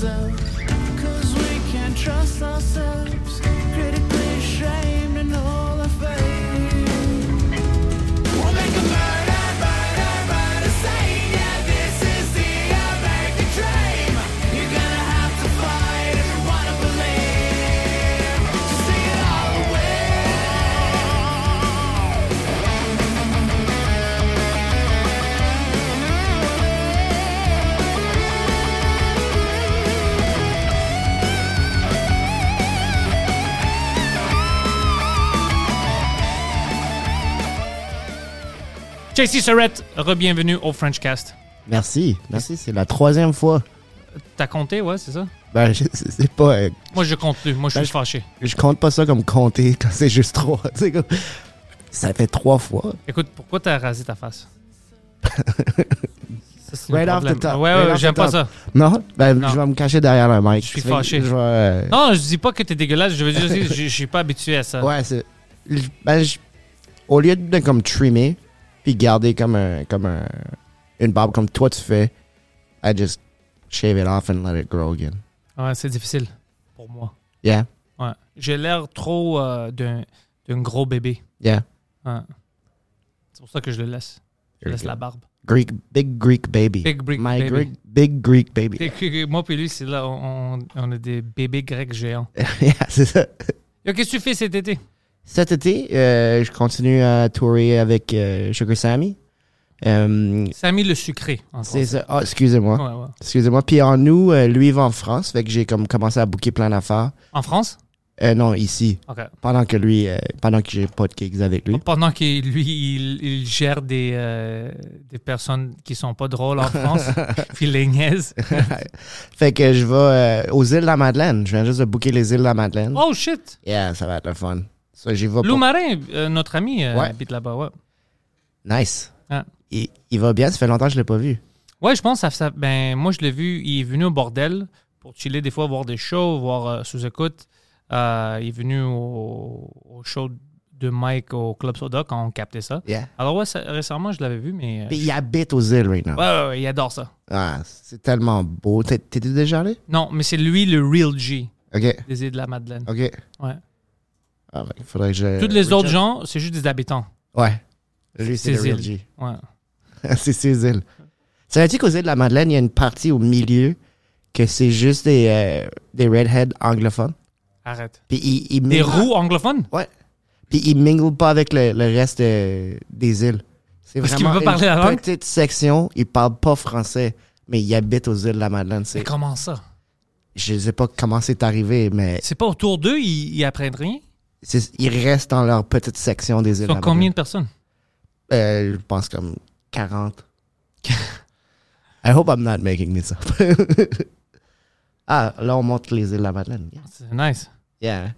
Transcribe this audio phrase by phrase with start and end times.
[0.00, 0.29] Prison
[39.26, 41.34] JC Surrett, re-bienvenue au Frenchcast.
[41.68, 43.62] Merci, merci, c'est la troisième fois.
[44.36, 45.26] T'as compté, ouais, c'est ça?
[45.52, 46.54] Ben, je- c'est c'est pas.
[46.54, 47.52] euh, Moi, je compte plus.
[47.54, 48.24] Moi, je Ben, suis fâché.
[48.40, 50.60] je compte pas ça comme compter quand c'est juste trois.
[50.74, 51.04] C'est comme-
[51.90, 52.94] Ça fait trois fois.
[53.06, 54.46] Écoute, pourquoi t'as rasé ta face?
[56.70, 57.38] Ça, c'est Right le off the problème.
[57.40, 58.32] top, Ouais, right ouais, off j'aime pas top.
[58.32, 58.48] ça.
[58.76, 59.02] Non?
[59.18, 59.48] Ben, Non.
[59.48, 60.62] je vais me cacher derrière le mic.
[60.62, 61.16] Je suis Ça fait que fâché.
[61.20, 63.12] Je vais, euh, Non, je dis pas que t'es dégueulasse.
[63.14, 64.82] Je veux juste dire, je je suis pas habitué à ça.
[64.84, 65.24] Ouais, c'est.
[65.68, 66.38] je- Ben, je-
[67.08, 68.36] au lieu de comme trimmer,
[68.82, 70.26] puis garder comme un, comme un,
[70.98, 72.12] une barbe comme toi tu fais,
[72.82, 73.20] I just
[73.68, 75.12] shave it off and let it grow again.
[75.58, 76.26] Ouais, c'est difficile
[76.74, 77.14] pour moi.
[77.42, 77.66] Yeah,
[77.98, 78.12] Ouais.
[78.36, 80.02] J'ai l'air trop euh, d'un
[80.48, 81.22] d'un gros bébé.
[81.40, 81.62] yeah.
[82.04, 82.20] Ouais.
[83.32, 84.20] C'est pour ça que je le laisse.
[84.62, 84.88] Je laisse good.
[84.88, 85.20] la barbe.
[85.46, 86.82] Greek, big Greek baby.
[86.82, 87.48] Big Greek My baby.
[87.50, 88.78] Greek, big Greek baby.
[88.78, 92.26] Que- Moi puis lui, c'est là, on, on- on est des bébés grecs géants.
[92.60, 93.26] yeah, c'est ça.
[93.84, 94.78] Yo, Qu'est-ce que tu fais cet été?
[95.32, 99.16] Cet été, euh, je continue à tourer avec euh, Sugar Sammy.
[99.86, 101.40] Euh, Samy le sucré.
[101.52, 102.04] en c'est ça.
[102.08, 102.76] Ah, excusez-moi.
[102.76, 103.08] Ouais, ouais.
[103.20, 103.62] Excusez-moi.
[103.62, 105.30] Puis en nous, euh, lui, il va en France.
[105.30, 107.12] Fait que j'ai comme commencé à booker plein d'affaires.
[107.32, 107.78] En France?
[108.20, 108.98] Euh, non, ici.
[109.08, 109.18] OK.
[109.40, 110.08] Pendant que lui,
[110.42, 111.78] pendant que j'ai pas de gigs avec lui.
[111.78, 114.68] Pendant qu'il lui, il, il gère des,
[115.08, 117.04] des personnes qui sont pas drôles en France,
[117.54, 117.88] puis les
[119.36, 121.46] fait que je vais aux îles de la Madeleine.
[121.46, 122.94] Je viens juste de booker les îles de la Madeleine.
[122.96, 123.60] Oh shit!
[123.64, 124.62] Yeah, ça va être le fun.
[125.02, 125.56] Ça, j'y vais Lou.
[125.56, 127.06] Marin, euh, notre ami, euh, Ouais.
[127.06, 127.68] habite là-bas, ouais.
[128.64, 129.12] Nice.
[129.30, 129.44] Ah.
[129.70, 130.50] Il, il va bien?
[130.50, 131.40] Ça fait longtemps que je l'ai pas vu.
[131.80, 134.10] Ouais, je pense que ça, ça- ben, moi, je l'ai vu, il est venu au
[134.10, 134.66] bordel
[134.98, 137.46] pour chiller des fois, voir des shows, voir euh, sous-écoute.
[137.92, 140.28] Euh, il est venu au, au show
[140.78, 142.82] de Mike au Club Soda quand on captait ça.
[142.86, 143.08] Yeah.
[143.16, 144.82] Alors ouais, ça- récemment, je l'avais vu, mais...
[144.82, 146.14] euh, Puis il habite aux îles right now.
[146.16, 147.10] ouais, ouais, ouais, il adore ça.
[147.30, 148.82] Ah, c'est tellement beau.
[148.82, 149.78] T'es- T'étais déjà allé?
[149.88, 151.96] Non, mais c'est lui le real G OK.
[152.08, 152.84] des îles de la Madeleine.
[152.86, 152.96] OK.
[153.40, 153.54] Ouais.
[154.52, 155.40] Ah, ben, faudrait que je...
[155.40, 157.06] Tous les autres gens, c'est juste des habitants.
[157.34, 157.60] Ouais.
[158.18, 158.82] Lui, c'est Ces le real îles.
[158.84, 159.06] G.
[159.18, 159.34] Ouais.
[160.16, 160.82] c'est ces îles.
[161.48, 163.76] Savais-tu qu'aux îles de la Madeleine, il y a une partie au milieu
[164.32, 167.14] que c'est juste des, euh, des redheads anglophones?
[167.64, 168.02] Arrête.
[168.08, 169.64] Puis ils, ils Des roues anglophones?
[169.72, 169.88] Ouais.
[170.48, 173.42] Puis ils minglent pas avec le, le reste euh, des îles.
[173.82, 174.98] C'est Parce vraiment pas parler la une langue?
[175.00, 175.88] petite section.
[175.94, 177.14] Ils parlent pas français,
[177.48, 178.84] mais ils habitent aux îles de la Madeleine.
[178.94, 179.62] Mais comment ça?
[180.36, 183.98] je sais pas comment c'est arrivé, mais C'est pas autour d'eux, ils, ils apprennent rien?
[184.78, 187.46] Ils restent dans leur petite section des îles sont combien de personnes?
[188.32, 189.34] Euh, je pense comme
[189.70, 190.24] 40.
[192.04, 193.18] I hope I'm not making this up.
[195.06, 196.70] ah, là, on montre les îles de la Madeleine.
[196.72, 196.82] Yeah.
[196.90, 197.50] C'est nice.
[197.80, 198.14] Yeah.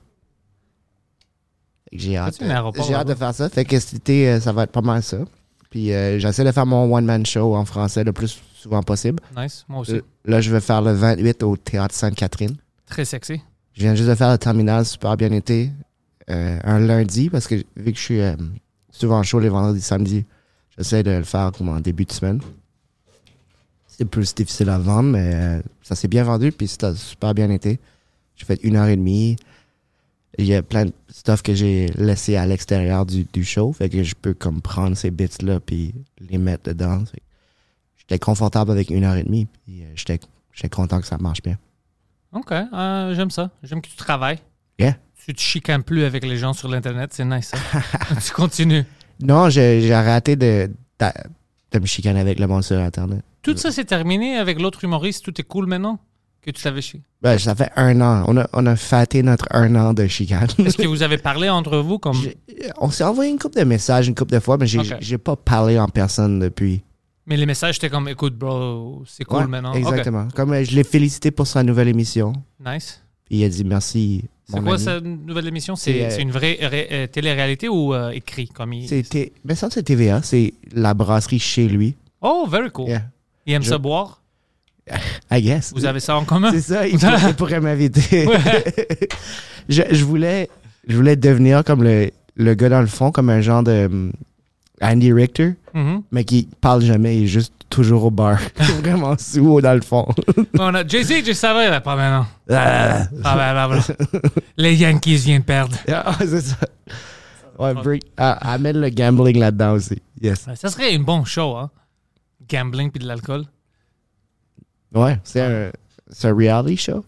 [1.92, 3.48] J'ai hâte, j'ai hâte de faire ça.
[3.50, 5.18] Fait que cet été, euh, ça va être pas mal ça.
[5.68, 9.20] Puis euh, j'essaie de faire mon one-man show en français le plus souvent possible.
[9.36, 9.64] Nice.
[9.68, 9.96] Moi aussi.
[9.96, 12.56] Euh, Là, je vais faire le 28 au Théâtre Sainte-Catherine.
[12.86, 13.40] Très sexy.
[13.74, 15.70] Je viens juste de faire le terminal, super bien été.
[16.30, 18.36] Euh, un lundi, parce que vu que je suis euh,
[18.90, 20.24] souvent chaud les vendredis, samedis,
[20.76, 22.40] j'essaie de le faire comme en début de semaine.
[23.86, 27.50] C'est plus difficile à vendre, mais euh, ça s'est bien vendu, puis c'était super bien
[27.50, 27.80] été.
[28.36, 29.36] J'ai fait une heure et demie.
[30.38, 34.02] Il y a plein de stuff que j'ai laissé à l'extérieur du, show, fait que
[34.02, 37.04] je peux comme prendre ces bits-là puis les mettre dedans.
[37.98, 40.18] J'étais confortable avec une heure et demie, puis j'étais
[40.70, 41.58] content que ça marche bien.
[42.32, 42.50] OK.
[43.12, 43.50] J'aime ça.
[43.62, 44.38] J'aime que tu travailles.
[44.78, 44.96] Yeah.
[45.24, 47.12] Tu te chicanes plus avec les gens sur l'Internet.
[47.12, 47.58] C'est nice, ça.
[48.26, 48.84] tu continues.
[49.22, 51.06] Non, j'ai arrêté de, de,
[51.72, 53.20] de me chicaner avec le monde sur Internet.
[53.42, 55.24] Tout ça, c'est terminé avec l'autre humoriste.
[55.24, 55.98] Tout est cool maintenant
[56.42, 57.02] que tu t'avais chié.
[57.20, 58.24] Ben, ça fait un an.
[58.26, 60.48] On a, on a fêté notre un an de chicane.
[60.58, 62.16] Est-ce que vous avez parlé entre vous comme...
[62.78, 64.96] On s'est envoyé une couple de messages une couple de fois, mais j'ai Ok.
[65.00, 66.82] j'ai pas parlé en personne depuis.
[67.26, 69.72] Mais les messages, étaient comme, écoute, bro, c'est cool Ouais, maintenant.
[69.74, 70.26] Exactement.
[70.34, 72.32] Comme euh, je l'ai félicité pour sa nouvelle émission.
[72.64, 73.00] Nice.
[73.24, 74.24] Puis il a dit merci.
[74.48, 75.76] C'est quoi cette nouvelle émission?
[75.76, 78.48] C'est, euh, une vraie euh, télé-réalité ou euh, écrit?
[78.48, 78.88] Comme il...
[78.88, 79.32] C'était.
[79.44, 80.20] Mais ça, c'est TVA.
[80.22, 81.96] C'est la brasserie chez lui.
[82.20, 82.88] Oh, very cool.
[82.88, 83.02] Yeah.
[83.46, 84.20] Il aime Je- ça boire?
[85.30, 85.72] I guess.
[85.74, 86.50] Vous avez ça en commun?
[86.52, 86.98] C'est ça, il,
[87.36, 88.28] pourrait- m'inviter.
[89.68, 90.48] je, je voulais,
[90.88, 94.12] je voulais devenir comme le, le gars dans le fond, comme un genre de hum,
[94.80, 96.02] Andy Richter, Mhm.
[96.10, 98.38] mais qui parle jamais, il est juste toujours au bar.
[98.82, 100.06] Vraiment sous dans le fond.
[100.58, 102.26] On a Jay-Z, je savais, là, pas maintenant.
[102.50, 103.82] Ah, Ah, ben, ben,
[104.12, 104.30] ben.
[104.56, 105.76] Les Yankees viennent perdre.
[105.88, 106.56] ah, c'est ça.
[107.58, 110.00] Ouais, break, ah, amène le gambling là-dedans aussi.
[110.20, 110.46] Yes.
[110.56, 111.70] Ça serait une bonne show, hein?
[112.50, 113.44] Gambling puis de l'alcool.
[114.94, 115.70] Ouais, c'est un,
[116.24, 117.04] un reality show.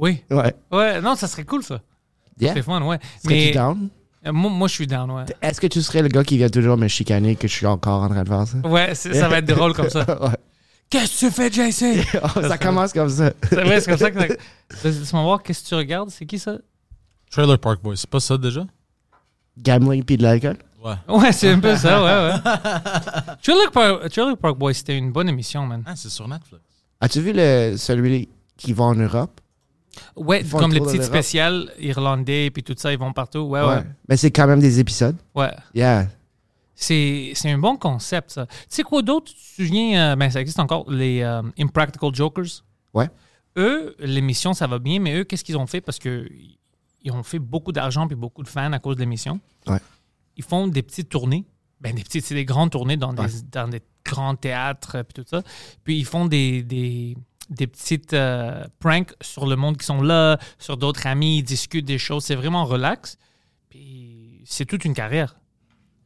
[0.00, 0.22] Oui.
[0.30, 0.54] Ouais.
[0.70, 1.80] Ouais, non, ça serait cool, ça.
[2.38, 2.52] Yeah.
[2.54, 2.98] C'est fun, ouais.
[3.26, 3.88] Mais down?
[4.26, 5.24] Euh, moi, moi, je suis down, ouais.
[5.42, 8.02] Est-ce que tu serais le gars qui vient toujours me chicaner que je suis encore
[8.02, 8.58] en train de faire ça?
[8.68, 10.04] Ouais, ça va être drôle comme ça.
[10.20, 10.36] Ouais.
[10.90, 12.06] Qu'est-ce que tu fais, JC?
[12.36, 13.32] Oh, ça commence comme ça.
[13.48, 14.20] C'est vrai, c'est comme ça que.
[14.28, 16.10] ça- Laisse-moi voir, qu'est-ce que tu regardes?
[16.10, 16.58] C'est qui ça?
[17.30, 18.64] Trailer Park Boys, c'est pas ça déjà?
[19.58, 20.56] Gambling puis de l'alcool?
[20.84, 20.94] Ouais.
[21.08, 23.34] Ouais, c'est un peu ça, ouais, ouais.
[23.42, 25.82] Trailer Park, Trailer Park Boys, c'était une bonne émission, man.
[25.86, 26.62] Ah, c'est sur Netflix.
[27.00, 29.40] As-tu vu le, celui qui va en Europe?
[30.16, 33.40] Ouais, Ils comme le les petites spéciales irlandais puis tout ça, ils vont partout.
[33.40, 33.82] Ouais, ouais.
[34.08, 35.16] Mais c'est quand même des épisodes.
[35.34, 35.52] Ouais.
[35.74, 36.08] Yeah.
[36.74, 38.46] C'est c'est un bon concept, ça.
[38.46, 39.26] Tu sais quoi d'autre?
[39.32, 42.64] Tu te souviens, euh, ben, ça existe encore, les euh, Impractical Jokers?
[42.92, 43.08] Ouais.
[43.56, 45.80] Eux, l'émission, ça va bien, mais eux, qu'est-ce qu'ils ont fait?
[45.80, 46.28] Parce que
[47.02, 49.38] ils ont fait beaucoup d'argent puis beaucoup de fans à cause de l'émission.
[49.66, 49.78] Ouais.
[50.36, 51.44] Ils font des petites tournées.
[51.80, 53.26] Ben, des petites, c'est des grandes tournées dans, Ouais.
[53.26, 55.42] des, dans des grands théâtres puis tout ça.
[55.84, 57.14] Puis ils font des, des,
[57.50, 61.84] des petites euh, pranks sur le monde qui sont là, sur d'autres amis, ils discutent
[61.84, 62.24] des choses.
[62.24, 63.18] C'est vraiment relax.
[63.70, 65.36] Puis c'est toute une carrière.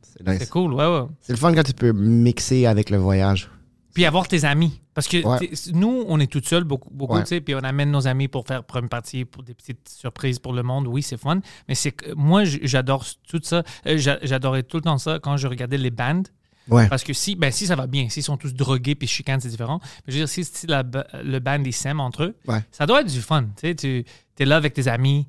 [0.02, 0.48] C'est nice.
[0.48, 1.06] Cool, ouais, ouais.
[1.20, 3.48] C'est le fun quand tu peux mixer avec le voyage.
[3.94, 4.80] Puis avoir tes amis.
[4.94, 5.50] Parce que Ouais.
[5.72, 7.22] nous, on est tout seuls, beaucoup, beaucoup Ouais.
[7.22, 10.38] tu sais, puis on amène nos amis pour faire première partie, pour des petites surprises
[10.38, 10.86] pour le monde.
[10.88, 11.40] Oui, c'est fun.
[11.68, 13.62] Mais c'est moi, j'adore tout ça.
[13.86, 16.22] Euh, j'a- J'adorais tout le temps ça quand je regardais les bands.
[16.68, 16.88] Ouais.
[16.88, 19.48] Parce que si, ben, si ça va bien, s'ils sont tous drogués puis chicanent, c'est
[19.48, 19.80] différent.
[20.06, 20.82] Mais je veux dire, si, si la
[21.22, 22.60] le band, ils s'aiment entre eux, Ouais.
[22.70, 23.44] ça doit être du fun.
[23.60, 24.04] Tu sais, tu
[24.38, 25.26] es là avec tes amis,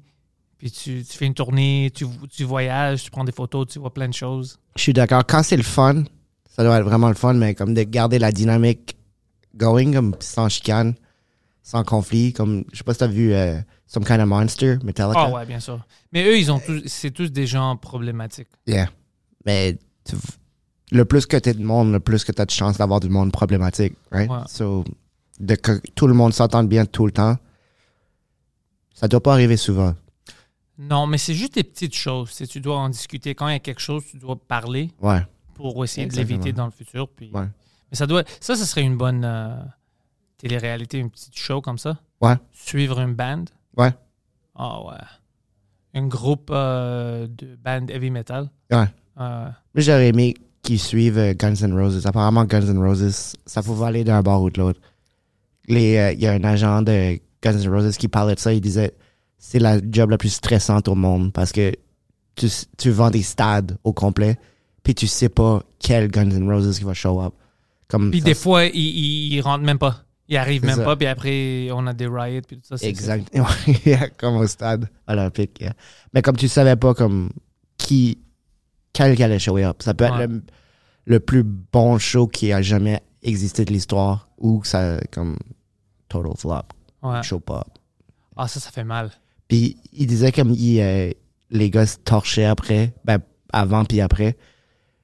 [0.57, 3.94] puis tu, tu fais une tournée, tu, tu voyages, tu prends des photos, tu vois
[3.94, 4.59] plein de choses.
[4.75, 5.24] Je suis d'accord.
[5.25, 6.03] Quand c'est le fun,
[6.50, 8.97] ça doit être vraiment le fun, mais comme de garder la dynamique
[9.56, 10.95] going, comme sans chicane,
[11.63, 12.33] sans conflit.
[12.33, 15.19] Comme, je sais pas si t'as vu euh, Some Kind of Monster, Metallica.
[15.19, 15.80] Ah ouais, bien sûr.
[16.12, 18.50] Mais eux, ils ont tous, c'est tous des gens problématiques.
[18.68, 18.89] Yeah.
[19.45, 20.15] Mais tu-
[20.91, 23.31] le plus que t'es de monde, le plus que t'as de chance d'avoir du monde
[23.31, 24.30] problématique, right?
[24.30, 24.38] Ouais.
[24.47, 24.83] So,
[25.39, 27.38] de que tout le monde s'entende bien tout le temps,
[28.94, 29.95] ça doit pas arriver souvent.
[30.77, 32.30] Non, mais c'est juste des petites choses.
[32.31, 35.21] Si tu dois en discuter, quand il y a quelque chose, tu dois parler Ouais.
[35.53, 36.27] pour essayer Exactement.
[36.27, 37.09] de l'éviter dans le futur.
[37.09, 37.30] Puis...
[37.33, 37.47] Ouais.
[37.91, 38.24] Mais ça doit.
[38.39, 39.57] Ça, ce serait une bonne euh,
[40.38, 42.00] télé-réalité, une petite show comme ça.
[42.21, 42.36] Ouais.
[42.53, 43.45] Suivre une band.
[43.77, 43.91] Ouais.
[44.56, 44.97] Ah ouais.
[45.95, 48.50] Un groupe euh, de band heavy metal.
[48.71, 48.86] Ouais.
[49.19, 50.36] Euh, j'aurais aimé
[50.69, 52.06] qu'ils suivent euh, Guns N' Roses.
[52.06, 54.80] Apparemment, Guns N' Roses, ça faut aller d'un bord ou de l'autre.
[55.71, 58.54] Euh, Il y a un agent de Guns N' Roses qui parlait de ça.
[58.54, 58.94] Il disait
[59.38, 61.71] c'est la job la plus stressante au monde parce que
[62.36, 64.38] tu, tu vends des stades au complet,
[64.83, 67.33] puis tu sais pas quel Guns N' Roses qui va show up.
[67.88, 70.03] Comme Puis ça, des fois, ils, ils rentrent même pas.
[70.27, 70.84] Ils arrivent même ça.
[70.84, 72.77] pas, puis après, on a des riots, puis tout ça.
[72.77, 73.27] c'est- Exact.
[74.17, 75.60] Comme au stade olympique.
[75.60, 75.74] yeah.
[76.13, 77.32] Mais comme tu savais pas comme
[77.77, 78.20] qui
[78.93, 79.81] quel qui allait show up.
[79.81, 80.41] Ça peut être le,
[81.05, 85.38] le plus bon show qui a jamais existé de l'histoire ou ça comme
[86.08, 86.62] total flop.
[87.03, 87.24] Ouais.
[87.24, 87.65] Show pas.
[88.36, 89.12] Ah, ça, ça fait mal.
[89.48, 91.12] Puis il disait comme il, euh,
[91.50, 93.19] les gars se torchaient après, ben
[93.51, 94.38] avant puis après.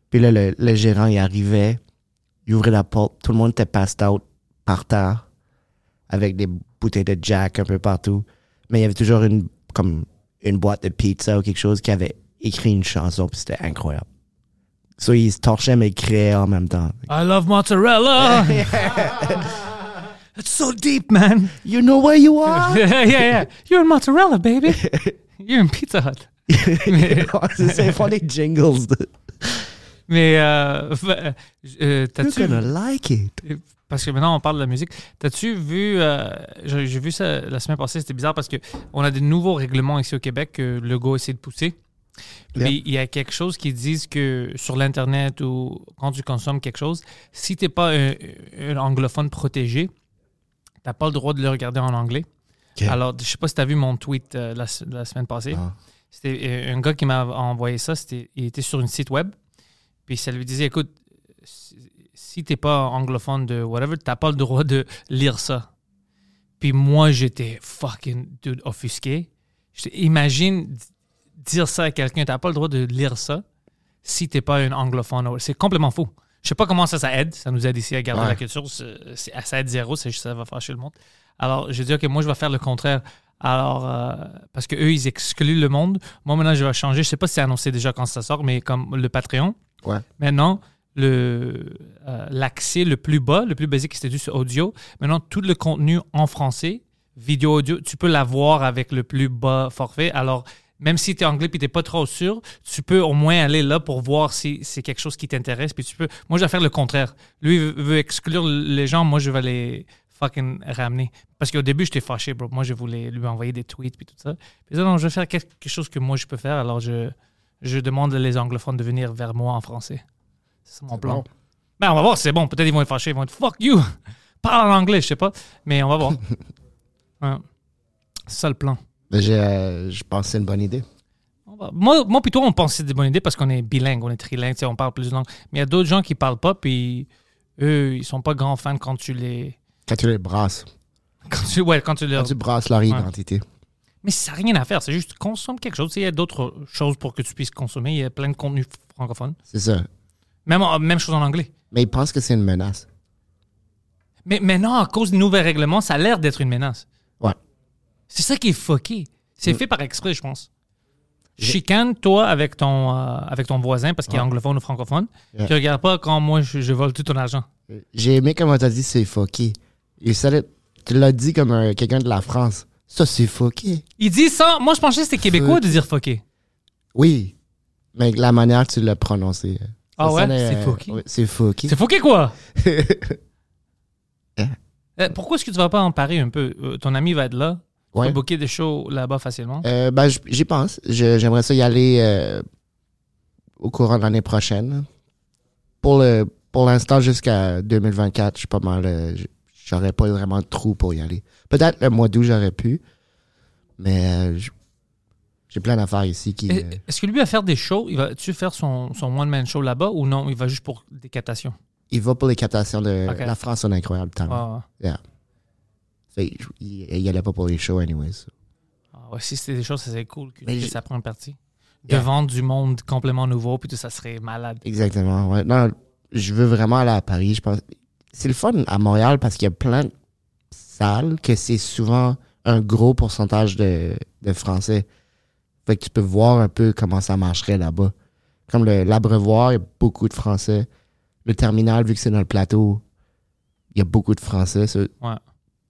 [0.10, 1.80] Puis là le, le gérant il arrivait,
[2.48, 4.24] il ouvrait la porte, tout le monde était passed out
[4.65, 5.30] par terre
[6.10, 6.48] avec des
[6.80, 8.24] bouteilles de Jack un peu partout.
[8.70, 10.06] Mais il y avait toujours une comme
[10.42, 12.15] une boîte de pizza ou quelque chose qui avait
[12.46, 14.06] écrit une chanson puis c'était incroyable.
[14.98, 16.90] So il se torchait mais il créait en même temps.
[17.10, 18.46] I love mozzarella!
[20.38, 21.48] It's so deep, man!
[21.64, 22.78] You know where you are?
[22.78, 23.46] yeah, yeah.
[23.70, 24.74] You're in mozzarella, baby!
[25.40, 26.28] You're in Pizza Hut.
[27.56, 28.86] C'est font des jingles.
[28.88, 28.98] De,
[30.08, 31.32] mais euh, euh,
[31.82, 32.48] euh, You're t'as-tu...
[32.48, 33.42] gonna like it.
[33.88, 34.90] Parce que maintenant, on parle de la musique.
[35.20, 36.00] T'as-tu vu...
[36.00, 36.30] euh,
[36.64, 38.58] j'ai j'ai vu ça la semaine passée, c'était bizarre parce que
[38.94, 41.75] on a des nouveaux règlements ici au Québec que le go essaie de pousser.
[42.54, 46.62] Puis il y a quelque chose qui disent que sur l'Internet ou quand tu consommes
[46.62, 48.14] quelque chose, si t'es pas un,
[48.60, 49.90] un anglophone protégé,
[50.84, 52.24] t'as pas le droit de le regarder en anglais.
[52.88, 55.56] Alors, je sais pas si t'as vu mon tweet euh, la, la semaine passée.
[55.58, 55.74] Ah.
[56.12, 57.96] C'était euh, un gars qui m'a envoyé ça.
[57.96, 59.32] C'était, il était sur une site web.
[60.06, 60.90] Puis ça lui disait, écoute,
[61.44, 61.76] si-
[62.14, 65.72] si t'es pas anglophone de whatever, t'as pas le droit de lire ça.
[66.60, 69.30] Puis moi, j'étais fucking dude, offusqué.
[69.94, 70.74] Imagine
[71.46, 73.44] dire ça à quelqu'un, t'as pas le droit de lire ça
[74.04, 75.28] si t'es pas un anglophone.
[75.40, 76.08] C'est complètement fou.
[76.44, 77.34] Je sais pas comment ça, ça aide.
[77.34, 78.28] Ça nous aide ici à garder Ouais.
[78.28, 78.64] la culture.
[78.70, 80.92] Ça aide zéro, c'est juste ça va fâcher le monde.
[81.40, 83.02] Alors, j'ai dit, OK, moi, je vais faire le contraire.
[83.40, 84.14] Alors, euh,
[84.54, 85.98] parce qu'eux, ils excluent le monde.
[86.24, 87.04] Moi, maintenant, je vais changer.
[87.04, 89.98] Je sais pas si c'est annoncé déjà quand ça sort, mais comme le Patreon, Ouais.
[90.20, 90.62] maintenant,
[90.96, 91.74] le,
[92.08, 94.74] euh, l'accès le plus bas, le plus basique, c'était juste audio.
[95.02, 96.84] Maintenant, tout le contenu en français,
[97.18, 100.12] vidéo, audio, tu peux l'avoir avec le plus bas forfait.
[100.12, 100.44] Alors,
[100.79, 103.63] même si tu es anglais et tu pas trop sûr, tu peux au moins aller
[103.63, 105.74] là pour voir si c'est quelque chose qui t'intéresse.
[105.74, 106.08] Puis tu peux.
[106.29, 107.15] Moi, je vais faire le contraire.
[107.41, 109.86] Lui veut- exclure les gens, moi, je vais les
[110.20, 111.12] fucking ramener.
[111.39, 112.48] Parce qu'au début, j'étais fâché, bro.
[112.50, 114.36] Moi, je voulais lui envoyer des tweets puis tout ça.
[114.65, 116.55] Puis non, je vais faire quelque chose que moi, je peux faire.
[116.58, 117.10] Alors, je,
[117.62, 120.03] je demande les anglophones de venir vers moi en français.
[120.63, 121.15] C'est mon plan.
[121.17, 121.24] bon.
[121.79, 122.48] Ben, on va voir, c'est bon.
[122.48, 123.10] Peut-être ils vont être fâchés.
[123.12, 123.79] Ils vont être fuck you.
[124.41, 125.32] Parle en anglais, je sais pas.
[125.65, 126.12] Mais on va voir.
[127.22, 127.36] Ouais.
[128.27, 128.77] C'est ça le plan.
[129.12, 130.84] Mais j'ai, euh, je pense que c'est une bonne idée.
[131.72, 134.04] Moi, moi, puis toi, on pense que c'est des bonnes idées parce qu'on est bilingue,
[134.04, 135.28] on est trilingue, on parle plusieurs langues.
[135.52, 137.08] Mais il y a d'autres gens qui parlent pas, puis
[137.62, 139.58] eux, ils sont pas grands fans quand tu les.
[139.88, 140.66] Quand tu les brasses.
[141.30, 142.22] Quand tu, ouais, quand tu leur.
[142.22, 143.40] Quand tu brasses leur identité.
[144.04, 145.92] Mais ça n'a rien à faire, c'est juste consomme quelque chose.
[145.96, 147.94] Il y a d'autres choses pour que tu puisses consommer.
[147.94, 149.34] Il y a plein de contenu francophone.
[149.44, 149.82] C'est ça.
[150.46, 151.52] Même, même chose en anglais.
[151.72, 152.88] Mais ils pensent que c'est une menace.
[154.26, 156.88] Mais maintenant, à cause des nouveaux règlements, ça a l'air d'être une menace.
[158.08, 159.06] C'est ça qui est fucké.
[159.36, 160.52] C'est fait par exprès, je pense.
[161.38, 164.26] Chicane, toi, avec ton, euh, avec ton voisin, parce qu'il est Ouais.
[164.26, 165.08] anglophone ou francophone.
[165.38, 165.48] Yeah.
[165.48, 167.44] Tu regardes pas quand moi, je, je vole tout ton argent.
[167.94, 169.52] J'ai aimé comment t'as dit c'est fucké.
[170.86, 172.68] Tu l'as dit comme un- quelqu'un de la France.
[172.88, 173.84] Ça, c'est fucké.
[174.00, 174.60] Il dit ça.
[174.62, 176.22] Moi, je pensais que c'était québécois de dire fucké.
[176.94, 177.36] Oui.
[177.96, 179.58] Mais la manière que tu l'as prononcé.
[179.62, 179.66] euh,
[179.98, 180.30] Ah ouais?
[180.30, 180.92] euh, fucké.
[180.92, 181.68] ouais, c'est fucké.
[181.68, 182.32] C'est fucké, quoi?
[184.98, 186.78] Euh, pourquoi est-ce que tu vas pas en parler un peu?
[186.80, 187.60] Ton ami va être là.
[187.96, 188.08] Tu Ouais.
[188.08, 189.62] peux booker des shows là-bas facilement.
[189.66, 190.80] Euh, ben, j'y pense.
[190.86, 192.42] J'aimerais ça y aller euh,
[193.58, 194.84] au courant de l'année prochaine.
[195.82, 198.86] Pour le pour l'instant, jusqu'à 2024, je suis pas mal.
[198.86, 199.16] euh,
[199.66, 201.24] J'aurais pas vraiment de trou pour y aller.
[201.50, 202.82] Peut-être le mois d'août, j'aurais pu.
[203.80, 204.40] Mais euh,
[205.50, 206.50] j'ai plein d'affaires ici qui.
[206.52, 207.88] Est-ce que lui va faire des shows?
[207.90, 210.30] Il va-tu faire son, son one-man show là-bas ou non?
[210.30, 211.54] Il va juste pour des captations?
[211.92, 214.28] il va pour les captations de la France, un incroyable temps.
[214.30, 214.94] Ah, Fait,
[216.24, 218.26] il, il allait pas pour les shows, anyways.
[218.94, 221.36] ah ouais, si c'était des choses, ça serait cool que ça prenne partie.
[221.88, 222.00] Yeah.
[222.00, 224.58] De vendre du monde complètement nouveau, puis tout ça serait malade.
[224.64, 225.30] Exactement.
[225.30, 225.44] Ouais.
[225.44, 225.70] Non,
[226.12, 227.36] je veux vraiment aller à Paris.
[227.36, 227.60] Je pense.
[228.12, 229.92] C'est le fun à Montréal parce qu'il y a plein de
[230.50, 234.88] salles que c'est souvent un gros pourcentage de, de Français.
[235.68, 237.92] Fait que tu peux voir un peu comment ça marcherait là-bas.
[238.50, 240.68] Comme l'abreuvoir, il y a beaucoup de Français.
[241.26, 242.82] Le terminal, vu que c'est dans le plateau,
[243.74, 244.66] il y a beaucoup de Français.
[245.02, 245.16] Ouais.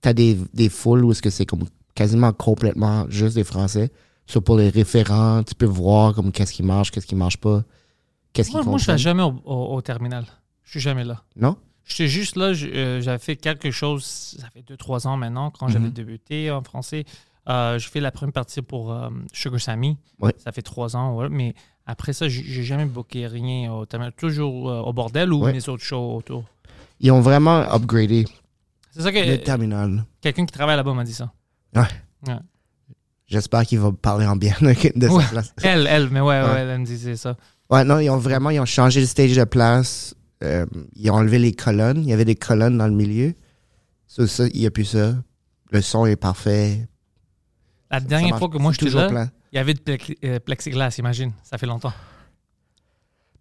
[0.05, 1.63] T'as des, des foules où est-ce que c'est comme
[1.95, 3.89] quasiment complètement juste des Français.
[4.27, 7.63] So, pour les référents, tu peux voir comme qu'est-ce qui marche, qu'est-ce qui marche pas.
[8.31, 10.25] Qu'est-ce qui Moi, moi, je vais jamais au, au- au terminal.
[10.63, 11.24] Je suis jamais là.
[11.35, 11.57] Non?
[11.85, 14.03] J'étais juste là, euh, j'avais fait quelque chose,
[14.39, 15.93] ça fait 2-3 ans maintenant, quand j'avais Mhm.
[15.93, 17.03] débuté en français.
[17.50, 19.97] Euh, je fais la première partie pour euh, Sugar Sammy.
[20.19, 20.35] Ouais.
[20.38, 21.55] Ça fait 3 ans, ouais, mais
[21.88, 24.13] après ça, j'ai jamais booké rien au terminal.
[24.15, 25.51] Toujours au bordel ou Ouais.
[25.53, 26.43] les autres shows autour.
[27.00, 28.25] Ils ont vraiment upgradé
[28.96, 30.06] C'est ça que le terminal.
[30.22, 31.34] quelqu'un qui travaille là-bas m'a dit ça.
[33.28, 35.22] J'espère qu'ils vont parler en bien de, Ouais.
[35.24, 35.54] cette place.
[35.64, 36.60] Elle, elle, mais ouais, ouais, Ouais.
[36.62, 37.36] elle me disait ça.
[37.70, 40.14] Ouais, non, ils ont vraiment ils ont changé le stage de place.
[40.44, 42.04] Euh, ils ont enlevé les colonnes.
[42.04, 43.34] Il y avait des colonnes dans le milieu.
[44.08, 45.16] Ça, ça, il n'y a plus ça.
[45.72, 46.88] Le son est parfait.
[47.90, 49.32] La Ça dernière fois que moi C'est j'étais là, plein.
[49.52, 51.32] il y avait de plexi- euh, plexiglas, imagine.
[51.44, 51.94] Ça fait longtemps.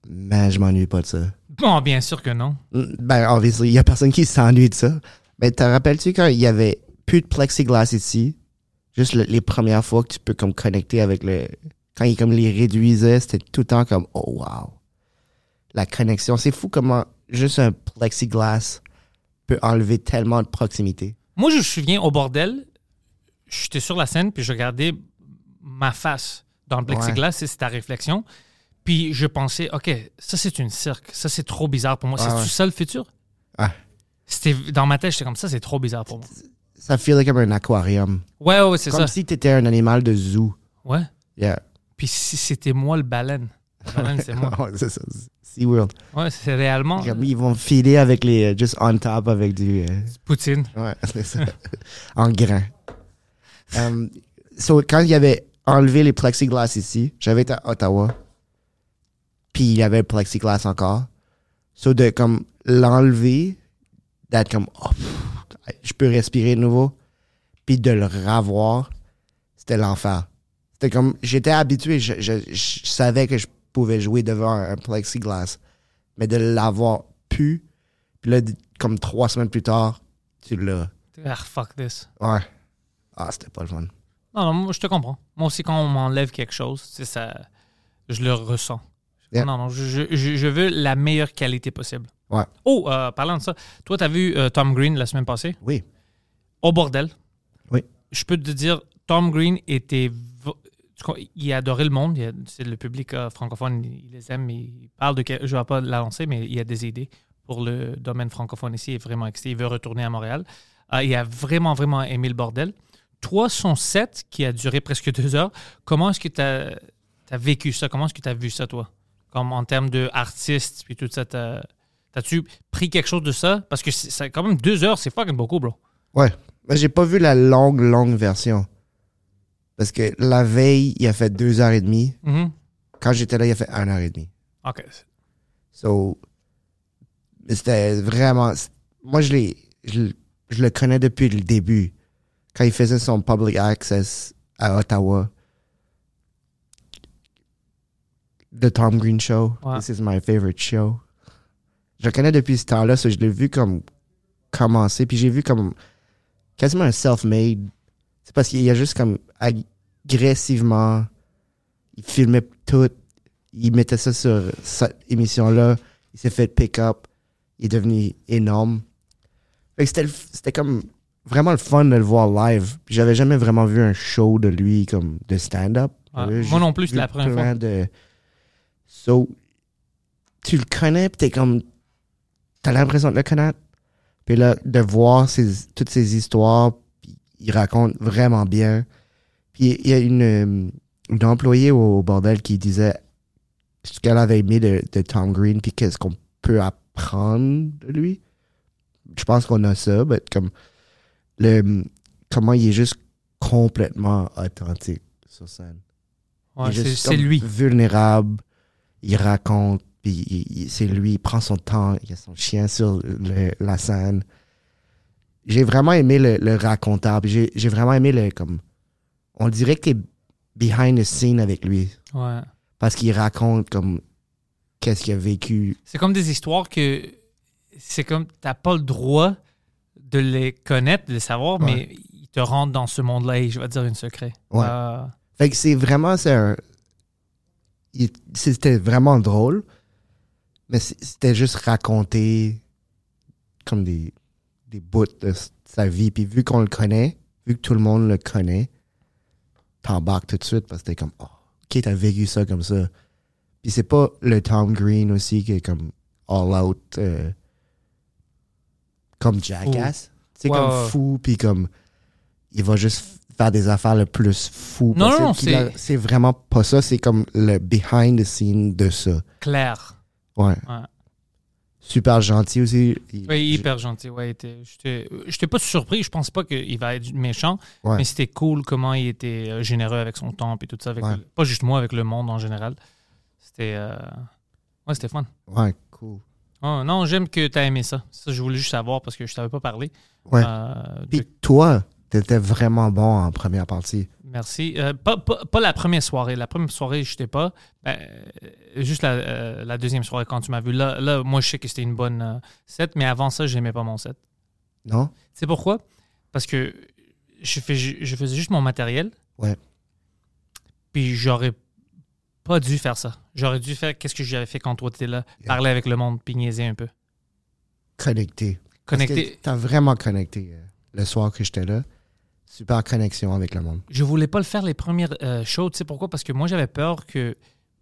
[0.09, 1.19] Mais je m'ennuie pas de ça.
[1.51, 2.57] Bon, bien sûr que non.
[2.73, 4.93] Mm, Ben, obviously, il y a personne qui s'ennuie de ça.
[5.39, 8.37] Mais te rappelles-tu quand il y avait plus de plexiglas ici?
[8.97, 11.49] Juste le- les premières fois que tu peux comme connecter avec le...
[11.97, 14.73] Quand ils comme les réduisaient, c'était tout le temps comme, oh wow.
[15.75, 18.81] La connexion, c'est fou comment juste un plexiglas
[19.47, 21.17] peut enlever tellement de proximité.
[21.37, 22.67] Moi, je me souviens au bordel,
[23.47, 24.93] j'étais sur la scène, puis je regardais
[25.61, 28.25] ma face dans le plexiglas, c'est c'est ta réflexion.
[28.85, 31.11] Puis je pensais, OK, ça c'est une cirque.
[31.13, 32.21] Ça c'est trop bizarre pour moi.
[32.21, 32.47] Ouais, c'est ouais.
[32.47, 33.05] ça le futur?
[33.59, 33.69] Ouais.
[34.27, 36.27] C'était Dans ma tête, j'étais comme ça, c'est trop bizarre pour moi.
[36.79, 38.21] Ça feel comme un aquarium.
[38.41, 39.07] Ouais, ouais, c'est Comme ça.
[39.07, 40.55] si t'étais un animal de zoo.
[40.85, 41.01] Ouais.
[41.37, 41.61] Yeah.
[41.97, 43.49] Puis si c'était moi le baleine.
[43.87, 44.51] Le baleine, c'est moi.
[44.59, 45.01] Ouais, c'est ça.
[45.43, 45.93] SeaWorld.
[46.15, 48.53] Ouais, c'est réellement Comme Ils vont filer avec les...
[48.53, 49.83] euh, Just on top avec du...
[49.83, 50.65] euh, Poutine.
[50.77, 51.41] Ouais, c'est ça.
[52.17, 52.63] en grain.
[53.77, 54.11] Um,
[54.59, 58.15] so, quand il y avait enlevé les plexiglas ici, j'avais été à Ottawa.
[59.53, 61.05] Puis il y avait le plexiglas encore.
[61.75, 63.57] So, de comme l'enlever,
[64.39, 66.97] d'être comme, oh, pff, je peux respirer de nouveau,
[67.67, 68.91] puis de le revoir,
[69.57, 70.27] c'était l'enfer.
[70.73, 75.59] C'était comme, j'étais habitué, je, je, je savais que je pouvais jouer devant un, plexiglas,
[76.17, 77.65] mais de l'avoir pu,
[78.21, 78.41] puis là,
[78.79, 80.01] comme trois semaines plus tard,
[80.43, 80.89] tu l'as.
[81.25, 82.09] Ah, fuck this.
[82.21, 82.41] Ouais.
[83.17, 83.83] Ah, c'était pas le fun.
[84.35, 85.17] Non, non, moi, je te comprends.
[85.37, 87.33] Moi aussi, quand on m'enlève quelque chose, c'est ça,
[88.09, 88.81] je le ressens.
[89.33, 89.45] Yeah.
[89.45, 92.07] Non, non, je, je- je veux la meilleure qualité possible.
[92.35, 92.45] Ouais.
[92.65, 95.57] Oh, euh, parlant de ça, toi, tu as vu euh, Tom Green la semaine passée?
[95.63, 95.83] Oui.
[96.63, 97.09] Au bordel.
[97.71, 97.83] Oui.
[98.11, 100.11] Je peux te dire, Tom Green était.
[101.37, 102.19] Il a adoré le monde.
[102.19, 104.49] a- C'est le public euh, francophone, il les aime.
[104.51, 105.25] Il parle de.
[105.27, 107.09] Je ne vais pas la lancer, mais il a des idées
[107.47, 108.93] pour le domaine francophone ici.
[108.93, 109.51] Il est vraiment excité.
[109.51, 110.45] Il veut retourner à Montréal.
[111.03, 112.73] Il a vraiment, vraiment aimé le bordel.
[113.21, 115.51] Toi, son set qui a duré presque deux heures,
[115.85, 116.79] comment est-ce que tu as,
[117.33, 117.89] vécu ça?
[117.89, 118.91] Comment est-ce que tu as vu ça, toi?
[119.31, 121.63] Comme en termes d'artiste, puis tout ça, t'as-
[122.15, 123.67] t'as-tu pris quelque chose de ça?
[123.69, 125.75] Parce que c'est quand même deux heures, c'est fucking beaucoup, bro.
[126.15, 126.33] Ouais.
[126.69, 128.67] Mais j'ai pas vu la longue, longue version.
[129.77, 132.15] Parce que la veille, il a fait deux heures et demie.
[132.23, 132.53] Mhm.
[133.01, 134.31] Quand j'étais là, il a fait une heure et demie.
[134.65, 134.85] OK.
[135.73, 136.19] So,
[137.49, 138.53] c'était vraiment.
[139.03, 140.13] Moi, je, l'ai, je,
[140.57, 141.93] le connais depuis le début.
[142.55, 145.29] Quand il faisait son public access à Ottawa.
[148.59, 149.59] The Tom Green Show.
[149.65, 149.79] Ouais.
[149.81, 151.01] This is my favorite show.
[152.05, 153.81] Je le connais depuis ce temps-là, so je l'ai vu comme
[154.51, 155.07] commencer.
[155.07, 155.73] Puis j'ai vu comme
[156.59, 157.67] quasiment un self-made.
[158.25, 161.07] C'est parce qu'il y a juste comme agressivement.
[161.97, 162.91] Il filmait tout.
[163.55, 165.77] Il mettait ça sur cette émission-là.
[166.13, 167.07] Il s'est fait pick-up.
[167.59, 168.83] Il est devenu énorme.
[169.79, 170.83] C'était, comme
[171.25, 172.77] vraiment le fun de le voir live.
[172.87, 175.93] J'avais jamais vraiment vu un show de lui comme de stand-up.
[176.15, 177.55] J'avais Moi non plus, c'est la première fois.
[177.55, 177.87] De...
[178.87, 179.27] So,
[180.45, 181.63] tu le connais, puis t'es comme.
[182.65, 183.59] T'as l'impression de le connaître?
[184.25, 188.85] Puis là, de voir ses- toutes ces histoires, puis il raconte vraiment bien.
[189.53, 190.73] Puis il y a une,
[191.11, 192.95] une employée au bordel qui disait
[193.85, 198.21] ce qu'elle avait aimé de, de Tom Green, puis qu'est-ce qu'on peut apprendre de lui.
[199.17, 200.49] Je pense qu'on a ça, mais comme
[201.39, 201.85] le
[202.31, 202.95] comment il est juste
[203.39, 205.77] complètement authentique sur scène.
[206.57, 207.41] Ouais, c'est lui.
[207.45, 208.39] Vulnérable.
[209.03, 212.35] Il raconte, puis il- il- c'est lui, il prend son temps, il y a son
[212.37, 214.23] chien sur le- la scène.
[215.47, 218.61] J'ai vraiment aimé le, le raconteur, puis j'ai vraiment aimé le comme.
[219.35, 219.97] On dirait que t'es
[220.57, 222.41] behind the scene avec lui, Ouais.
[222.79, 224.01] parce qu'il raconte comme
[224.81, 225.77] qu'est-ce qu'il a vécu.
[225.85, 227.03] C'est comme des histoires que
[227.79, 229.35] c'est comme t'as pas le droit
[230.01, 231.67] de les connaître, de les savoir, Ouais.
[231.75, 234.33] mais ils te rentrent dans ce monde-là et je vais te dire un secret.
[234.51, 234.67] Ouais.
[234.69, 235.03] Euh,
[235.39, 236.57] Fait que c'est vraiment, c'est un.
[237.95, 239.65] il- C'était vraiment drôle,
[240.69, 242.61] mais c'était juste raconter
[243.65, 244.13] comme des,
[244.69, 245.33] des bouts de
[245.65, 246.11] sa vie.
[246.11, 248.71] Puis vu qu'on le connaît, vu que tout le monde le connaît,
[249.83, 252.89] t'embarques tout de suite parce que t'es comme, oh, ok, t'as vécu ça comme ça.
[253.63, 255.91] Puis c'est pas le Tom Green aussi qui est comme
[256.29, 257.31] all out, euh,
[259.19, 260.11] comme Jackass.
[260.39, 261.69] C'est comme fou, puis comme,
[262.53, 263.05] il va juste
[263.37, 265.53] faire des affaires le plus fou Non, possible.
[265.53, 269.23] non, c'est- c'est vraiment pas ça, c'est comme le behind the scene de ça.
[269.41, 269.91] clair.
[270.37, 270.55] Ouais.
[270.69, 270.83] Ouais.
[271.81, 272.97] Super gentil aussi.
[273.13, 274.09] Il- Oui, hyper gentil.
[274.09, 274.63] Ouais, était-
[275.27, 276.03] j'étais pas surpris.
[276.03, 277.99] Je pense pas qu'il va être méchant, Ouais.
[277.99, 280.91] mais c'était cool comment il était euh, généreux avec son temps et tout ça.
[280.91, 281.17] Avec Ouais.
[281.17, 282.75] le- pas juste moi, avec le monde en général.
[283.39, 283.95] C'était euh,
[284.87, 285.27] ouais, c'était fun.
[285.47, 286.21] Ouais, cool.
[286.63, 288.03] Oh, non, j'aime que tu as aimé ça.
[288.11, 289.93] Ça, je voulais juste savoir parce que je t'avais pas parlé.
[290.25, 290.43] Ouais.
[290.43, 290.73] Euh,
[291.11, 291.85] Puis toi,
[292.21, 294.09] t'étais vraiment bon en première partie.
[294.25, 294.75] Merci.
[294.79, 296.35] Euh, pas, pas- pas la première soirée.
[296.37, 297.53] La première soirée, je n'étais pas.
[297.83, 297.97] Ben,
[298.43, 300.73] euh, juste la, euh, la deuxième soirée quand tu m'as vu.
[300.73, 303.83] Là, là, moi, je sais que c'était une bonne set, mais avant ça, j'aimais pas
[303.85, 304.17] mon set.
[304.87, 305.09] Non?
[305.35, 305.79] C'est pourquoi?
[306.33, 306.75] Parce que
[307.43, 309.11] je, fais, je faisais juste mon matériel.
[309.39, 309.57] Ouais.
[310.93, 311.53] Puis j'aurais
[312.43, 313.17] pas dû faire ça.
[313.35, 315.25] J'aurais dû faire qu'est-ce que j'avais fait quand toi t'étais là.
[315.41, 315.47] Yeah.
[315.49, 316.89] Parler avec le monde, puis niaiser un peu.
[317.97, 318.59] Connecté.
[318.85, 319.39] Connecter.
[319.43, 320.55] T'as vraiment connecté
[320.93, 321.83] le soir que j'étais là.
[322.47, 323.81] Super connexion avec le monde.
[323.91, 325.71] Je voulais pas le faire les premières euh, shows.
[325.71, 326.09] Tu sais pourquoi?
[326.09, 327.37] Parce que moi, j'avais peur que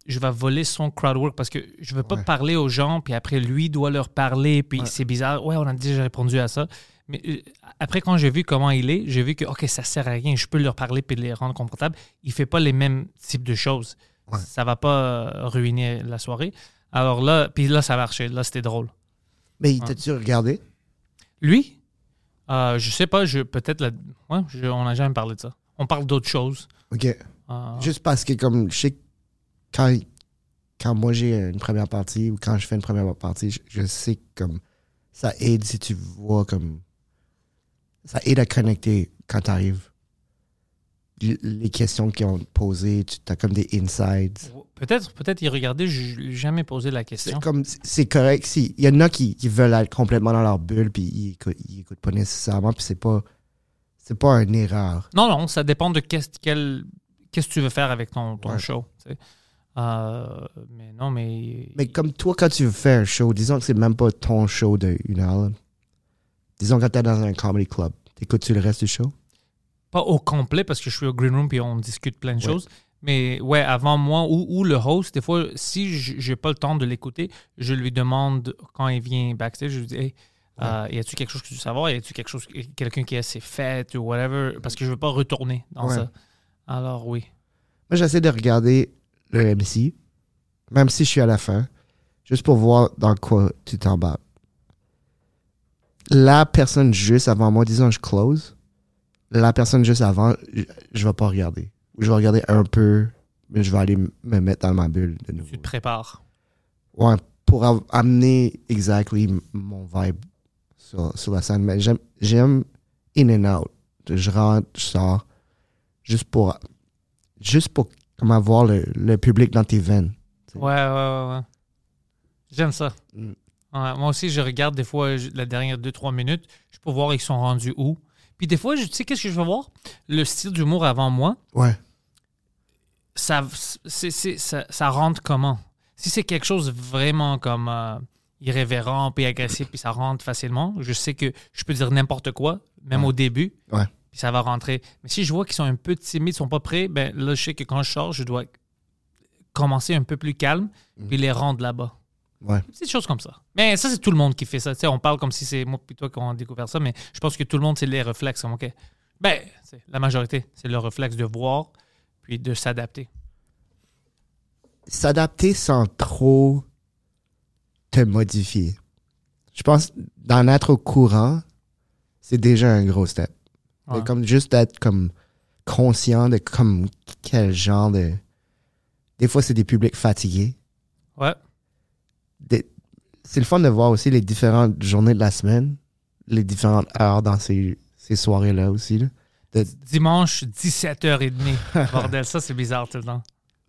[0.05, 2.23] je vais voler son crowd work parce que je veux pas Ouais.
[2.23, 4.85] parler aux gens, puis après, lui doit leur parler, puis Ouais.
[4.85, 5.45] c'est bizarre.
[5.45, 6.67] Ouais, on a déjà répondu à ça.
[7.07, 7.37] Mais euh,
[7.79, 10.35] après, quand j'ai vu comment il est, j'ai vu que, OK, ça sert à rien.
[10.35, 11.95] Je peux leur parler puis les rendre confortables.
[12.23, 13.97] Il fait pas les mêmes types de choses.
[14.31, 14.39] Ouais.
[14.39, 16.53] Ça va pas ruiner la soirée.
[16.93, 18.29] Alors là, puis là, ça marchait.
[18.29, 18.87] Là, c'était drôle.
[19.59, 20.61] Mais t'as-tu regardé?
[21.41, 21.79] Lui,
[22.49, 23.91] euh, je sais pas, je peut-être, la...
[24.29, 25.53] ouais, je- on n'a jamais parlé de ça.
[25.77, 26.67] On parle d'autres choses.
[26.91, 27.05] OK.
[27.05, 28.99] Euh, Juste parce que, comme, je sais que
[29.73, 29.95] quand,
[30.79, 33.85] quand moi j'ai une première partie ou quand je fais une première partie, je, je
[33.85, 34.59] sais que comme
[35.11, 36.79] ça aide si tu vois comme
[38.05, 39.89] ça aide à connecter quand tu arrives.
[41.41, 44.37] Les questions qu'ils ont posées, tu as comme des insides.
[44.75, 47.39] Peut-être, peut-être y regarder, je n'ai jamais posé la question.
[47.83, 50.91] C'est correct si il y en a qui, qui veulent être complètement dans leur bulle
[50.91, 53.23] puis ils écoutent, ils écoutent pas nécessairement puis c'est pas
[53.97, 55.09] c'est pas une erreur.
[55.15, 56.83] Non, non, ça dépend de qu'est-ce quel-
[57.31, 58.59] qu'est-ce que tu veux faire avec ton, ton Ouais.
[58.59, 58.83] show.
[59.03, 59.17] tu sais.
[59.77, 60.27] Euh,
[60.69, 61.69] mais non, mais.
[61.77, 64.77] Mais comme toi quand tu fais un show, disons que c'est même pas ton show
[64.77, 65.43] de une heure.
[65.43, 65.49] là.
[66.59, 69.11] Disons quand t'es dans un comedy club, t'écoutes-tu le reste du show?
[69.93, 72.39] Pas au complet parce que je suis au green room puis on discute plein de
[72.45, 72.51] Ouais.
[72.51, 72.67] choses.
[73.01, 76.55] Mais ouais, avant moi ou, ou le host, des fois, si j- j'ai pas le
[76.55, 80.13] temps de l'écouter, je lui demande quand il vient backstage, je lui dis Hey,
[80.61, 81.89] euh, y a-tu quelque chose que tu veux savoir?
[81.91, 84.57] Y a-tu quelque chose, quelqu'un qui a ses fêtes ou whatever?
[84.61, 85.95] Parce que je veux pas retourner dans Ouais.
[85.95, 86.11] ça.
[86.67, 87.25] Alors oui.
[87.89, 88.93] Moi, j'essaie de regarder
[89.31, 89.93] le MC,
[90.71, 91.67] même si je suis à la fin,
[92.23, 94.21] juste pour voir dans quoi tu t'embarques.
[96.09, 98.55] La personne juste avant moi, disons, je close.
[99.33, 101.71] La personne juste avant, je, je vais pas regarder.
[101.99, 103.07] Je vais regarder un peu,
[103.49, 105.49] mais je vais aller me mettre dans ma bulle de nouveau.
[105.49, 106.23] Tu te prépares.
[106.95, 107.15] Ouais,
[107.45, 110.23] pour amener exactly mon vibe
[110.77, 111.63] sur, sur la scène.
[111.63, 112.63] Mais j'aime, j'aime
[113.17, 113.71] in and out.
[114.09, 115.25] Je rentre, je sors,
[116.03, 116.57] juste pour,
[117.39, 120.13] juste pour comme avoir le, le public dans tes veines.
[120.55, 121.35] Ouais, ouais, ouais.
[121.35, 121.41] ouais.
[122.51, 122.93] J'aime ça.
[123.13, 123.31] Mm.
[123.73, 127.19] Ouais, moi aussi, je regarde des fois la dernière 2-3 minutes, je peux voir ils
[127.19, 127.97] sont rendus où.
[128.43, 129.69] Puis des fois, je- tu sais, qu'est-ce que je veux voir?
[130.09, 131.77] Le style d'humour avant moi, Ouais,
[133.15, 135.59] ça, ça, ça rentre comment?
[135.95, 137.97] Si c'est quelque chose vraiment comme euh,
[138.41, 142.59] irrévérent puis agressif puis ça rentre facilement, je sais que je peux dire n'importe quoi,
[142.83, 143.07] même Ouais.
[143.07, 143.85] au début, Ouais.
[144.11, 144.81] puis ça va rentrer.
[145.03, 147.41] Mais si je vois qu'ils sont un peu timides, sont pas prêts, ben là, je
[147.45, 148.43] sais que quand je sors, je dois
[149.53, 150.67] commencer un peu plus calme
[151.07, 151.95] puis les rendre là-bas.
[152.43, 152.61] Ouais.
[152.61, 153.41] Des petites choses comme ça.
[153.55, 154.73] Mais ça, c'est tout le monde qui fait ça.
[154.73, 156.93] Tu sais, on parle comme si c'est moi et toi qui avons découvert ça, mais
[157.13, 158.41] je pense que tout le monde, c'est les réflexes.
[158.41, 158.71] Comme, OK.
[159.19, 159.41] Ben,
[159.87, 161.71] la majorité, c'est le réflexe de voir
[162.21, 163.09] puis de s'adapter.
[164.87, 166.63] S'adapter sans trop
[167.91, 168.75] te modifier.
[169.53, 171.41] Je pense d'en être au courant,
[172.21, 173.31] c'est déjà un gros step.
[173.87, 174.01] Mais.
[174.05, 175.11] Comme juste d'être comme
[175.65, 176.87] conscient de comme
[177.21, 178.13] quel genre de.
[179.19, 180.55] Des fois, c'est des publics fatigués.
[181.17, 181.33] Ouais.
[182.49, 182.65] Des-
[183.23, 185.75] C'est le fun de voir aussi les différentes journées de la semaine,
[186.27, 188.97] les différentes heures dans ces, ces soirées-là aussi.
[188.99, 189.07] là.
[189.53, 191.31] De- Dimanche, 17h30.
[191.91, 193.21] Bordel, ça, c'est bizarre tout le temps.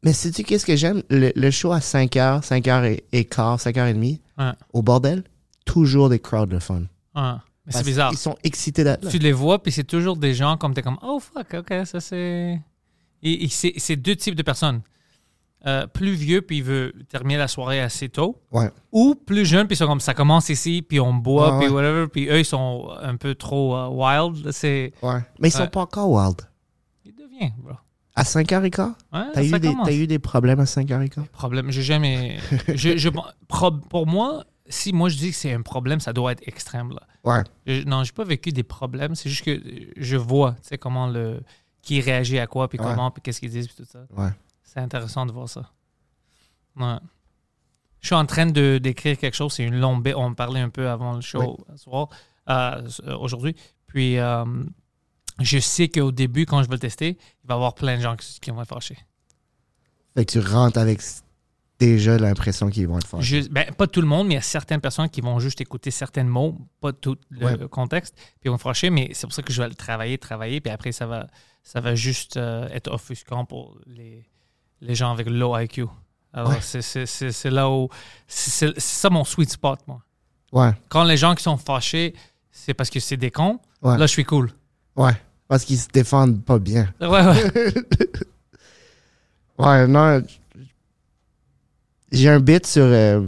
[0.03, 1.03] Mais sais-tu qu'est-ce que j'aime?
[1.09, 4.51] Le, le show à 5h, 5h et quart, 5h30, Ouais.
[4.73, 5.23] au bordel,
[5.65, 6.83] toujours des crowds de fun.
[7.15, 7.33] Ouais.
[7.67, 8.11] Mais c'est bizarre.
[8.13, 9.11] Ils sont excités d'être là.
[9.11, 12.01] Tu les vois, puis c'est toujours des gens comme t'es comme Oh fuck, ok, ça
[12.01, 12.61] c'est.
[13.23, 14.83] Et, c'est deux types de personnes.
[15.67, 18.39] Euh, plus vieux, puis il veut terminer la soirée assez tôt.
[18.53, 18.71] Ouais.
[18.93, 22.07] Ou plus jeune, puis ils sont comme ça commence ici, puis on boit, puis whatever,
[22.07, 24.51] puis eux ils sont un peu trop euh, wild.
[24.53, 24.93] C'est.
[25.03, 25.21] Ouais.
[25.39, 26.43] Mais ils sont pas encore wild.
[27.07, 27.73] Il devient, bro.
[28.15, 28.93] À 5h15?
[29.13, 29.87] Ouais, T'as eu, des- commence.
[29.89, 31.27] t'as eu des problèmes à 5h15?
[31.33, 32.37] Problème, j'ai jamais.
[32.75, 33.09] je, je-
[33.89, 36.91] pour moi, si moi je dis que c'est un problème, ça doit être extrême.
[36.91, 37.01] Là.
[37.25, 37.43] Ouais.
[37.67, 39.15] Je- non, j'ai pas vécu des problèmes.
[39.15, 39.59] C'est juste que
[39.97, 41.41] je vois, tu sais, comment le.
[41.83, 42.85] Qui réagit à quoi, puis Ouais.
[42.87, 44.01] comment, puis qu'est-ce qu'ils disent, puis tout ça.
[44.17, 44.31] Ouais.
[44.75, 45.71] C'est intéressant de voir ça.
[46.77, 46.97] Ouais.
[48.01, 49.53] Je suis en train de d'écrire quelque chose.
[49.55, 50.15] C'est une longue baie.
[50.15, 52.09] On parlait un peu avant le show ce soir,
[52.51, 53.55] euh, euh, aujourd'hui.
[53.87, 54.45] Puis, euh,
[55.41, 58.03] je sais qu'au début, quand je vais le tester, il va y avoir plein de
[58.03, 58.99] gens qui, qui vont être fâchés.
[60.17, 61.01] Fait que tu rentres avec
[61.79, 63.21] déjà l'impression qu'ils vont être.
[63.21, 65.61] Juste- ben, pas tout le monde, mais il y a certaines personnes qui vont juste
[65.61, 67.69] écouter certains mots, pas tout le Ouais.
[67.69, 70.61] contexte, puis ils vont fâcher, mais c'est pour ça que je vais le travailler, travailler,
[70.61, 71.27] puis après, ça va,
[71.63, 74.25] ça va juste euh, être offusquant pour les,
[74.85, 75.87] les gens avec low IQ.
[76.33, 76.59] Alors, Ouais.
[76.61, 77.89] c'est- là où.
[78.27, 80.01] C'est ça mon sweet spot, moi.
[80.53, 80.73] Ouais.
[80.89, 82.15] Quand les gens qui sont fâchés,
[82.53, 83.97] c'est parce que c'est des cons, Ouais.
[83.99, 84.51] là, je suis cool.
[84.97, 85.13] Ouais.
[85.49, 86.89] Parce qu'ils se défendent pas bien.
[87.01, 87.75] Ouais, ouais.
[89.59, 90.21] Ouais, non.
[92.11, 93.25] J'ai un bit sur, euh,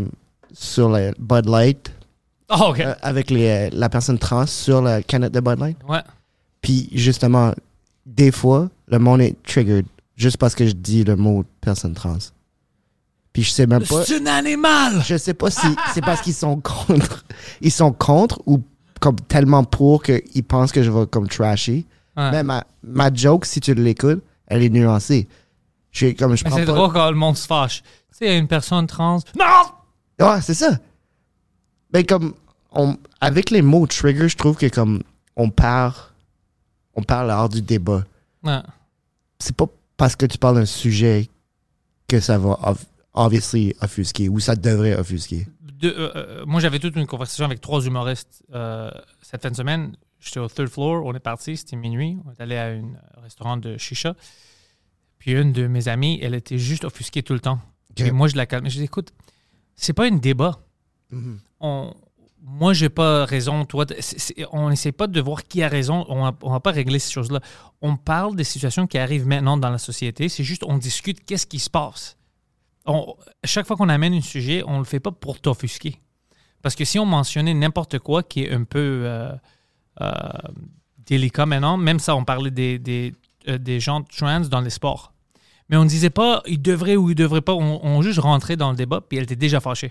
[0.53, 1.92] sur le Bud Light
[2.51, 2.81] Oh, OK.
[2.81, 5.77] euh, avec les, euh, la personne trans sur la canette de Bud Light.
[5.88, 6.03] ouais.
[6.61, 7.53] Puis justement,
[8.05, 12.18] des fois, le monde est triggered juste parce que je dis le mot personne trans.
[13.33, 14.05] Puis je sais même pas.
[14.05, 15.02] C'est un animal!
[15.05, 17.24] Je sais pas si c'est parce qu'ils sont contre.
[17.61, 18.62] Ils sont contre ou
[19.00, 21.29] comme tellement pour qu'ils pensent que je vais comme.
[21.38, 21.85] Ouais.
[22.16, 25.29] Mais ma, ma joke, si tu l'écoutes, elle est nuancée.
[25.90, 27.83] Je suis comme je c'est drôle quand le monde se fâche.
[28.11, 29.20] Tu sais, une personne trans.
[29.38, 30.26] Non!
[30.26, 30.79] Ouais, c'est ça.
[31.92, 32.33] Mais comme
[32.72, 35.02] on, avec les mots trigger, je trouve que comme
[35.37, 36.14] on part
[36.96, 38.02] on parle hors du débat.
[38.42, 38.61] Ouais.
[39.38, 39.66] C'est pas
[39.97, 41.29] parce que tu parles d'un sujet
[42.09, 42.59] que ça va
[43.15, 45.47] obviously offusqué, ou ça devrait offusquer.
[45.63, 48.91] de- euh, euh, moi, j'avais toute une conversation avec trois humoristes euh,
[49.23, 49.97] cette fin de semaine.
[50.21, 52.17] J'étais au third floor, on est parti, c'était minuit.
[52.27, 52.83] On est allé à un
[53.23, 54.15] restaurant de chicha.
[55.19, 57.61] Puis une de mes amies, elle était juste offusquée tout le temps.
[57.91, 58.01] Ok.
[58.07, 58.69] Et moi, je la calme.
[58.69, 59.13] Je dis, écoute,
[59.77, 60.59] c'est pas un débat.
[61.11, 61.39] Mhm.
[61.61, 61.95] On,
[62.49, 63.65] moi, j'ai pas raison.
[63.65, 63.87] Toi,
[64.53, 66.07] on n'essaie pas de voir qui a raison.
[66.09, 67.41] On on va pas régler ces choses-là.
[67.83, 70.29] On parle des situations qui arrivent maintenant dans la société.
[70.29, 72.17] C'est juste, on discute qu'est-ce qui se passe.
[73.45, 76.01] Chaque fois qu'on amène un sujet, on le fait pas pour t'offusquer.
[76.63, 79.33] Parce que si on mentionnait n'importe quoi qui est un peu euh,
[80.01, 80.13] euh,
[81.05, 83.13] délicat maintenant, même ça, on parlait des, des,
[83.49, 85.13] euh, gens trans dans les sports.
[85.69, 87.55] Mais on ne disait pas ils devraient ou ils devraient pas.
[87.55, 89.91] On, on juste rentrait dans le débat, puis elle était déjà fâchée.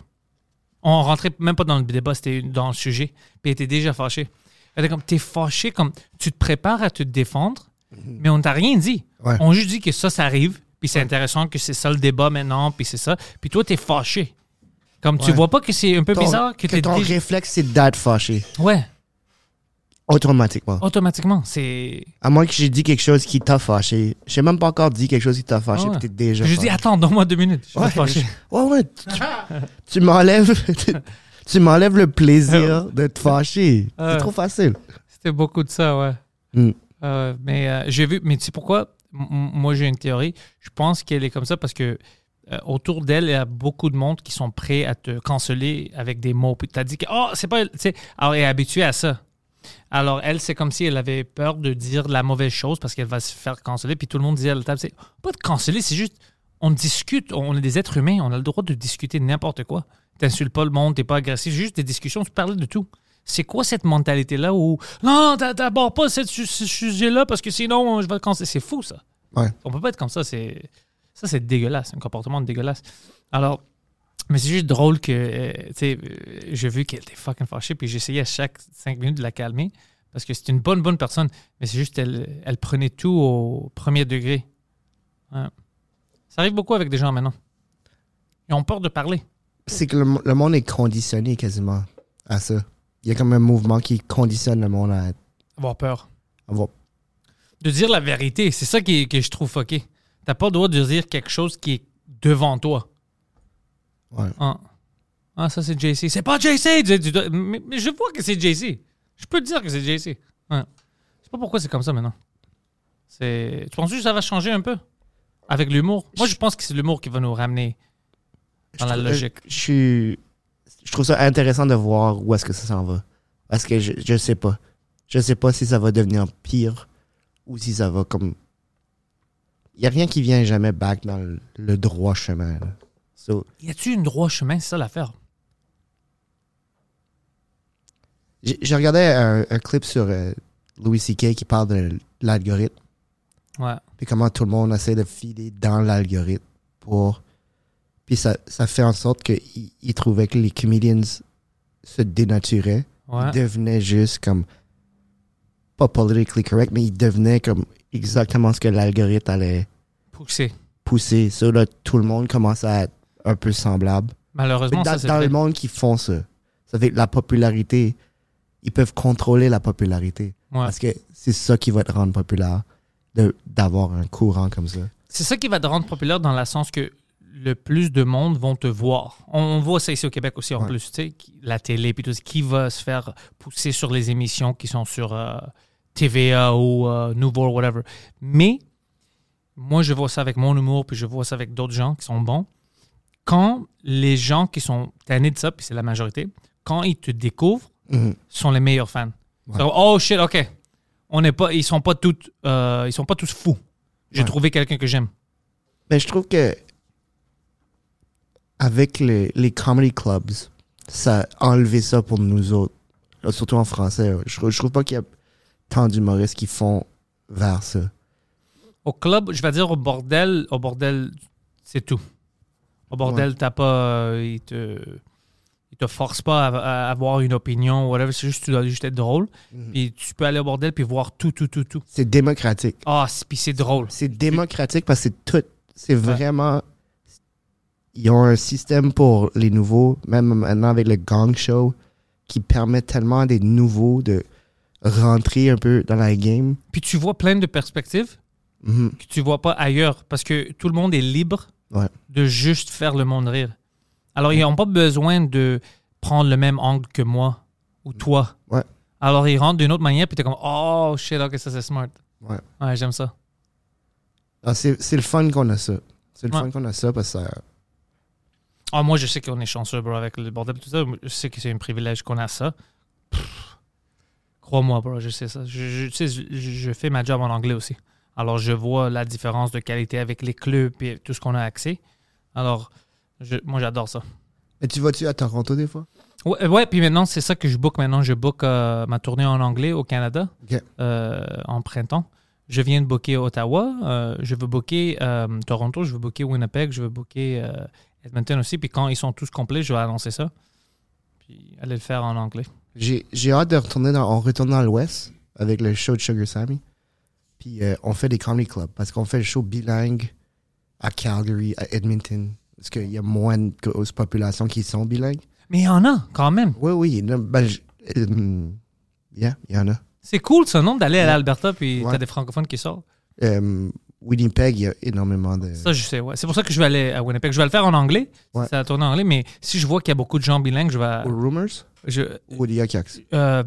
[0.87, 3.07] On rentrait même pas dans le débat, c'était dans le sujet,
[3.41, 4.29] puis elle était déjà fâchée.
[4.75, 7.63] Elle était comme, t'es fâché, comme, tu te prépares à te défendre,
[8.05, 9.03] mais on t'a rien dit.
[9.23, 9.35] Ouais.
[9.39, 12.29] On juste dit que ça, ça arrive, puis c'est intéressant que c'est ça le débat
[12.29, 13.17] maintenant, puis c'est ça.
[13.41, 14.33] Puis toi, t'es fâché.
[15.01, 17.73] Comme, tu vois pas que c'est un peu Ton- bizarre que, que ton réflexe, c'est
[17.73, 18.85] d'être fâché, Ouais,
[20.07, 20.77] automatiquement.
[20.81, 22.05] automatiquement, c'est...
[22.21, 24.15] À moins que j'ai dit quelque chose qui t'a fâché.
[24.27, 25.99] J'ai même pas encore dit quelque chose qui t'a fâché, Ah ouais.
[25.99, 26.61] t'es déjà Je fâché.
[26.67, 27.65] dis, attends, donne-moi deux minutes.
[27.73, 28.25] Je Ouais, fâché.
[28.51, 28.83] Ouais, ouais.
[28.83, 29.19] Tu,
[29.91, 30.53] tu m'enlèves.
[31.47, 33.85] Tu, m'enlèves le plaisir de te fâcher.
[33.99, 34.73] C'est trop facile.
[35.07, 36.11] C'était beaucoup de ça, ouais.
[36.55, 36.71] Mm.
[37.03, 38.95] Euh, mais euh, j'ai vu, mais tu sais pourquoi?
[39.13, 40.33] M- moi, j'ai une théorie.
[40.59, 41.99] Je pense qu'elle est comme ça parce que
[42.51, 45.91] euh, autour d'elle, il y a beaucoup de monde qui sont prêts à te canceller
[45.95, 46.55] avec des mots.
[46.55, 47.63] Puis tu as dit que, oh, c'est pas.
[47.65, 49.21] tu sais, Alors, elle est habituée à ça.
[49.91, 53.07] Alors, elle, c'est comme si elle avait peur de dire la mauvaise chose parce qu'elle
[53.07, 53.95] va se faire canceller.
[53.95, 56.13] Puis tout le monde disait à la table, c'est pas de canceller, c'est juste,
[56.61, 59.85] on discute, on est des êtres humains, on a le droit de discuter n'importe quoi.
[60.19, 62.87] T'insultes pas le monde, t'es pas agressif, c'est juste des discussions, tu parles de tout.
[63.25, 68.07] C'est quoi cette mentalité-là où, non, t'a- t'abordes pas ce sujet-là parce que sinon, je
[68.07, 68.45] vais te canceller.
[68.45, 69.03] C'est fou, ça.
[69.35, 69.47] Ouais.
[69.63, 70.69] On peut pas être comme ça, c'est
[71.13, 72.81] ça c'est dégueulasse, un comportement dégueulasse.
[73.31, 73.61] Alors,
[74.29, 75.99] mais c'est juste drôle que, euh, tu sais,
[76.51, 79.71] j'ai vu qu'elle était fucking fâchée, puis j'essayais à chaque cinq minutes de la calmer,
[80.11, 81.27] parce que c'est une bonne, bonne personne,
[81.59, 84.45] mais c'est juste, elle, elle prenait tout au premier degré.
[85.31, 87.33] Ça arrive beaucoup avec des gens maintenant.
[88.49, 89.21] Ils ont peur de parler.
[89.67, 91.83] C'est que le, mo- le monde est conditionné quasiment
[92.25, 92.63] à ça.
[93.03, 95.11] Il y a comme un mouvement qui conditionne le monde à
[95.57, 96.09] Avoir peur.
[96.47, 96.69] avoir.
[97.61, 99.83] De dire la vérité, c'est ça qui, que je trouve fucké.
[100.25, 101.83] T'as pas le droit de dire quelque chose qui est
[102.21, 102.87] devant toi.
[104.15, 104.29] Ouais.
[104.39, 104.57] Ah,
[105.37, 106.09] Ah, ça c'est JC.
[106.09, 106.83] C'est pas JC!
[107.31, 108.79] Mais, mais je vois que c'est JC.
[109.17, 110.17] Je peux te dire que c'est JC.
[110.49, 110.63] Ouais.
[111.19, 112.13] Je sais pas pourquoi c'est comme ça maintenant.
[113.07, 113.67] C'est...
[113.71, 114.77] Tu penses que ça va changer un peu?
[115.47, 116.09] Avec l'humour?
[116.17, 117.77] Moi, je pense que c'est l'humour qui va nous ramener
[118.79, 119.35] dans Je la trouve- logique.
[119.47, 120.19] Je suis.
[120.83, 123.03] Je trouve ça intéressant de voir où est-ce que ça s'en va.
[123.47, 124.59] Parce que je, je sais pas.
[125.07, 126.87] Je sais pas si ça va devenir pire
[127.45, 128.33] ou si ça va comme.
[129.75, 132.53] Il y a rien qui vient jamais back dans le, le droit chemin.
[132.59, 132.67] là.
[133.25, 134.59] So, Y a-tu une droit chemin?
[134.59, 135.13] C'est ça l'affaire.
[138.43, 140.31] j'ai regardé un, un clip sur euh,
[140.77, 141.33] Louis C.K.
[141.33, 142.75] qui parle de l'algorithme.
[143.57, 143.73] Ouais.
[143.97, 146.43] Puis comment tout le monde essaie de filer dans l'algorithme
[146.79, 147.23] pour.
[148.05, 149.41] Puis ça, ça fait en sorte qu'il
[149.81, 151.01] il trouvait que les comedians
[151.83, 152.85] se dénaturaient.
[153.07, 153.23] Ouais.
[153.33, 154.45] Ils devenaient juste comme.
[155.77, 159.67] Pas politically correct, mais ils devenaient comme exactement ce que l'algorithme allait
[160.11, 160.53] Poussé.
[160.83, 161.29] pousser.
[161.31, 162.93] Ça, là, tout le monde commence à être
[163.25, 164.13] un peu semblable.
[164.33, 166.21] Malheureusement, dans ça dans le monde qui font ça,
[166.65, 167.95] ça fait que la popularité,
[168.63, 170.33] ils peuvent contrôler la popularité.
[170.51, 170.59] Ouais.
[170.59, 172.63] Parce que c'est ça qui va te rendre populaire,
[173.45, 174.79] d'avoir un courant comme ça.
[175.07, 176.91] C'est ça qui va te rendre populaire dans le sens que
[177.33, 179.17] le plus de monde vont te voir.
[179.27, 180.67] On, on voit ça ici au Québec aussi en Ouais.
[180.67, 184.09] plus, tu sais, la télé puis tout ça, qui va se faire pousser sur les
[184.09, 185.37] émissions qui sont sur euh,
[185.93, 187.81] TVA ou euh, Nouveau whatever.
[188.21, 188.59] Mais
[189.55, 192.05] moi je vois ça avec mon humour puis je vois ça avec d'autres gens qui
[192.05, 192.45] sont bons.
[193.25, 196.27] Quand les gens qui sont tannés de ça, puis c'est la majorité,
[196.63, 198.15] quand ils te découvrent, Mhm.
[198.29, 199.11] sont les meilleurs fans.
[199.47, 199.57] Ouais.
[199.61, 200.49] Oh shit, ok.
[201.09, 203.57] On n'est pas, ils sont pas toutes, euh, ils sont pas tous fous.
[204.11, 204.25] J'ai Ouais.
[204.25, 205.07] trouvé quelqu'un que j'aime.
[205.91, 206.55] Mais je trouve que
[208.59, 210.31] avec les, les comedy clubs,
[210.87, 212.73] ça a enlevé ça pour nous autres.
[213.23, 214.15] Là, Surtout en français.
[214.25, 215.03] Je, je trouve pas qu'il y a
[215.69, 216.85] tant d'humoristes qui font
[217.29, 217.81] vers ça.
[218.83, 221.11] Au club, je vais dire au bordel, au bordel,
[221.63, 221.99] c'est tout.
[222.91, 223.63] Au bordel, t'as pas,
[224.11, 224.79] euh, ils te,
[225.71, 228.11] ils te forcent pas à, à avoir une opinion, whatever.
[228.11, 229.27] C'est juste, tu dois juste être drôle.
[229.73, 231.81] Puis tu peux aller au bordel puis voir tout, tout, tout, tout.
[231.87, 232.77] C'est démocratique.
[232.85, 233.87] Ah, c'est- puis c'est drôle.
[233.89, 235.43] C'est démocratique parce que c'est tout.
[235.75, 236.61] C'est vraiment.
[237.95, 241.73] Ils ont un système pour les nouveaux, même maintenant avec le Gang Show,
[242.27, 244.23] qui permet tellement à des nouveaux de
[244.81, 246.55] rentrer un peu dans la game.
[246.71, 248.17] Puis tu vois plein de perspectives
[248.63, 248.91] Mhm.
[248.99, 251.87] que tu vois pas ailleurs parce que tout le monde est libre Ouais.
[252.09, 253.51] de juste faire le monde rire.
[254.13, 255.59] Alors, ils n'ont pas besoin de
[255.99, 257.43] prendre le même angle que moi
[257.83, 258.35] ou toi.
[258.49, 258.63] Ouais.
[259.01, 261.87] Alors, ils rentrent d'une autre manière, puis t'es comme, oh shit, ok, ça c'est smart.
[262.21, 262.37] Ouais.
[262.61, 263.13] Ouais, j'aime ça.
[264.43, 265.73] Ah, c'est le fun qu'on a ça.
[266.13, 266.41] C'est le Ouais.
[266.43, 267.29] fun qu'on a ça parce que ça.
[268.71, 270.83] Ah, moi, je sais qu'on est chanceux, bro, avec le bordel, tout ça.
[271.03, 272.53] Je sais que c'est un privilège qu'on a ça.
[274.41, 275.43] Crois-moi, bro, je sais ça.
[275.45, 277.75] Je, je fais ma job en anglais aussi.
[278.15, 281.41] Alors, je vois la différence de qualité avec les clubs et tout ce qu'on a
[281.41, 281.79] accès.
[282.33, 282.69] Alors,
[283.19, 284.01] je- moi, j'adore ça.
[284.61, 285.85] Mais tu vas-tu à Toronto des fois?
[286.25, 288.01] Ouais, ouais, puis maintenant, c'est ça que je book maintenant.
[288.01, 290.29] Je book euh, ma tournée en anglais au Canada
[290.79, 292.05] euh, en printemps.
[292.47, 293.75] Je viens de booker Ottawa.
[293.83, 295.83] euh, je veux booker euh, Toronto.
[295.83, 296.71] Je veux booker Winnipeg.
[296.71, 297.51] Je veux booker euh,
[298.03, 298.57] Edmonton aussi.
[298.57, 300.29] Puis quand ils sont tous complets, je vais annoncer ça.
[301.19, 302.45] Puis aller le faire en anglais.
[302.75, 304.09] J'ai j'ai hâte de retourner dans.
[304.11, 306.59] On retourne dans l'Ouest avec le show de Sugar Sammy.
[307.45, 310.11] Puis euh, on fait des comedy clubs parce qu'on fait le show bilingue
[310.79, 312.31] à Calgary, à Edmonton.
[312.57, 315.21] Parce qu'il y a moins de grosses populations qui sont bilingues.
[315.51, 316.53] Mais il y en a quand même.
[316.59, 317.01] Oui, oui.
[317.03, 317.59] non, ben, je-
[317.97, 318.47] euh,
[319.15, 319.75] yeah, il y en a.
[320.01, 321.91] C'est cool, ça, non, d'aller à l'Alberta puis Ouais.
[321.91, 322.83] t'as des francophones qui sortent.
[323.21, 323.69] Euh,
[324.01, 325.53] Winnipeg, il y a énormément de.
[325.53, 326.15] Ça, je sais, ouais.
[326.15, 327.31] C'est pour ça que je vais aller à Winnipeg.
[327.31, 328.09] Je vais le faire en anglais.
[328.33, 328.45] Ouais.
[328.49, 329.03] C'est la tournée en anglais.
[329.03, 331.03] Mais si je vois qu'il y a beaucoup de gens bilingues, je vais.
[331.05, 331.67] Aux Rumors?
[331.85, 332.01] Je,
[332.35, 332.75] ou Yaks?
[333.13, 333.43] Euh,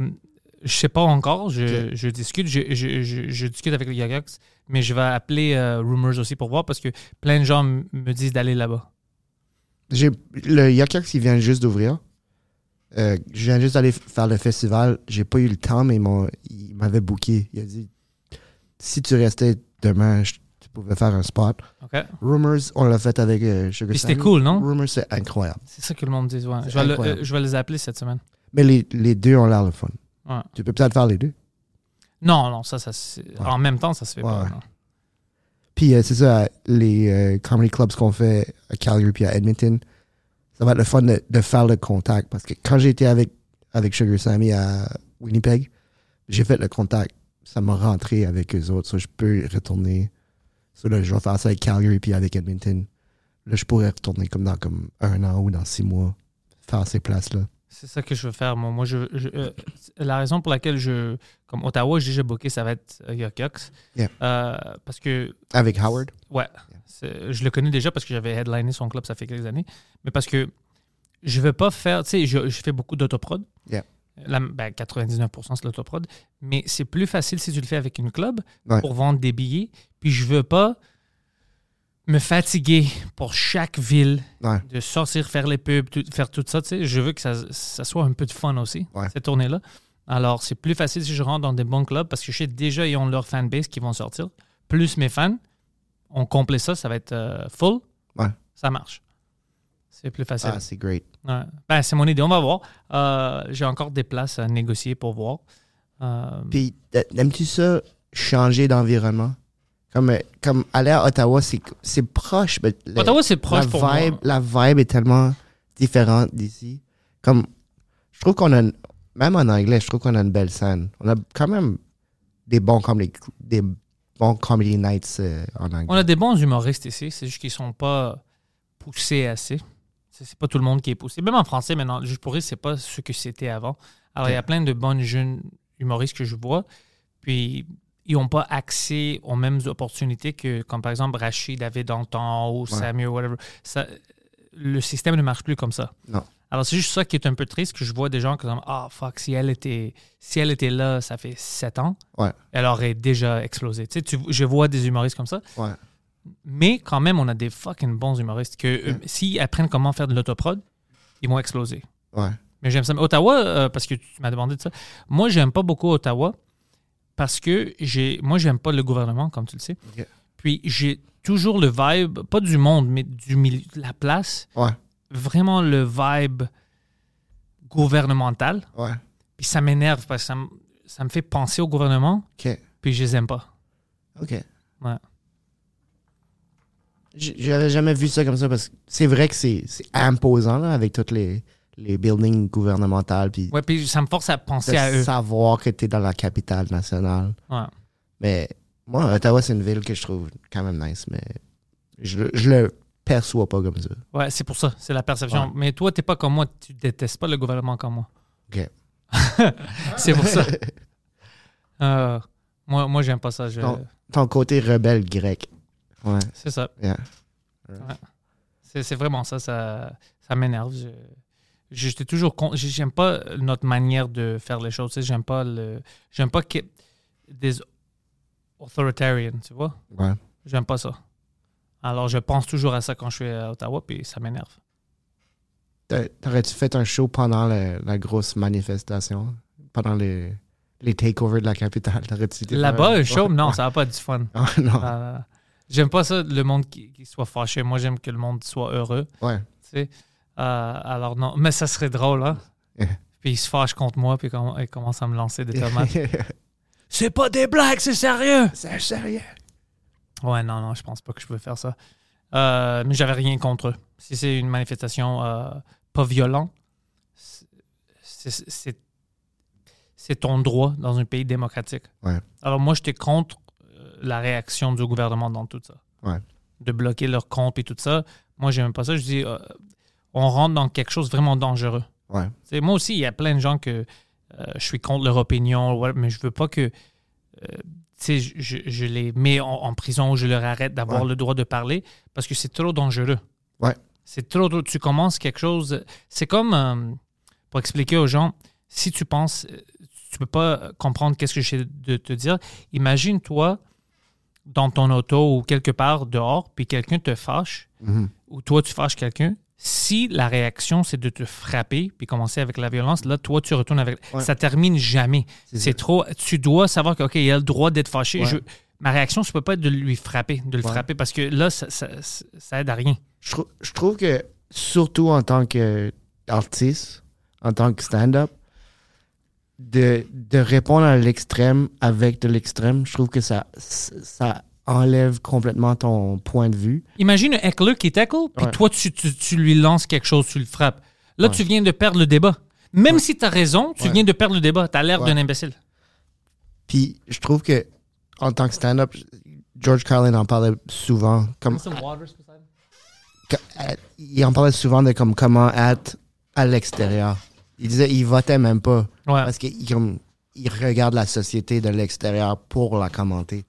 [0.63, 1.51] je sais pas encore.
[1.51, 2.47] Je, discute.
[2.47, 6.37] Je, je- je- je discute avec les Yagax, mais je vais appeler euh, Rumors aussi
[6.37, 6.89] pour voir parce que
[7.21, 8.91] plein de gens me disent d'aller là-bas.
[9.91, 11.99] Le Yakax qui vient juste d'ouvrir.
[12.97, 14.99] Euh, je viens juste d'aller faire le festival.
[15.09, 15.97] J'ai pas eu le temps, mais
[16.51, 17.49] il m'avait booké.
[17.53, 17.89] Il a dit
[18.79, 21.59] si tu restais demain, je- tu pouvais faire un spot.
[22.21, 24.61] Rumors, on l'a fait avec euh, Sugar Puis c'était cool, non?
[24.61, 25.61] Rumors, c'est incroyable.
[25.65, 26.47] C'est ça que le monde dit.
[26.47, 26.57] Ouais.
[26.65, 27.21] C'est Je, vais le- incroyable.
[27.21, 28.19] euh, je vais les appeler cette semaine.
[28.53, 29.89] Mais les, les deux ont l'air le fun.
[30.29, 30.41] Ouais.
[30.55, 31.33] Tu peux peut-être faire les deux.
[32.21, 33.39] Non, non, ça, ça se- Ouais.
[33.47, 34.49] en même temps, ça se fait Ouais, pas.
[34.49, 34.61] non.
[35.75, 39.79] Puis euh, c'est ça, les euh, comedy clubs qu'on fait à Calgary puis à Edmonton,
[40.59, 42.29] ça va être le fun de, de faire le contact.
[42.29, 43.31] Parce que quand j'étais avec,
[43.73, 44.89] avec Sugar Sammy à
[45.21, 45.71] Winnipeg,
[46.29, 47.15] j'ai fait le contact.
[47.45, 48.89] Ça m'a rentré avec eux autres.
[48.91, 50.11] Ça, je peux retourner.
[50.75, 52.85] Ça, là, je vais faire ça avec Calgary puis avec Edmonton.
[53.47, 56.15] Là, je pourrais retourner comme dans comme un an ou dans six mois,
[56.69, 57.47] faire ces places-là.
[57.71, 58.57] C'est ça que je veux faire.
[58.57, 59.51] Moi, moi je, je- euh,
[59.99, 61.17] la raison pour laquelle je.
[61.47, 63.61] Comme Ottawa, j'ai déjà booké, ça va être euh, Yuck Yucks.
[63.97, 64.09] Yeah.
[64.23, 66.11] Euh, parce que Avec Howard?
[66.31, 66.47] Ouais.
[67.03, 69.65] Je le connais déjà parce que j'avais headliné son club, ça fait quelques années.
[70.05, 70.49] Mais parce que
[71.23, 72.03] je veux pas faire.
[72.05, 73.45] Tu sais, je, je fais beaucoup d'autoprod.
[73.71, 73.85] Yeah.
[74.27, 76.07] La- ben, 99% c'est l'autoprod.
[76.41, 78.81] Mais c'est plus facile si tu le fais avec une club Ouais.
[78.81, 79.71] pour vendre des billets.
[80.01, 80.77] Puis je veux pas
[82.09, 84.61] me fatiguer pour chaque ville Ouais.
[84.71, 86.61] de sortir, faire les pubs, tout- faire tout ça.
[86.63, 89.09] Tu sais, je veux que ça, ça soit un peu de fun aussi, Ouais.
[89.11, 89.61] cette tournée-là.
[90.07, 92.47] Alors, c'est plus facile si je rentre dans des bons clubs parce que je sais
[92.47, 94.29] déjà, ils ont leur fanbase qui vont sortir.
[94.69, 95.37] Plus mes fans,
[96.11, 97.81] on complète ça, ça va être euh, full.
[98.17, 98.29] Ouais.
[98.55, 99.03] Ça marche.
[99.91, 100.51] C'est plus facile.
[100.55, 101.05] Ah, c'est great.
[101.25, 101.43] Ouais.
[101.69, 102.61] Ben, c'est mon idée, on va voir.
[102.95, 105.39] Euh, J'ai encore des places à négocier pour voir.
[106.01, 106.75] Euh, Puis,
[107.17, 109.35] aimes-tu ça, changer d'environnement?
[109.93, 112.61] Comme, comme aller à Ottawa, c'est proche.
[112.63, 114.21] Mais le- Ottawa, c'est proche la pour vibe, moi.
[114.23, 115.35] La vibe est tellement
[115.77, 116.83] différente d'ici.
[117.23, 117.47] Comme,
[118.13, 118.73] je trouve qu'on a, une-
[119.15, 120.91] même en anglais, je trouve qu'on a une belle scène.
[121.01, 121.79] On a quand même
[122.47, 123.63] des bons comedy, des
[124.19, 125.87] bons comedy nights euh, en anglais.
[125.89, 128.23] On a des bons humoristes ici, c'est juste qu'ils sont pas
[128.79, 129.59] poussés assez.
[130.11, 131.23] C'est pas tout le monde qui est poussé.
[131.23, 133.77] Même en français maintenant, juste pour eux, c'est pas ce que c'était avant.
[134.15, 135.41] Alors, il y a plein de bonnes jeunes
[135.79, 136.65] humoristes que je vois,
[137.21, 137.67] puis
[138.09, 142.07] ils n'ont pas accès aux mêmes opportunités que, comme par exemple Rachid avait dans le
[142.07, 143.37] temps, ou Samuel, whatever.
[143.63, 143.87] Ça,
[144.53, 145.93] le système ne marche plus comme ça.
[146.09, 146.25] Non.
[146.51, 148.47] Alors, c'est juste ça qui est un peu triste, que je vois des gens qui
[148.47, 152.33] disent Ah, fuck, si elle, était, si elle était là, ça fait sept ans, Ouais.
[152.53, 153.87] elle aurait déjà explosé.
[153.87, 155.43] Tu sais, tu- je vois des humoristes comme ça.
[155.59, 155.73] Ouais.
[156.47, 160.09] Mais quand même, on a des fucking bons humoristes que euh, s'ils apprennent comment faire
[160.09, 160.61] de l'autoprod,
[161.23, 161.83] ils vont exploser.
[162.15, 162.31] Ouais.
[162.63, 162.95] Mais j'aime ça.
[162.95, 164.71] Mais Ottawa, euh, parce que tu m'as demandé de ça,
[165.09, 166.35] moi, j'aime pas beaucoup Ottawa
[167.19, 169.77] parce que j'ai, moi, j'aime pas le gouvernement, comme tu le sais.
[170.37, 174.71] Puis j'ai toujours le vibe, pas du monde, mais du milieu, de la place, Ouais.
[175.11, 176.45] vraiment le vibe
[177.69, 178.63] gouvernemental.
[178.77, 178.93] Ouais.
[179.37, 180.47] Puis ça m'énerve parce que ça, me-
[180.87, 182.57] ça me fait penser au gouvernement, OK.
[182.81, 183.53] puis je les aime pas.
[184.23, 184.31] OK.
[184.83, 184.95] Ouais.
[187.17, 190.73] J'avais jamais vu ça comme ça parce que c'est vrai que c'est c'est imposant là,
[190.73, 191.43] avec toutes les,
[191.79, 195.03] les buildings gouvernementales puis Ouais, puis ça me force à penser à eux.
[195.05, 197.35] savoir que tu es dans la capitale nationale.
[197.49, 197.65] Ouais.
[198.21, 198.49] Mais
[198.87, 201.23] moi, Ottawa, c'est une ville que je trouve quand même nice, mais
[201.99, 202.75] je, le- je le
[203.05, 203.91] perçois pas comme ça.
[204.13, 205.45] Ouais, c'est pour ça, c'est la perception.
[205.47, 205.53] Ouais.
[205.55, 208.09] Mais toi, t'es pas comme moi, tu détestes pas le gouvernement comme moi.
[208.53, 208.69] OK.
[209.97, 210.45] C'est pour ça.
[211.81, 212.19] Euh,
[212.67, 213.49] moi, moi j'aime pas ça.
[213.49, 213.87] je- Non.
[214.13, 215.49] Ton côté rebelle grec.
[216.05, 216.69] Ouais, C'est ça.
[216.83, 216.97] yeah.
[218.63, 220.73] C'est c'est vraiment ça, ça, ça m'énerve.
[220.75, 220.89] Je-
[221.71, 224.99] J'étais toujours con- j'ai- J'aime pas notre manière de faire les choses.
[225.01, 225.81] J'aime pas le.
[226.11, 226.59] J'aime pas que
[227.31, 227.61] des
[228.59, 229.77] authoritarian, tu vois?
[229.97, 230.13] Ouais.
[230.47, 230.93] J'aime pas ça.
[231.83, 234.49] Alors je pense toujours à ça quand je suis à Ottawa, puis ça m'énerve.
[235.87, 239.35] T'a- T'aurais-tu fait un show pendant la grosse manifestation?
[239.73, 240.35] Pendant les,
[240.81, 242.03] les takeovers de la capitale?
[242.51, 243.35] Là-bas, un show, Ouais.
[243.35, 244.27] non, ça n'a pas du fun.
[244.35, 244.81] Ah, non.
[244.85, 245.19] Euh,
[245.69, 247.63] j'aime pas ça, le monde qui, qui soit fâché.
[247.63, 249.07] Moi, j'aime que le monde soit heureux.
[249.23, 249.39] Ouais.
[249.39, 249.91] tu sais?
[250.39, 252.39] Euh, alors non, mais ça serait drôle, hein?
[253.21, 254.29] puis il se fâche contre moi, puis
[254.59, 255.97] il commence à me lancer des tomates.
[256.89, 258.49] c'est pas des blagues, c'est sérieux!
[258.55, 259.21] C'est sérieux.
[260.23, 261.77] Ouais, non, non, je pense pas que je peux faire ça.
[262.35, 263.75] Euh, mais j'avais rien contre eux.
[263.97, 265.51] Si c'est une manifestation euh,
[265.93, 266.53] pas violente,
[267.15, 268.77] c'est-
[270.21, 271.85] ton droit dans un pays démocratique.
[272.03, 272.19] Ouais.
[272.41, 273.37] Alors moi, j'étais contre
[274.01, 275.75] la réaction du gouvernement dans tout ça.
[276.03, 276.19] Ouais.
[276.61, 278.05] De bloquer leur compte et tout ça.
[278.39, 278.97] Moi, j'aime pas ça.
[278.97, 279.39] Je dis, euh,
[280.15, 281.85] on rentre dans quelque chose de vraiment dangereux.
[282.09, 282.29] Ouais.
[282.61, 283.85] Moi aussi, il y a plein de gens que
[284.39, 286.71] euh, je suis contre leur opinion, mais je veux pas que
[287.43, 287.47] euh,
[288.07, 291.09] je, les mets en, en prison, je leur arrête d'avoir Ouais.
[291.09, 291.85] le droit de parler
[292.15, 293.19] parce que c'est trop dangereux.
[293.61, 293.75] Ouais.
[294.05, 295.85] C'est trop, trop- Tu commences quelque chose.
[296.09, 296.93] C'est comme, euh,
[297.51, 298.35] pour expliquer aux gens,
[298.69, 299.47] si tu penses,
[300.11, 302.39] tu peux pas comprendre qu'est-ce que j'essaie de te dire.
[302.73, 303.59] Imagine, toi,
[304.47, 308.09] dans ton auto ou quelque part dehors, puis quelqu'un te fâche, Mhm.
[308.29, 309.35] ou toi, tu fâches quelqu'un.
[309.61, 313.55] Si la réaction, c'est de te frapper, puis commencer avec la violence, là, toi, tu
[313.55, 313.99] retournes avec.
[314.15, 314.23] Ouais.
[314.23, 315.27] Ça termine jamais.
[315.47, 315.75] C'est ça.
[315.75, 316.05] trop.
[316.17, 318.21] Tu dois savoir que, OK, il a le droit d'être fâché.
[318.21, 318.27] Ouais.
[318.27, 318.37] Je-
[318.79, 320.71] ma réaction, ce peut pas être de lui frapper, de le Ouais.
[320.71, 321.89] frapper, parce que là, ça, ça,
[322.39, 322.97] ça aide à rien.
[323.21, 327.03] Je, trou- je trouve que, surtout en tant qu'artiste,
[327.43, 328.31] en tant que stand-up,
[329.59, 335.75] de, de répondre à l'extrême avec de l'extrême, je trouve que ça, ça enlève complètement
[335.75, 336.85] ton point de vue.
[336.99, 338.51] Imagine un heckler qui t'heckle, puis Ouais.
[338.53, 340.81] toi, tu, tu- tu lui lances quelque chose, tu le frappes.
[341.17, 341.35] Là, Ouais.
[341.35, 342.37] tu viens de perdre le débat.
[342.73, 344.69] Même si tu as raison, tu viens de perdre le débat.
[344.69, 345.53] Tu as l'air d'un imbécile.
[346.67, 347.67] Puis je trouve que,
[348.21, 348.95] en tant que stand-up,
[349.59, 351.27] George Carlin en parlait souvent.
[351.41, 351.59] Comme,
[353.61, 355.97] euh, il en parlait souvent de comme, comment être
[356.37, 357.17] à l'extérieur.
[357.59, 358.87] Il disait il votait même pas.
[359.07, 359.55] Parce qu'il
[360.35, 363.45] il regarde la société de l'extérieur pour la commenter.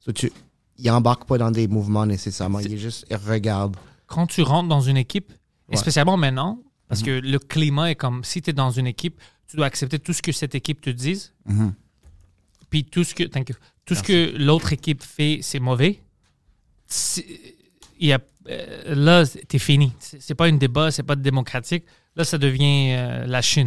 [0.00, 0.32] So, tu,
[0.78, 2.58] il embarque pas dans des mouvements nécessairement.
[2.60, 3.76] Il est juste, il regarde.
[4.06, 5.32] quand tu rentres dans une équipe,
[5.68, 5.72] et.
[5.72, 5.78] Mhm.
[5.78, 6.58] spécialement maintenant,
[6.88, 9.18] parce que le climat est comme si tu es dans une équipe,
[9.48, 11.72] tu dois accepter tout ce que cette équipe te dise, Mhm.
[12.70, 13.54] puis tout ce que, thank you.
[13.86, 16.02] tout ce que l'autre équipe fait, c'est mauvais.
[17.98, 18.18] Il y a,
[18.48, 19.92] euh, là, t'es fini.
[19.98, 21.84] C'est pas une débat, c'est pas démocratique.
[22.16, 23.66] Là, ça devient euh, la Chine.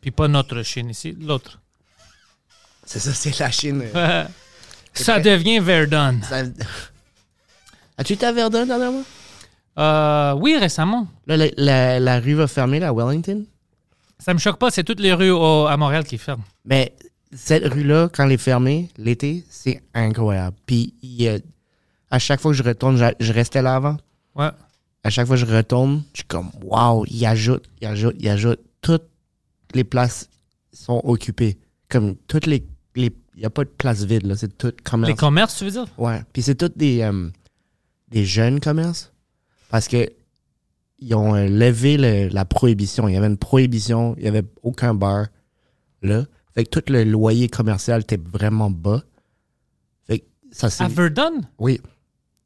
[0.00, 1.60] Puis pas notre Chine ici, l'autre.
[2.84, 3.82] C'est ça, c'est la Chine.
[3.94, 4.24] euh,
[4.94, 6.20] Ça devient Verdun.
[6.22, 6.42] ça-
[7.96, 9.04] As-tu été à Verdun dernièrement?
[9.78, 11.06] Euh, oui, récemment.
[11.26, 13.44] Là, la, la- la rue va fermer, à Wellington.
[14.18, 16.42] Ça me choque pas, c'est toutes les rues au- à Montréal qui ferment.
[16.64, 16.94] Mais
[17.34, 20.56] cette rue-là, quand elle est fermée, l'été, c'est incroyable.
[20.66, 21.38] Puis, il y a-
[22.10, 23.96] à chaque fois que je retourne, je, je restais là avant.
[24.34, 24.50] Ouais.
[25.04, 28.28] À chaque fois que je retourne, je suis comme, waouh, il ajoute, il ajoute, il
[28.28, 28.58] ajoute.
[28.82, 29.04] Toutes
[29.74, 30.28] les places
[30.72, 31.58] sont occupées.
[31.88, 32.66] Comme toutes les.
[32.96, 34.36] les- Il n'y a pas de place vide, là.
[34.36, 35.08] C'est tout commerce.
[35.10, 35.86] Les commerces, tu veux dire?
[35.96, 36.20] Ouais.
[36.32, 37.30] Puis c'est tous des, euh,
[38.08, 39.12] des jeunes commerces.
[39.70, 40.10] Parce que
[40.98, 43.08] ils ont euh, levé le- la prohibition.
[43.08, 44.14] Il y avait une prohibition.
[44.18, 45.26] Il n'y avait aucun bar
[46.02, 46.26] là.
[46.54, 49.02] Fait que tout le loyer commercial était vraiment bas.
[50.06, 50.84] Fait que ça c'est.
[50.84, 51.40] À Verdun?
[51.58, 51.80] Oui.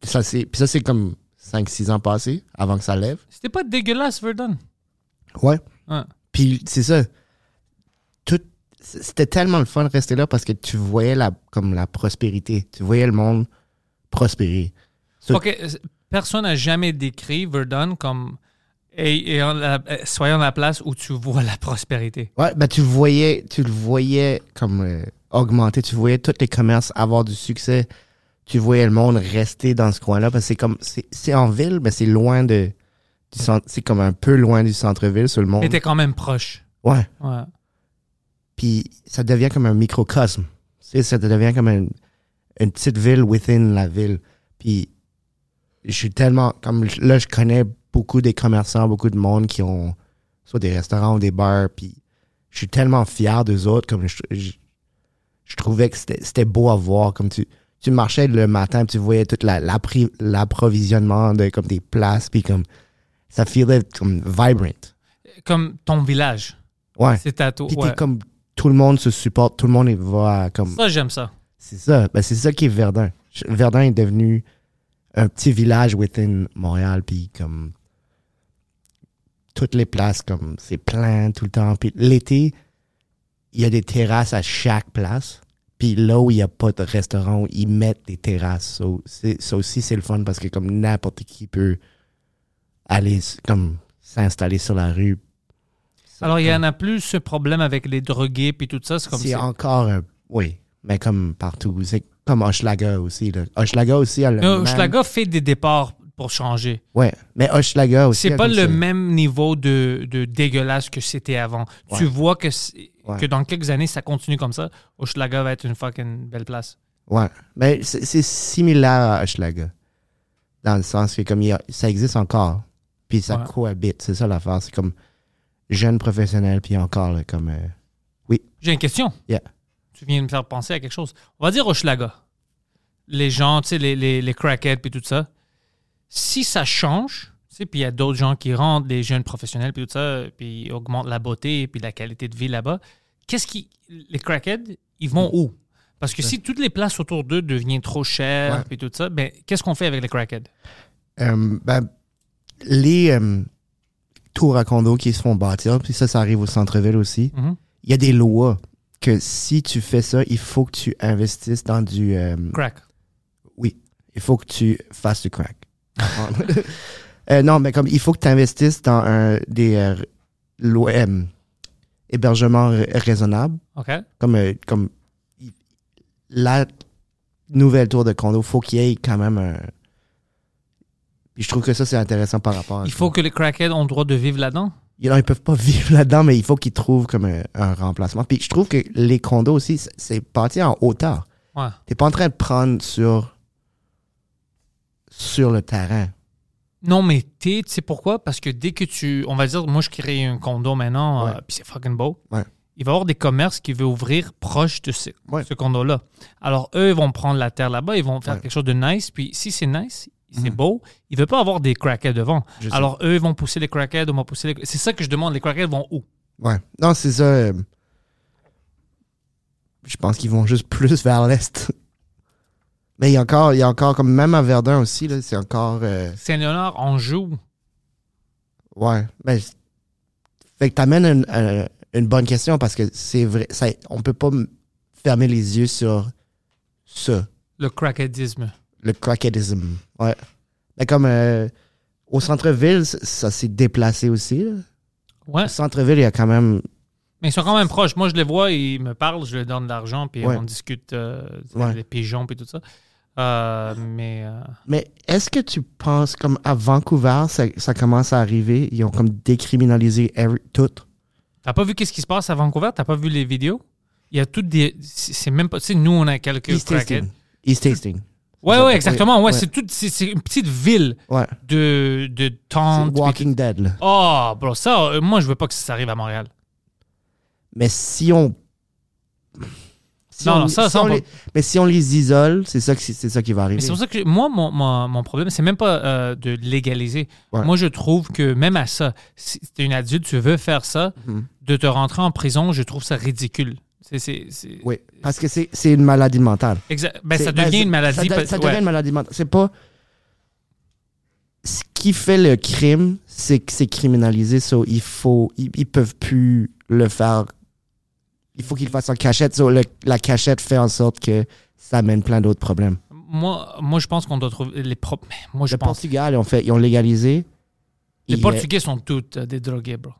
[0.04, 0.44] Ça c'est.
[0.46, 3.18] Puis ça c'est comme 5-6 ans passés avant que ça lève.
[3.30, 4.56] C'était pas dégueulasse, Verdun?
[5.42, 5.58] Ouais.
[5.88, 6.02] Ouais.
[6.34, 7.02] Puis c'est ça.
[8.26, 8.40] Tout.
[8.80, 12.68] C'était tellement le fun de rester là parce que tu voyais la, comme la prospérité.
[12.70, 13.46] Tu voyais le monde
[14.10, 14.74] prospérer.
[15.20, 15.68] So- OK, euh,
[16.10, 18.36] personne n'a jamais décrit Verdun comme
[18.96, 22.30] et, et en la- euh, soyons la place où tu vois la prospérité.
[22.36, 26.46] Ouais, ben tu le voyais, tu le voyais comme euh, augmenter, tu voyais tous les
[26.46, 27.88] commerces avoir du succès,
[28.44, 31.48] tu voyais le monde rester dans ce coin-là, parce que c'est comme, c'est c'est en
[31.48, 32.70] ville, mais c'est loin de,
[33.66, 35.62] c'est comme un peu loin du centre-ville, sur le monde.
[35.62, 36.64] Mais t'es quand même proche.
[36.82, 37.42] Ouais, Ouais.
[38.56, 40.44] puis ça devient comme un microcosme.
[40.80, 41.90] Tu sais, ça devient comme une,
[42.60, 44.20] une petite ville within la ville.
[44.58, 44.88] Puis,
[45.84, 49.94] je suis tellement, comme là, je connais beaucoup des commerçants, beaucoup de monde qui ont
[50.44, 51.68] soit des restaurants ou des bars.
[51.74, 51.96] Puis,
[52.50, 53.86] je suis tellement fier d'eux autres.
[53.88, 54.52] Comme je, je,
[55.44, 57.12] je trouvais que c'était beau à voir.
[57.14, 57.46] Comme tu,
[57.80, 59.60] tu marchais le matin, puis tu voyais tout la-
[60.20, 62.30] l'approvisionnement de comme des places.
[62.30, 62.62] Puis, comme
[63.34, 64.92] ça feelait comme vibrant.
[65.44, 66.56] Comme ton village.
[66.96, 67.16] Ouais.
[67.20, 67.66] C'est à toi.
[67.66, 67.88] Puis, ouais.
[67.90, 68.20] t'es comme
[68.54, 70.76] tout le monde se supporte, tout le monde va comme.
[70.76, 71.32] Ça, j'aime ça.
[71.58, 72.06] C'est ça.
[72.14, 73.10] Ben, c'est ça qui est Verdun.
[73.48, 74.44] Verdun est devenu
[75.16, 77.72] un petit village within Montréal, puis comme
[79.56, 81.74] toutes les places, comme c'est plein tout le temps.
[81.74, 82.54] Puis l'été,
[83.52, 85.40] il y a des terrasses à chaque place.
[85.78, 88.76] Puis là où il n'y a pas de restaurant, ils mettent des terrasses.
[88.76, 89.02] So,
[89.40, 91.78] ça aussi, c'est le fun parce que comme n'importe qui peut
[92.88, 95.18] aller comme s'installer sur la rue.
[96.20, 98.98] Alors, il y Comme- en a plus ce problème avec les drogués puis tout ça.
[98.98, 101.76] C'est comme c'est encore un- oui, mais comme partout.
[101.84, 103.30] C'est comme Hochelaga aussi.
[103.32, 103.44] Là.
[103.56, 104.66] Hochelaga aussi a le Non, même...
[104.66, 106.82] Schlager fait des départs pour changer.
[106.94, 108.28] Ouais, mais Hochelaga aussi.
[108.28, 108.68] C'est pas le ça.
[108.68, 111.64] même niveau de, de dégueulasse que c'était avant.
[111.96, 112.48] Tu vois que,
[113.06, 113.18] Ouais.
[113.18, 114.70] que dans quelques années, ça continue comme ça.
[114.98, 116.78] Hochelaga va être une fucking belle place.
[117.10, 117.26] Ouais,
[117.56, 119.68] mais c'est similaire à Hochelaga.
[120.62, 122.62] Dans le sens que comme il a- ça existe encore.
[123.18, 123.44] Puis ça Ouais.
[123.46, 124.02] cohabite.
[124.02, 124.62] C'est ça l'affaire.
[124.62, 124.92] C'est comme
[125.70, 127.48] jeune professionnel, puis encore là, comme.
[127.50, 129.12] euh, J'ai une question.
[129.28, 129.40] Yeah.
[129.92, 131.14] Tu viens de me faire penser à quelque chose.
[131.38, 132.14] On va dire Hochelaga.
[133.06, 135.28] Les gens, tu sais, les, les, les crackheads puis tout ça.
[136.08, 139.22] Si ça change, tu sais, puis il y a d'autres gens qui rentrent, des jeunes
[139.24, 142.80] professionnels puis tout ça, puis ils augmentent la beauté puis la qualité de vie là-bas,
[143.26, 143.68] qu'est-ce qui...
[143.88, 145.52] Les crackheads, ils vont où?
[146.00, 149.30] Parce que si toutes les places autour d'eux deviennent trop chères puis tout ça, ben,
[149.46, 150.44] qu'est-ce qu'on fait avec les crackheads?
[151.20, 151.88] euh, ben,
[152.64, 153.42] les euh,
[154.34, 157.32] tours à condo qui se font bâtir, puis ça, ça arrive au centre-ville aussi.
[157.36, 157.56] Mhm.
[157.84, 158.58] Il y a des lois
[159.00, 162.14] que si tu fais ça, il faut que tu investisses dans du.
[162.16, 162.76] euh, Crack.
[163.56, 163.76] Oui,
[164.14, 165.56] il faut que tu fasses du crack.
[167.30, 169.94] Euh, non, mais comme il faut que tu investisses dans un, des euh,
[170.58, 171.22] lo- euh,
[172.10, 173.90] hébergements ra- raisonnables, OK?
[174.18, 174.36] comme,
[174.66, 174.90] comme
[176.28, 176.66] la
[177.48, 179.56] nouvelle tour de condo, faut qu'il y ait quand même un.
[181.34, 182.96] Puis je trouve que ça, c'est intéressant par rapport à Il ça.
[182.96, 184.72] faut que les crackheads ont le droit de vivre là-dedans?
[185.00, 187.74] Ils, non, ils peuvent pas vivre là-dedans, mais il faut qu'ils trouvent comme un, un
[187.74, 188.22] remplacement.
[188.24, 191.26] Puis je trouve que les condos aussi, c'est- bâti en hauteur.
[191.56, 191.68] Ouais.
[191.86, 193.36] T'es pas en train de prendre sur,
[195.10, 196.08] sur le terrain.
[196.82, 198.22] Non, mais tu sais pourquoi?
[198.22, 199.24] Parce que dès que tu.
[199.26, 201.30] On va dire, moi, je crée un condo maintenant, Ouais.
[201.32, 202.20] euh, puis c'est fucking beau.
[202.30, 202.44] Ouais.
[202.76, 205.44] Il va y avoir des commerces qui veulent ouvrir proche de ce, Ouais.
[205.44, 206.02] ce condo-là.
[206.40, 209.10] Alors, eux, ils vont prendre la terre là-bas, ils vont faire quelque chose de nice.
[209.10, 210.56] Puis, si c'est nice, c'est Mhm.
[210.56, 212.44] beau, ils ne veulent pas avoir des crackheads devant.
[212.60, 212.74] Je sais.
[212.74, 214.64] Alors, eux, ils vont pousser les crackheads, on va pousser les.
[214.66, 215.32] C'est ça que je demande.
[215.34, 216.04] Les crackheads vont où?
[216.38, 216.56] Ouais.
[216.80, 217.24] Non, c'est ça.
[217.24, 217.52] euh,
[219.86, 221.72] je pense qu'ils vont juste plus vers l'est.
[222.98, 225.20] Mais il y a encore, il y a encore comme même à Verdun aussi, là,
[225.20, 225.80] c'est encore.
[225.82, 227.36] euh, Saint-Léonard, on joue.
[228.76, 229.04] ouais.
[229.24, 229.40] Mais,
[230.58, 233.46] fait que t'amènes une, un- une bonne question parce que c'est vrai.
[233.50, 234.30] Ça, on peut pas
[235.04, 236.08] fermer les yeux sur
[236.86, 237.26] ça.
[237.58, 238.50] Le crackheadisme.
[238.84, 239.62] Le crackheadism.
[239.98, 240.14] Ouais.
[240.78, 241.48] Mais comme euh,
[242.06, 244.44] au centre-ville, ça, ça s'est déplacé aussi.
[244.44, 244.52] là.
[245.26, 245.44] Ouais.
[245.44, 246.60] Au centre-ville, il y a quand même.
[247.22, 247.96] Mais ils sont quand même proches.
[247.96, 250.36] Moi, je les vois, ils me parlent, je leur donne de l'argent, puis Ouais.
[250.36, 251.22] on discute euh,
[251.54, 251.72] Ouais.
[251.72, 252.60] des pigeons, puis tout ça.
[253.18, 254.24] Euh, mais.
[254.26, 258.84] euh, Mais est-ce que tu penses, comme à Vancouver, ça, ça commence à arriver, ils
[258.84, 260.68] ont comme décriminalisé every- tout?
[261.42, 262.70] T'as pas vu qu'est-ce qui se passe à Vancouver?
[262.74, 263.62] T'as pas vu les vidéos?
[264.10, 264.76] Il y a toutes des.
[264.80, 265.60] C'est même pas.
[265.60, 266.68] Tu sais, nous, on a quelques East.
[266.68, 267.08] Tasting.
[267.44, 268.00] East Tasting.
[268.44, 269.22] Ouais, ouais, exactement.
[269.22, 269.50] Ouais, c'est.
[269.70, 271.26] C'est c'est une petite ville Ouais.
[271.48, 272.92] de, de C'est tentes.
[272.92, 273.70] puis Walking Dead, là.
[273.80, 276.26] Oh, bro, ça, euh, moi, je veux pas que ça arrive à Montréal.
[277.56, 278.34] Mais si on.
[280.10, 282.60] si Non, on- non, ça, ça, on on les- Mais si on les isole, c'est
[282.60, 283.56] ça, qui- c'est ça qui va arriver.
[283.56, 286.32] Mais c'est pour ça que moi, mon, mon, mon problème, c'est même pas euh, de
[286.40, 287.08] légaliser.
[287.32, 287.44] Ouais.
[287.44, 290.92] Moi, je trouve que même à ça, si t'es une adulte, tu veux faire ça,
[291.06, 291.26] Mhm.
[291.42, 293.56] de te rentrer en prison, je trouve ça ridicule.
[293.86, 294.26] C'est,
[294.64, 296.56] Oui, parce que c'est c'est une maladie mentale.
[296.70, 298.08] Exa- ben, ça ben, devient c'est- une maladie.
[298.08, 298.38] Ça, de- ouais.
[298.38, 299.12] devient une maladie mentale.
[299.14, 299.50] C'est pas.
[301.44, 304.40] Ce qui fait le crime, c'est que c'est criminalisé.
[304.40, 307.26] So il faut, ils, ils peuvent plus le faire.
[308.36, 309.36] Il faut qu'ils le fassent en cachette.
[309.36, 311.24] So le- la cachette fait en sorte que
[311.56, 312.78] ça amène plein d'autres problèmes.
[312.90, 315.06] Moi, moi, je pense qu'on doit trouver les propres.
[315.34, 315.68] Moi, je le pense.
[315.68, 317.24] Portugal, ils ont, fait, ils ont légalisé.
[318.08, 319.92] Les Portugais sont tous euh, des drogués, bro.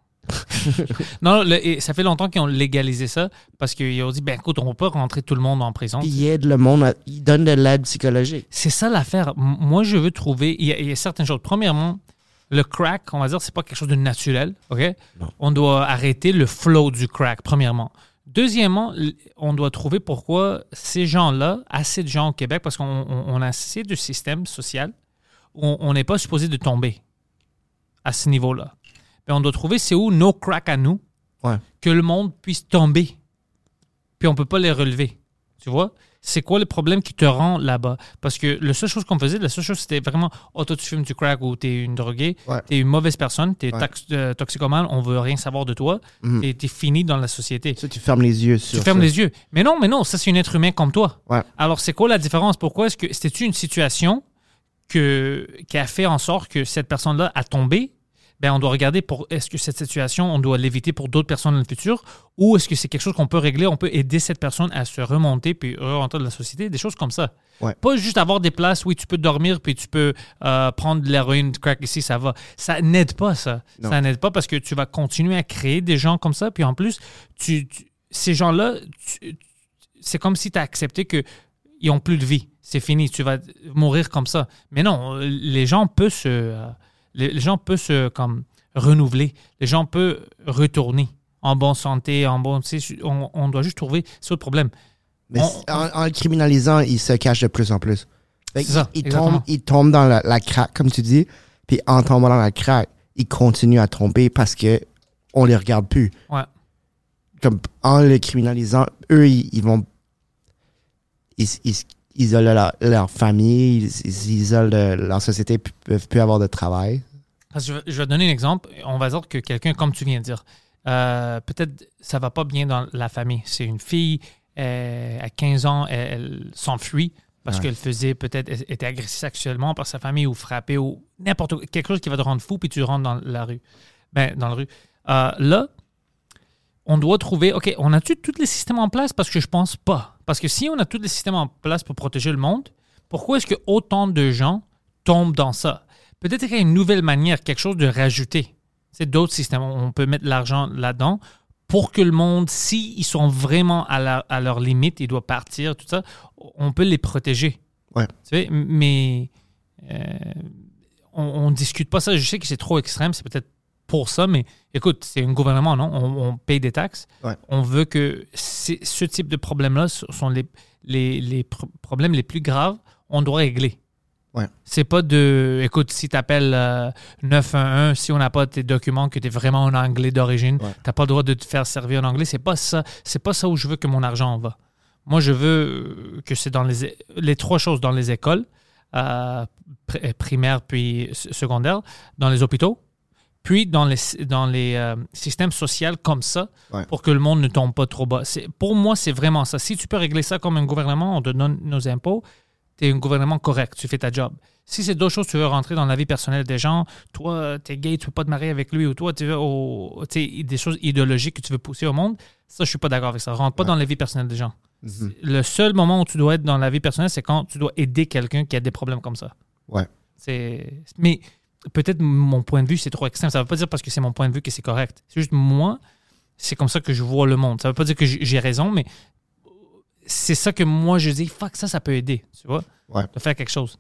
[1.23, 4.35] Non, le- et ça fait longtemps qu'ils ont légalisé ça parce qu'ils ont dit, ben
[4.35, 6.01] écoute, on pas rentrer tout le monde en prison.
[6.01, 8.47] Puis ils aident le monde, à- ils donnent de l'aide psychologique.
[8.51, 9.33] C'est ça l'affaire.
[9.37, 10.57] Moi, je veux trouver.
[10.59, 11.41] Il y, a, il y a certaines choses.
[11.43, 11.99] Premièrement,
[12.51, 14.55] le crack, on va dire, c'est pas quelque chose de naturel.
[14.71, 14.81] OK?
[15.21, 15.29] Non.
[15.39, 17.91] On doit arrêter le flow du crack, premièrement.
[18.27, 18.95] Deuxièmement,
[19.37, 23.43] on doit trouver pourquoi ces gens-là, assez de gens au Québec, parce qu'on on- on
[23.43, 24.93] a assez de système social
[25.57, 27.01] on n'est pas supposé de tomber
[28.03, 28.75] à ce niveau-là.
[29.27, 31.01] Mais on doit trouver c'est où nos cracks à nous,
[31.43, 31.57] Ouais.
[31.81, 33.17] que le monde puisse tomber.
[34.19, 35.19] Puis on peut pas les relever.
[35.61, 35.93] Tu vois?
[36.27, 37.99] C'est quoi le problème qui te rend là-bas?
[38.23, 40.87] Parce que la seule chose qu'on faisait, la seule chose, c'était vraiment, oh, toi, tu
[40.87, 42.63] fumes du crack ou t'es une droguée, Ouais.
[42.67, 43.81] t'es une mauvaise personne, t'es Ouais.
[44.13, 46.43] euh, toxicomane, on veut rien savoir de toi, Mhm.
[46.45, 47.75] et t'es fini dans la société.
[47.77, 49.05] Ça, tu fermes les yeux sur Tu fermes ça.
[49.05, 49.31] les yeux.
[49.53, 51.21] Mais non, mais non, ça, c'est un être humain comme toi.
[51.59, 52.57] Alors, c'est quoi la différence?
[52.57, 54.23] Pourquoi est-ce que c'était une situation
[54.89, 57.93] que, qui a fait en sorte que cette personne-là a tombé?
[58.45, 61.55] Ben, on doit regarder pour est-ce que cette situation, on doit l'éviter pour d'autres personnes
[61.55, 62.05] dans le futur
[62.37, 64.85] ou est-ce que c'est quelque chose qu'on peut régler, on peut aider cette personne à
[64.85, 67.33] se remonter puis rentrer dans la société, des choses comme ça.
[67.63, 67.75] Ouais.
[67.81, 70.13] Pas juste avoir des places où tu peux dormir puis tu peux
[70.45, 72.35] euh, prendre de l'héroïne, du crack ici, ça va.
[72.59, 73.63] Ça n'aide pas, ça.
[73.81, 73.89] Non.
[73.89, 76.51] Ça n'aide pas parce que tu vas continuer à créer des gens comme ça.
[76.51, 76.99] Puis en plus,
[77.41, 78.75] tu, tu- ces gens-là,
[80.03, 81.25] c'est comme si tu as accepté qu'ils
[81.85, 82.49] n'ont plus de vie.
[82.61, 83.39] C'est fini, tu vas
[83.75, 84.49] mourir comme ça.
[84.71, 86.67] Mais non, les gens peuvent se, euh,
[87.15, 88.45] les, les gens peuvent se comme,
[88.75, 89.35] renouveler.
[89.61, 91.09] Les gens peuvent retourner
[91.43, 92.61] en bonne santé, en bon.
[92.61, 94.05] tu sais, On, on doit juste trouver.
[94.31, 94.71] Le problème.
[95.31, 98.07] Mais On- en, en le criminalisant, il se cache de plus en plus.
[98.53, 99.33] Fait ça, il, il exactement.
[99.33, 101.27] tombe, il tombe dans la, la craque, comme tu dis,
[101.67, 104.81] puis en tombant dans la craque, il continue à tomber parce que
[105.35, 106.11] on les regarde plus.
[106.31, 106.43] Ouais.
[107.43, 109.85] Comme en le criminalisant, eux, ils, ils vont.
[111.37, 111.75] Ils, ils
[112.17, 117.03] isolent leur, leur famille, ils, ils isolent de- leur société, peuvent plus avoir de travail.
[117.53, 118.69] Parce que je, vais, je vais donner un exemple.
[118.85, 120.45] On va dire que quelqu'un, comme tu viens de dire,
[120.89, 123.43] euh, peut-être ça va pas bien dans la famille.
[123.45, 124.21] C'est une fille,
[124.59, 127.13] euh, à 15 ans, elle, elle s'enfuit
[127.45, 127.65] parce Ouais.
[127.65, 131.89] qu'elle faisait peut-être était agressée sexuellement par sa famille ou frappée ou n'importe quoi, quelque
[131.89, 133.61] chose qui va te rendre fou puis tu rentres dans la rue.
[134.13, 134.67] Ben, dans la rue.
[135.09, 135.69] Euh, là,
[136.87, 139.13] on doit trouver, OK, on a-tu tous les systèmes en place?
[139.13, 140.17] Parce que je pense pas.
[140.27, 142.69] Parce que si on a tous les systèmes en place pour protéger le monde,
[143.09, 144.63] pourquoi est-ce que autant de gens
[145.05, 145.87] tombent dans ça?
[146.21, 148.55] Peut-être qu'il y a une nouvelle manière, quelque chose de rajouter.
[148.93, 149.63] C'est d'autres systèmes.
[149.63, 151.21] On peut mettre l'argent là-dedans
[151.69, 155.75] pour que le monde, s'ils sont vraiment à, la- à leur limite, ils doivent partir,
[155.77, 156.03] tout ça,
[156.37, 157.61] on peut les protéger.
[157.95, 158.07] Ouais.
[158.07, 159.31] Tu sais, mais
[159.91, 159.99] euh,
[161.13, 162.17] on ne discute pas ça.
[162.17, 163.49] Je sais que c'est trop extrême, c'est peut-être
[163.87, 165.91] pour ça, mais écoute, c'est un gouvernement, non?
[165.93, 167.07] On, on paye des taxes.
[167.23, 167.37] Ouais.
[167.49, 170.47] On veut que ce type de problèmes-là sont les,
[170.85, 172.77] les, les pr- problèmes les plus graves,
[173.09, 173.79] on doit régler.
[174.33, 174.47] Ouais.
[174.65, 176.55] C'est pas de, écoute, si tu appelles
[177.23, 180.73] 911, si on n'a pas tes documents, que tu es vraiment en anglais d'origine, Ouais.
[180.85, 182.25] tu pas le droit de te faire servir en anglais.
[182.25, 182.83] C'est pas ça.
[183.05, 184.59] C'est pas ça où je veux que mon argent va.
[185.07, 188.47] Moi, je veux que c'est dans les, les trois choses dans les écoles,
[188.97, 189.45] euh,
[189.89, 191.83] pr- primaires puis secondaires,
[192.19, 192.81] dans les hôpitaux,
[193.45, 196.85] puis dans les, dans les euh, systèmes sociaux comme ça, Ouais.
[196.87, 198.23] pour que le monde ne tombe pas trop bas.
[198.59, 199.61] Pour moi, c'est vraiment ça.
[199.61, 202.25] Si tu peux régler ça comme un gouvernement, on te donne nos impôts,
[202.79, 204.33] tu es un gouvernement correct, tu fais ta job.
[204.67, 207.73] Si c'est d'autres choses, tu veux rentrer dans la vie personnelle des gens, toi, tu
[207.73, 209.37] es gay, tu peux pas te marier avec lui, ou toi, tu veux
[210.43, 212.17] des choses idéologiques que tu veux pousser au monde,
[212.49, 213.33] ça, je suis pas d'accord avec ça.
[213.35, 214.55] Rentre pas dans la vie personnelle des gens.
[214.83, 215.13] Mhm.
[215.23, 217.73] Le seul moment où tu dois être dans la vie personnelle, c'est quand tu dois
[217.77, 219.35] aider quelqu'un qui a des problèmes comme ça.
[219.69, 219.87] Ouais.
[220.99, 221.21] Mais
[221.73, 223.31] peut-être mon point de vue, c'est trop extrême.
[223.31, 225.03] Ça veut pas dire parce que c'est mon point de vue que c'est correct.
[225.09, 225.79] C'est juste moi,
[226.37, 227.61] c'est comme ça que je vois le monde.
[227.61, 228.85] Ça veut pas dire que j'ai j'ai raison, mais
[230.07, 233.05] c'est ça que moi je dis, fuck, ça, ça peut aider, tu vois, Ouais.
[233.15, 233.79] de faire quelque chose.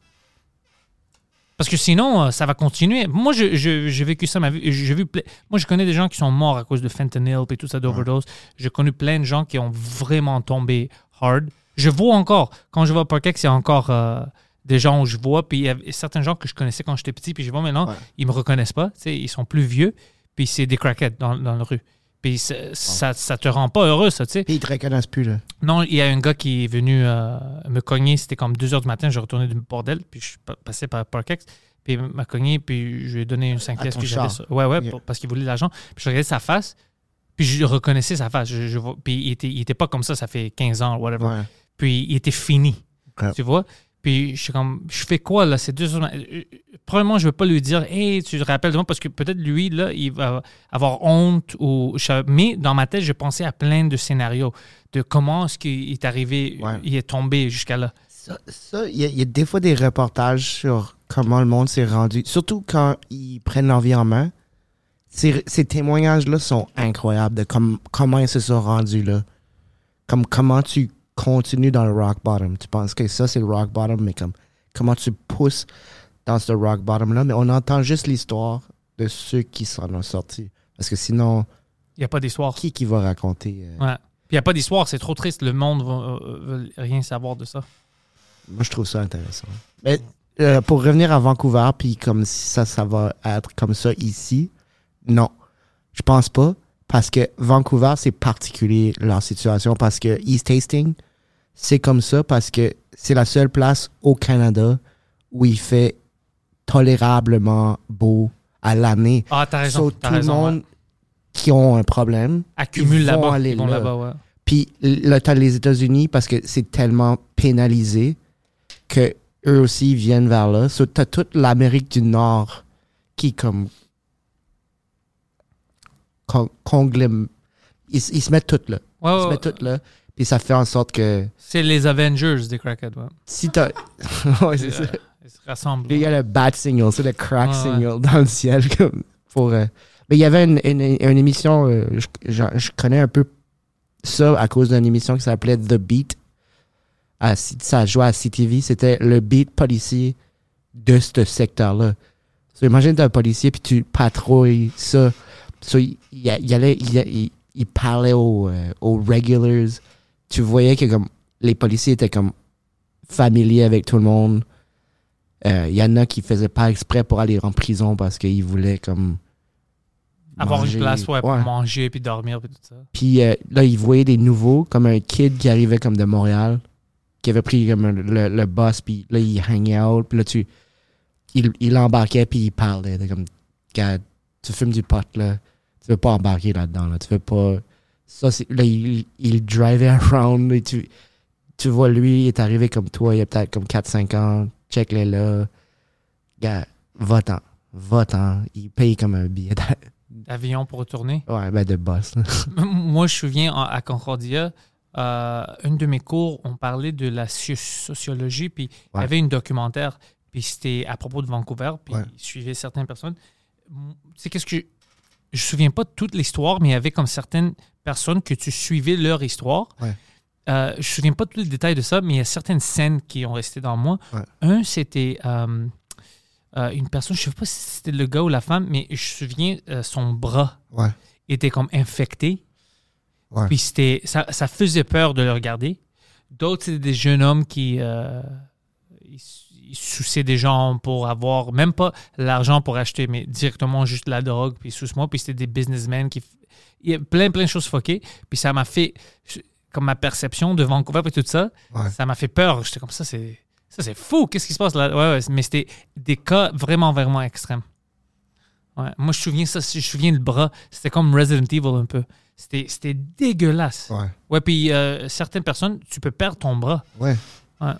[1.56, 3.06] Parce que sinon, euh, ça va continuer.
[3.06, 4.72] Moi, je- je- j'ai vécu ça ma vie.
[4.72, 5.06] J'ai vu
[5.50, 7.78] Moi, je connais des gens qui sont morts à cause de fentanyl et tout ça,
[7.78, 8.24] d'overdose.
[8.56, 10.88] J'ai connu plein de gens qui ont vraiment tombé
[11.20, 11.48] hard.
[11.76, 12.98] Je vois encore, quand je vais
[13.42, 14.24] il y a encore euh,
[14.64, 16.96] des gens où je vois, puis il y a certains gens que je connaissais quand
[16.96, 17.94] j'étais petit, puis je vois maintenant, Ouais.
[18.18, 18.90] ils me reconnaissent pas.
[19.04, 19.94] Ils sont plus vieux,
[20.36, 21.80] puis c'est des crackheads dans, dans la rue.
[22.22, 24.44] Puis ça, ça, ça te rend pas heureux, ça, tu sais.
[24.44, 25.40] Puis ils te reconnaissent plus, là.
[25.60, 27.38] Non, il y a un gars qui est venu euh,
[27.68, 28.16] me cogner.
[28.16, 29.10] C'était comme 2 heures du matin.
[29.10, 30.00] Je retournais du bordel.
[30.10, 31.44] Puis je suis pa- passé par Parkex.
[31.84, 32.58] Puis il m'a cogné.
[32.58, 34.28] Puis je lui ai donné une 5 À pièces que j'avais.
[34.48, 35.68] Ouais, ouais, pour- parce qu'il voulait de l'argent.
[35.68, 36.76] Puis je regardais sa face.
[37.36, 38.48] Puis je reconnaissais sa face.
[38.48, 40.16] Je, je puis il était, il était pas comme ça.
[40.16, 41.26] Ça fait 15 ans, whatever.
[41.26, 41.42] Ouais.
[41.76, 42.74] Puis il était fini.
[43.36, 43.64] Tu vois?
[44.04, 45.58] Puis je suis comme, je fais quoi là?
[45.58, 46.18] C'est deux matin.
[46.86, 49.08] Probablement, je ne vais pas lui dire, hey, tu te rappelles de moi, parce que
[49.08, 51.56] peut-être lui, là, il va avoir honte.
[51.58, 51.96] ou
[52.26, 54.52] Mais dans ma tête, je pensais à plein de scénarios
[54.92, 56.78] de comment est-ce qu'il est arrivé, Ouais.
[56.84, 57.92] il est tombé jusqu'à là.
[58.08, 58.38] Ça,
[58.88, 61.84] il y, a- il y a des fois des reportages sur comment le monde s'est
[61.86, 64.30] rendu, surtout quand ils prennent leur vie en main.
[65.08, 69.24] Ces, ces témoignages-là sont incroyables de comme- comment ils se sont rendus là.
[70.06, 72.56] Comme comment tu continues dans le rock bottom.
[72.58, 74.32] Tu penses que ça, c'est le rock bottom, mais comme
[74.74, 75.66] comment tu pousses
[76.26, 77.24] dans ce rock bottom-là?
[77.24, 78.60] Mais on entend juste l'histoire
[78.98, 80.50] de ceux qui s'en ont sortis.
[80.76, 81.44] Parce que sinon,
[81.96, 82.54] Il n'y a pas d'histoire.
[82.54, 83.96] qui qui va raconter euh, Ouais.
[84.30, 85.42] il n'y a pas d'histoire, c'est trop triste.
[85.42, 87.62] Le monde va euh, veut rien savoir de ça.
[88.48, 89.46] Moi, je trouve ça intéressant.
[89.84, 90.00] Mais
[90.40, 94.50] euh, pour revenir à Vancouver, puis comme si ça, ça va être comme ça ici,
[95.06, 95.30] non.
[95.92, 96.54] Je pense pas.
[96.88, 99.74] Parce que Vancouver, c'est particulier leur situation.
[99.74, 100.94] Parce que East Hastings,
[101.54, 104.78] c'est comme ça parce que c'est la seule place au Canada
[105.32, 105.96] où il fait
[106.66, 108.30] tolérablement beau
[108.62, 109.24] à l'année.
[109.30, 109.90] Ah, t'as raison.
[109.90, 110.62] So, tout le monde ouais.
[111.32, 113.38] qui ont un problème, accumule là-bas.
[113.38, 113.54] là.
[113.54, 114.12] là-bas, ouais.
[114.44, 118.16] puis là, t'as les États-Unis parce que c'est tellement pénalisé
[118.88, 119.14] que
[119.46, 120.68] eux aussi viennent vers là.
[120.68, 122.64] So, t'as toute l'Amérique du Nord
[123.16, 123.68] qui comme
[126.34, 127.26] con- conglém-
[127.90, 128.78] ils, ils se mettent toutes là.
[129.00, 129.78] Ouais, Ils ouais, se mettent toutes là.
[130.16, 132.96] Puis ça fait en sorte que C'est les Avengers des Crackheads.
[132.96, 133.08] Ouais.
[133.26, 133.68] si t'as.
[134.42, 134.84] ouais, c'est ça.
[135.24, 135.90] Ils se rassemblent.
[135.90, 138.68] Il y a le bat signal, c'est le crack signal dans le ciel.
[138.76, 139.64] Comme pour, euh,
[140.08, 142.06] Mais il y avait une, une, une émission, euh, je,
[142.56, 143.24] je- connais un peu
[144.04, 146.16] ça à cause d'une émission qui s'appelait The Beat.
[147.20, 148.60] À, ça jouait à CTV.
[148.60, 150.14] C'était le beat policier
[150.74, 151.94] de ce secteur-là.
[152.52, 155.10] So, imagine, t'es un policier puis tu patrouilles ça.
[155.66, 156.76] So, il, allait,
[157.54, 159.68] il, parlait aux, euh, aux regulars.
[160.28, 161.08] Tu voyais que comme
[161.40, 162.32] les policiers étaient comme
[163.08, 164.44] familiers avec tout le monde.
[165.46, 168.44] Euh, Il y en a qui faisaient pas exprès pour aller en prison parce qu'ils
[168.44, 169.18] voulaient comme
[170.38, 170.74] Avoir manger.
[170.74, 172.74] une place ouais, pour manger puis dormir puis tout ça.
[172.92, 176.60] Puis euh, là, ils voyaient des nouveaux, comme un kid qui arrivait comme de Montréal,
[177.22, 180.24] qui avait pris comme un- le, le bus, puis là, il hang out, puis là,
[180.24, 180.46] tu,
[181.34, 182.98] il, il embarquait, puis il parlait.
[183.08, 183.24] comme,
[184.42, 185.38] tu fumes du pot, là,
[185.84, 187.56] tu veux pas embarquer là-dedans, là, tu veux pas...
[188.06, 188.48] Ça, c'est...
[188.50, 190.88] Là, il, il drivait around, et tu,
[191.56, 195.04] tu vois, lui, il est arrivé comme toi, il a peut-être comme 4-5 ans, check-les
[195.04, 195.46] là.
[196.40, 196.66] Gars,
[196.98, 197.38] va-t'en,
[197.72, 198.42] va-t'en.
[198.54, 199.76] Il paye comme un billet d'a-
[200.32, 201.24] Avion pour retourner?
[201.28, 202.14] ouais, ben de boss.
[202.56, 204.52] Moi, je me souviens en- à Concordia,
[204.96, 207.56] euh, une de mes cours, on parlait de la soci-
[207.86, 209.98] sociologie, puis il y avait une documentaire,
[210.30, 212.02] puis c'était à propos de Vancouver, puis Ouais.
[212.14, 213.14] il suivait certaines personnes.
[214.16, 214.64] Sais, qu'est-ce que.
[215.34, 218.34] Je me souviens pas de toute l'histoire, mais il y avait comme certaines personnes que
[218.34, 219.68] tu suivais leur histoire.
[219.80, 219.94] Ouais.
[220.48, 222.24] Euh, je me souviens pas de tous les détails de ça, mais il y a
[222.24, 223.98] certaines scènes qui ont resté dans moi.
[224.12, 224.22] Ouais.
[224.42, 225.66] Un, c'était euh,
[226.56, 228.92] euh, une personne, je sais pas si c'était le gars ou la femme, mais je
[228.92, 228.96] me
[229.28, 230.90] souviens, euh, son bras Ouais,
[231.28, 232.44] était comme infecté.
[233.48, 235.80] Puis c'était, ça, ça faisait peur de le regarder.
[236.30, 237.80] D'autres, c'était des jeunes hommes qui
[239.04, 239.20] ils
[239.76, 244.56] souciaient des gens pour avoir, même pas l'argent pour acheter, mais directement juste la drogue,
[244.58, 245.08] puis sous moi.
[245.08, 246.22] Puis c'était des businessmen qui.
[246.82, 248.02] Il y a plein, plein de choses fuckées.
[248.28, 248.94] Puis ça m'a fait.
[249.72, 251.90] Comme ma perception de Vancouver et tout ça, Ouais.
[251.90, 252.62] ça m'a fait peur.
[252.64, 253.40] J'étais comme ça, c'est.
[253.68, 254.26] Ça, c'est fou.
[254.28, 254.88] Qu'est-ce qui se passe là?
[254.90, 255.66] Ouais, ouais, mais c'était
[255.96, 257.62] des cas vraiment, vraiment extrêmes.
[258.76, 258.90] Ouais.
[258.98, 260.50] Moi, je me souviens ça, je me souviens le bras.
[260.70, 262.04] C'était comme Resident Evil un peu.
[262.36, 263.90] C'était c'était dégueulasse.
[263.90, 264.08] Ouais.
[264.30, 266.84] Ouais, puis euh, certaines personnes, tu peux perdre ton bras.
[267.00, 267.16] Ouais.
[267.60, 267.72] Ouais.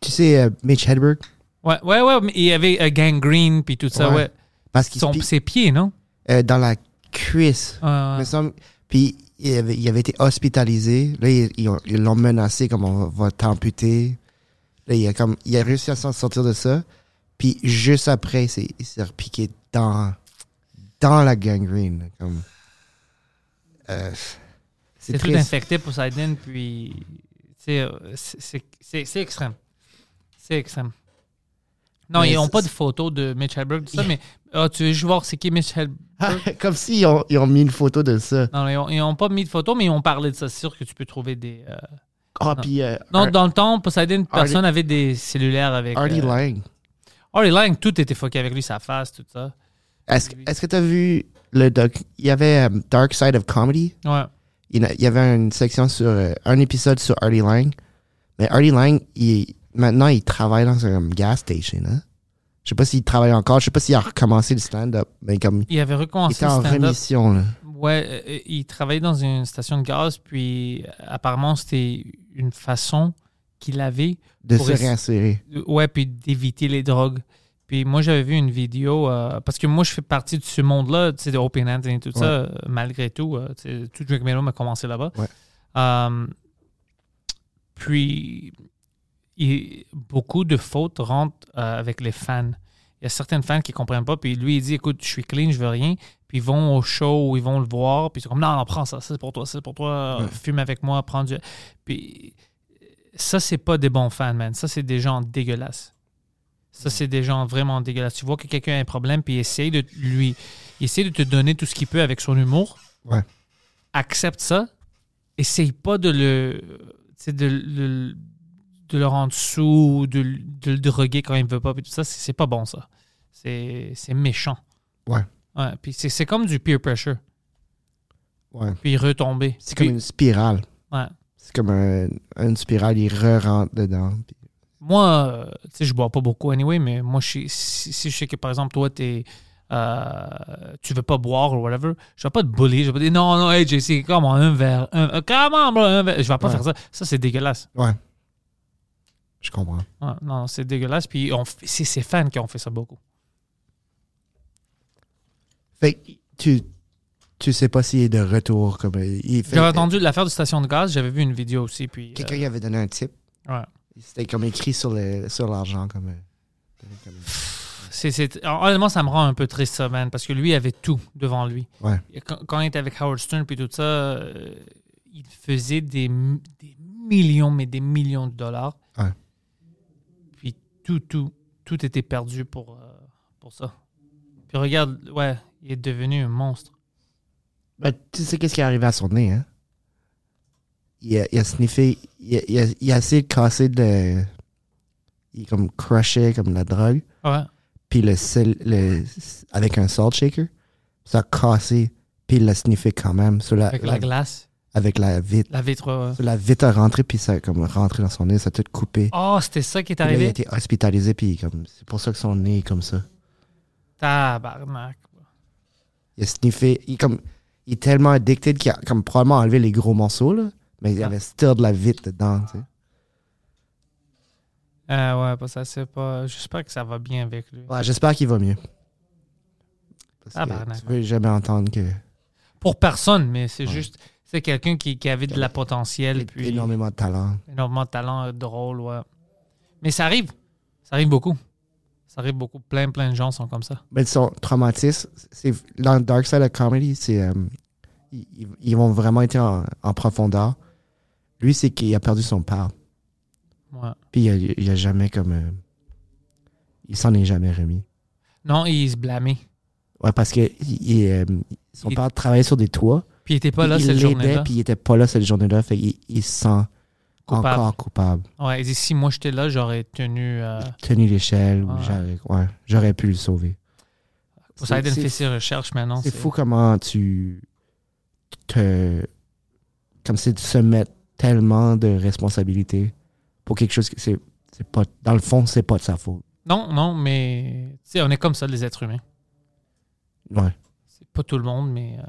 [0.00, 1.18] Tu sais, euh, Mitch Hedberg,
[1.62, 4.14] Ouais, ouais, ouais, mais il y avait euh, gangrene puis tout ça, Ouais.
[4.16, 4.30] ouais.
[4.72, 5.92] parce qu'il Son- se pi- ses pieds, non?
[6.30, 6.74] euh, dans la
[7.12, 8.18] cuisse, Ouais, ouais.
[8.20, 8.52] me semble.
[8.88, 11.12] Puis il avait, il avait été hospitalisé.
[11.20, 14.16] Là, ils ils ont- ils l'ont menacé comme on va, t'amputer.
[14.86, 16.82] Là, il a comme il a réussi à s'en sortir de ça.
[17.36, 20.14] Puis juste après, c'est- il s'est repiqué dans
[21.00, 22.08] dans la gangrene.
[22.18, 22.40] Comme
[23.90, 24.10] euh,
[24.98, 25.40] c'est C'est tout triste.
[25.40, 26.94] infecté Poseidon, puis.
[27.58, 29.52] tu sais, euh, c'est- c'est c'est- c'est extrême.
[32.08, 34.18] Non, Mais ils n'ont pas de photo de Mitch Hedberg, tout ça, mais
[34.52, 35.96] ah, tu veux juste voir c'est qui Mitch Hedberg?
[36.58, 38.48] comme s'ils ont, ils ont mis une photo de ça.
[38.52, 40.48] Non, ils n'ont pas mis de photo, mais ils ont parlé de ça.
[40.48, 41.64] C'est sûr que tu peux trouver des.
[41.68, 41.76] euh,
[42.40, 42.62] Ah, Non.
[42.62, 45.96] puis euh, Non, Ar- dans le temps, Poseidon, personne n'avait des cellulaires avec.
[45.96, 46.62] Artie euh, Lang.
[47.32, 49.54] Hardy Lang, tout était fucké avec lui, sa face, tout ça.
[50.08, 53.46] Est-ce est-ce que tu as vu le doc Il y avait euh, Dark Side of
[53.46, 53.94] Comedy?
[54.04, 54.24] Ouais.
[54.70, 56.10] il y avait une section sur
[56.44, 57.72] un épisode sur Artie Lang.
[58.40, 61.80] Mais Artie Lang, il, maintenant, il travaille dans un gas station.
[61.86, 62.02] Hein?
[62.64, 63.60] Je sais pas s'il travaille encore.
[63.60, 65.08] Je sais pas s'il a recommencé le stand-up.
[65.22, 67.32] Mais comme Il avait il recommencé était le en rémission.
[67.32, 67.44] Là.
[67.74, 72.04] Ouais, euh, il travaillait dans une station de gaz, puis euh, apparemment, c'était
[72.34, 73.14] une façon
[73.58, 75.42] qu'il avait, De Pour se réinsérer.
[75.54, 77.20] euh, ouais, puis d'éviter les drogues.
[77.66, 80.60] Puis moi, j'avais vu une vidéo, euh, parce que moi, je fais partie de ce
[80.60, 83.36] monde-là, tu sais, de Open Hands et tout ça, euh, malgré tout.
[83.36, 83.48] euh,
[83.92, 85.12] tout Drink Melon a commencé là-bas.
[85.16, 85.26] Ouais.
[85.76, 86.26] Euh,
[87.74, 88.52] puis,
[89.44, 92.50] il- beaucoup de fautes rentrent euh, avec les fans.
[93.00, 95.24] Il y a certaines fans qui comprennent pas, puis lui, il dit écoute, je suis
[95.24, 95.94] clean, je veux rien.
[96.28, 98.64] Puis ils vont au show, ils vont le voir, puis ils sont comme non, non,
[98.64, 100.28] prends ça, c'est pour toi, c'est pour toi, Ouais.
[100.28, 101.36] fume avec moi, prends du.
[101.84, 102.34] Puis
[103.14, 104.54] ça, c'est pas des bons fans, man.
[104.54, 105.94] Ça, c'est des gens dégueulasses.
[106.72, 108.14] Ça, c'est des gens vraiment dégueulasses.
[108.14, 110.36] Tu vois que quelqu'un a un problème, puis il essaye de lui.
[110.78, 112.78] Il essaie de te donner tout ce qu'il peut avec son humour.
[113.04, 113.22] Ouais.
[113.92, 114.66] Accepte ça
[115.36, 118.14] essaye pas de le, tu sais, de, le-
[118.90, 122.04] de le rendre sous, de, de le droguer quand il veut pas, puis tout ça,
[122.04, 122.88] c'est pas bon, ça.
[123.32, 124.56] C'est méchant.
[125.08, 125.24] Ouais.
[125.56, 127.16] Ouais, puis c'est comme du peer pressure,
[128.52, 128.72] Ouais.
[128.80, 129.56] puis retomber.
[129.58, 130.60] C'est comme une spirale.
[130.92, 131.06] ouais.
[131.36, 134.12] C'est comme un- une spirale, il re-rentre dedans.
[134.26, 134.36] Puis-
[134.82, 138.16] Moi, euh, tu sais, je bois pas beaucoup anyway, mais moi, je si, si je
[138.16, 139.24] sais que, par exemple, toi, t'es,
[139.72, 140.26] euh,
[140.82, 142.84] tu veux pas boire ou whatever, je vais pas te bully.
[142.84, 145.82] Je vais pas dire non, non, hey, JC, comment un verre, un, euh, comment, bro,
[145.82, 146.22] un verre.
[146.22, 146.52] Je vais pas Ouais.
[146.54, 146.74] faire ça.
[146.92, 147.68] Ça, c'est dégueulasse.
[147.74, 147.92] Ouais.
[149.40, 149.78] Je comprends.
[150.02, 151.06] Ouais, non, c'est dégueulasse.
[151.06, 151.30] Puis
[151.64, 152.98] c'est ses fans qui ont fait ça beaucoup.
[155.80, 156.60] Fait que tu,
[157.38, 158.78] tu sais pas s'il est de retour.
[158.78, 161.62] comme euh, il fait- J'avais entendu l'affaire de station de gaz, j'avais vu une vidéo
[161.64, 161.88] aussi.
[161.88, 163.10] Puis, Quelqu'un euh, avait donné un tip.
[163.48, 163.62] ouais.
[163.98, 165.86] C'était comme écrit sur le- sur l'argent.
[165.88, 167.12] comme, euh, comme-
[167.90, 170.72] C'est, c'est- honnêtement, ça me rend un peu triste, ça, man, parce que lui avait
[170.72, 171.66] tout devant lui.
[171.80, 172.00] Ouais.
[172.24, 174.54] Quand, quand il était avec Howard Stern puis tout ça, euh,
[175.12, 176.76] il faisait des, des
[177.08, 178.76] millions, mais des millions de dollars.
[178.96, 179.10] Ouais.
[180.90, 181.32] Tout, tout,
[181.64, 182.78] tout était perdu pour, euh,
[183.38, 183.74] pour ça.
[184.48, 186.72] Puis regarde, ouais, il est devenu un monstre.
[187.78, 189.44] Ben, tu sais qu'est-ce qui est arrivé à son nez, hein?
[191.00, 194.22] Il a, il a sniffé, il a, il a- il a essayé de casser de.
[195.32, 197.02] Il comme crushait comme la drogue.
[197.24, 197.42] Ouais.
[197.88, 199.04] Puis le, sel- le
[199.52, 200.46] avec un salt shaker,
[201.04, 201.92] ça a cassé.
[202.26, 203.40] Puis il l'a sniffé quand même.
[203.40, 205.50] Sur la, Avec la- la glace, avec la vitre.
[205.52, 205.86] la vitre.
[206.18, 206.24] ouais.
[206.24, 208.62] La vitre a rentré, puis ça a comme rentré dans son nez, ça a tout
[208.70, 209.10] coupé.
[209.12, 210.28] Oh, c'était ça qui est là, il a arrivé?
[210.28, 213.02] été hospitalisé, puis comme c'est pour ça que son nez est comme ça.
[213.98, 214.96] Tabarnak.
[216.16, 216.80] Il a sniffé.
[216.86, 217.20] Il, est comme,
[217.66, 220.50] il est tellement addicted qu'il a comme probablement enlevé les gros morceaux, là.
[220.82, 221.06] Mais il y Ah.
[221.06, 222.64] avait still de la vitre dedans, tu sais.
[224.90, 226.26] Euh, ouais, pas ça, c'est pas.
[226.26, 227.60] J'espère que ça va bien avec lui.
[227.68, 228.56] Ouais, j'espère qu'il va mieux.
[230.24, 231.80] Parce Ah, que bah, tu veux jamais entendre que
[232.58, 233.72] Pour personne, mais c'est Ouais.
[233.72, 233.98] juste.
[234.30, 237.36] C'est quelqu'un qui, qui avait de la potentiel, puis énormément de talent.
[237.50, 239.00] énormément de talent, euh, drôle, ouais.
[239.82, 240.30] Mais ça arrive.
[240.84, 241.36] Ça arrive beaucoup.
[242.06, 242.60] Ça arrive beaucoup.
[242.60, 243.82] Plein, plein de gens sont comme ça.
[243.90, 247.32] Mais son traumatisme, c'est dans Dark Side of Comedy, c'est euh,
[248.12, 250.54] ils, ils vont vraiment être en, en profondeur.
[251.40, 252.68] Lui, c'est qu'il a perdu son père.
[253.72, 253.90] Ouais.
[254.12, 255.50] Puis il a, il a jamais comme euh,
[256.88, 257.82] il s'en est jamais remis.
[258.44, 259.38] Non, il se blâmait.
[260.02, 261.24] Ouais, parce que il- il, euh,
[261.72, 263.04] son Il- père travaillait sur des toits.
[263.24, 264.42] Puis il était pas là il cette journée-là.
[264.42, 265.62] puis il était pas là cette journée-là.
[265.62, 266.62] Fait il se sent
[267.26, 267.60] Coupable.
[267.60, 268.22] encore coupable.
[268.38, 270.40] Ouais, il dit si moi j'étais là, j'aurais tenu.
[270.42, 271.78] Euh, Tenu l'échelle, ou Ouais.
[271.86, 273.56] j'aurais ouais, j'aurais pu le sauver.
[274.56, 276.02] Fait ses recherches maintenant.
[276.02, 277.40] C'est fou comment tu
[278.46, 279.02] te.
[280.04, 282.92] Comme c'est de se mettre tellement de responsabilités
[283.44, 284.18] pour quelque chose que c'est.
[284.52, 286.22] c'est pas, dans le fond, c'est pas de sa faute.
[286.46, 287.78] Non, non, mais.
[287.84, 289.00] Tu sais, on est comme ça, les êtres humains.
[290.30, 290.54] Ouais.
[290.88, 291.96] C'est pas tout le monde, mais.
[291.98, 292.02] euh,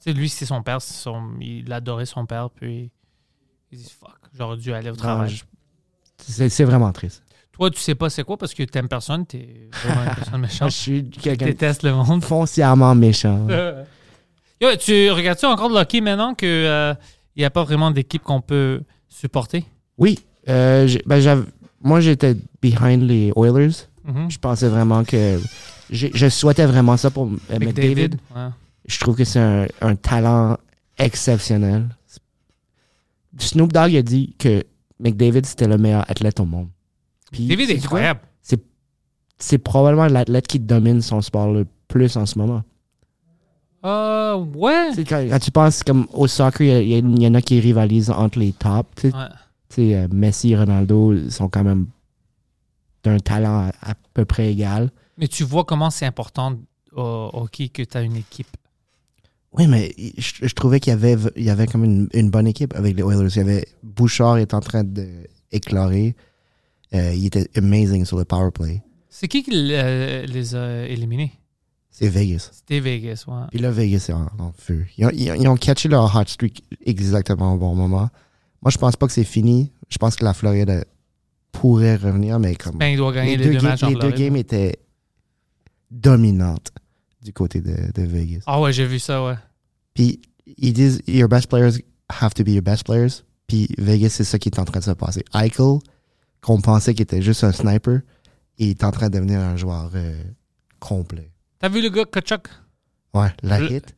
[0.00, 0.80] sais, lui, c'est son père.
[0.82, 2.90] son- il adorait son père, puis.
[3.72, 5.30] Il dit fuck, j'aurais dû aller au travail.
[5.30, 5.44] je-
[6.18, 7.22] C'est vraiment triste.
[7.52, 10.70] Toi, tu sais pas c'est quoi parce que t'aimes personne, t'es vraiment une personne méchante.
[10.70, 12.24] je suis Tu quelqu'un de détestes le monde.
[12.24, 13.46] foncièrement méchant.
[14.60, 16.96] Yo, tu regardes-tu encore le hockey maintenant qu'il
[17.36, 19.64] n'y a pas vraiment d'équipe qu'on peut supporter?
[19.98, 20.18] Oui.
[20.48, 21.44] euh, ben,
[21.82, 23.86] moi, j'étais behind les Oilers.
[24.04, 24.30] Mhm.
[24.30, 25.38] Je pensais vraiment que.
[25.90, 27.36] Je souhaitais vraiment ça pour euh.
[28.34, 28.48] Ouais.
[28.86, 30.56] Je trouve que c'est un, un talent
[30.98, 31.88] exceptionnel.
[33.38, 34.64] Snoop Dogg a dit que
[34.98, 36.68] McDavid, c'était le meilleur athlète au monde.
[37.30, 38.20] Puis, David est incroyable.
[39.42, 42.62] C'est probablement l'athlète qui domine son sport le plus en ce moment.
[43.86, 44.90] Euh, ouais.
[45.08, 48.52] Quand, quand tu penses comme au soccer, il y en a qui rivalisent entre les
[48.52, 49.04] tops.
[49.04, 49.10] Ouais.
[49.94, 51.86] euh, Messi et Ronaldo sont quand même
[53.02, 54.90] d'un talent à, à peu près égal.
[55.16, 56.58] Mais tu vois comment c'est important
[56.92, 58.54] au hockey que tu as une équipe.
[59.52, 62.46] Oui, mais je, je trouvais qu'il y avait, il y avait comme une, une bonne
[62.46, 63.28] équipe avec les Oilers.
[63.34, 66.14] Il y avait Bouchard est en train d'éclarer.
[66.94, 68.82] Euh, il était amazing sur le power play.
[69.08, 71.32] C'est qui qui euh, les a éliminés?
[71.90, 72.50] C'est Vegas.
[72.52, 73.42] C'était Vegas, ouais.
[73.50, 74.86] Puis là, Vegas est en, en feu.
[74.96, 78.08] Ils ont, ils ont- ils ont catché leur hot streak exactement au bon moment.
[78.62, 79.72] Moi, je pense pas que c'est fini.
[79.88, 80.84] Je pense que la Floride
[81.50, 84.12] pourrait revenir, mais comme Ben, il doit gagner les, les, deux, matchs en les deux
[84.12, 84.78] games étaient
[85.90, 86.70] dominantes
[87.22, 88.42] du côté de, de Vegas.
[88.46, 89.34] Ah ouais, j'ai vu ça, ouais.
[89.94, 90.20] Puis
[90.56, 91.82] ils disent your best players
[92.20, 93.22] have to be your best players.
[93.46, 95.24] Puis Vegas, c'est ça qui est en train de se passer.
[95.34, 95.78] Eichel,
[96.40, 98.00] qu'on pensait qu'il était juste un sniper,
[98.58, 100.22] il est en train de devenir un joueur euh,
[100.78, 101.30] complet.
[101.58, 102.48] T'as vu le gars Kachuk?
[103.12, 103.94] Ouais, la Le- hit.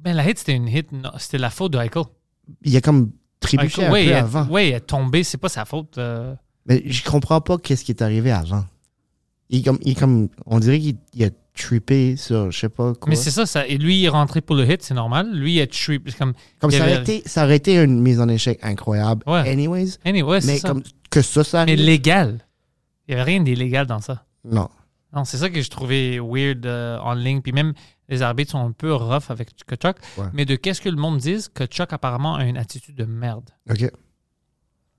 [0.00, 0.88] Ben, la hit, c'était une hit.
[1.18, 2.02] C'était la faute de Eichel.
[2.62, 4.46] Il a comme trébuché Eichel, un ouais, peu avant.
[4.48, 5.98] ouais, il est tombé, c'est pas sa faute.
[5.98, 6.34] euh.
[6.66, 8.64] Mais je comprends pas qu'est-ce qui est arrivé avant.
[9.48, 13.08] Il comme, il comme, on dirait qu'il il a trippé sur je sais pas quoi.
[13.10, 13.66] Mais c'est ça, ça.
[13.66, 15.32] Et lui, il est rentré pour le hit, c'est normal.
[15.34, 16.08] Lui, il a trip.
[16.10, 19.22] c'est Comme, comme ça, avait- aurait été, ça aurait été une mise en échec incroyable.
[19.26, 19.48] Ouais.
[19.50, 19.98] Anyways.
[20.04, 20.68] Anyway, mais ça.
[20.68, 22.38] comme que ça, ça Mais légal.
[23.08, 24.24] Il n'y avait rien d'illégal dans ça.
[24.44, 24.68] Non.
[25.14, 27.40] Non, c'est ça que je trouvais weird euh, en ligne.
[27.40, 27.72] Puis même,
[28.08, 29.96] les arbitres sont un peu rough avec Kachuk.
[30.18, 30.26] Ouais.
[30.34, 33.48] Mais de qu'est-ce que le monde dise, Kachuk apparemment a une attitude de merde.
[33.70, 33.90] OK.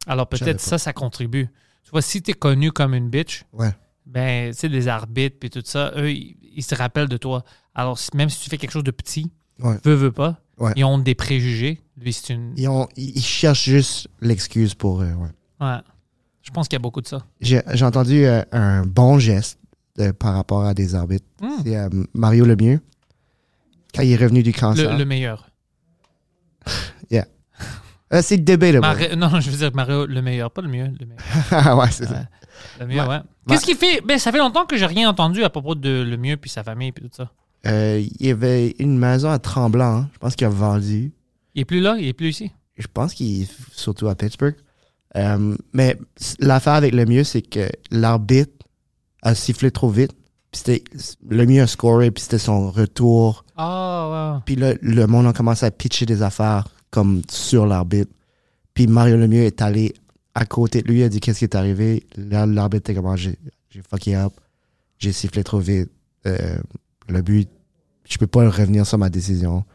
[0.07, 1.47] Alors peut-être ça, ça contribue.
[1.83, 3.71] Tu vois, si tu es connu comme une bitch, Ouais.
[4.07, 7.43] Ben, tu sais, les arbitres puis tout ça, eux, ils, ils se rappellent de toi.
[7.75, 9.77] Alors, même si tu fais quelque chose de petit, Ouais.
[9.83, 10.71] veux, veux pas, Ouais.
[10.75, 11.81] ils ont des préjugés.
[11.99, 12.53] Lui, c'est une.
[12.57, 15.01] Ils, ont, ils cherchent juste l'excuse pour.
[15.01, 15.29] euh, ouais.
[15.61, 15.77] Ouais.
[16.41, 17.25] Je pense qu'il y a beaucoup de ça.
[17.41, 19.59] J'ai j'ai entendu euh, un bon geste
[19.97, 21.25] de- par rapport à des arbitres.
[21.41, 21.49] Hmm.
[21.63, 22.79] C'est euh, Mario Lemieux.
[23.93, 24.91] Quand il est revenu du cancer.
[24.93, 25.49] Le, le meilleur.
[28.13, 28.79] Euh, c'est debatable.
[28.79, 30.85] Mario- non, je veux dire Mario, le meilleur, pas le mieux.
[30.97, 31.21] Le meilleur.
[31.51, 32.25] Ah ouais, c'est ça.
[32.79, 32.85] Ouais.
[32.85, 33.07] Le mieux, ouais.
[33.07, 33.19] Ouais.
[33.49, 34.01] Qu'est-ce qu'il fait?
[34.05, 36.63] Ben, ça fait longtemps que j'ai rien entendu à propos de le mieux puis sa
[36.63, 37.31] famille puis tout ça.
[37.65, 39.97] Euh, il y avait une maison à Tremblant.
[39.97, 40.09] hein.
[40.13, 41.11] Je pense qu'il a vendu.
[41.55, 42.51] Il est plus là, il est plus ici.
[42.77, 44.55] Je pense qu'il est surtout à Pittsburgh.
[45.15, 45.97] Euh, mais
[46.39, 48.51] l'affaire avec le mieux, c'est que l'arbitre
[49.23, 50.11] a sifflé trop vite.
[50.51, 50.83] Puis c'était
[51.27, 53.43] le mieux a scoré, puis c'était son retour.
[53.57, 58.11] Ah, Puis là, le monde a commencé à pitcher des affaires comme sur l'arbitre.
[58.73, 59.93] Puis Mario Lemieux est allé
[60.37, 62.05] à côté de lui, il a dit qu'est-ce qui est arrivé?
[62.15, 63.35] Là, l'arbitre était comme Ah, j'ai
[63.89, 64.33] fucké up,
[64.99, 65.89] j'ai sifflé trop vite.
[66.27, 66.59] Euh,
[67.09, 67.49] le but,
[68.07, 69.65] je peux pas revenir sur ma décision.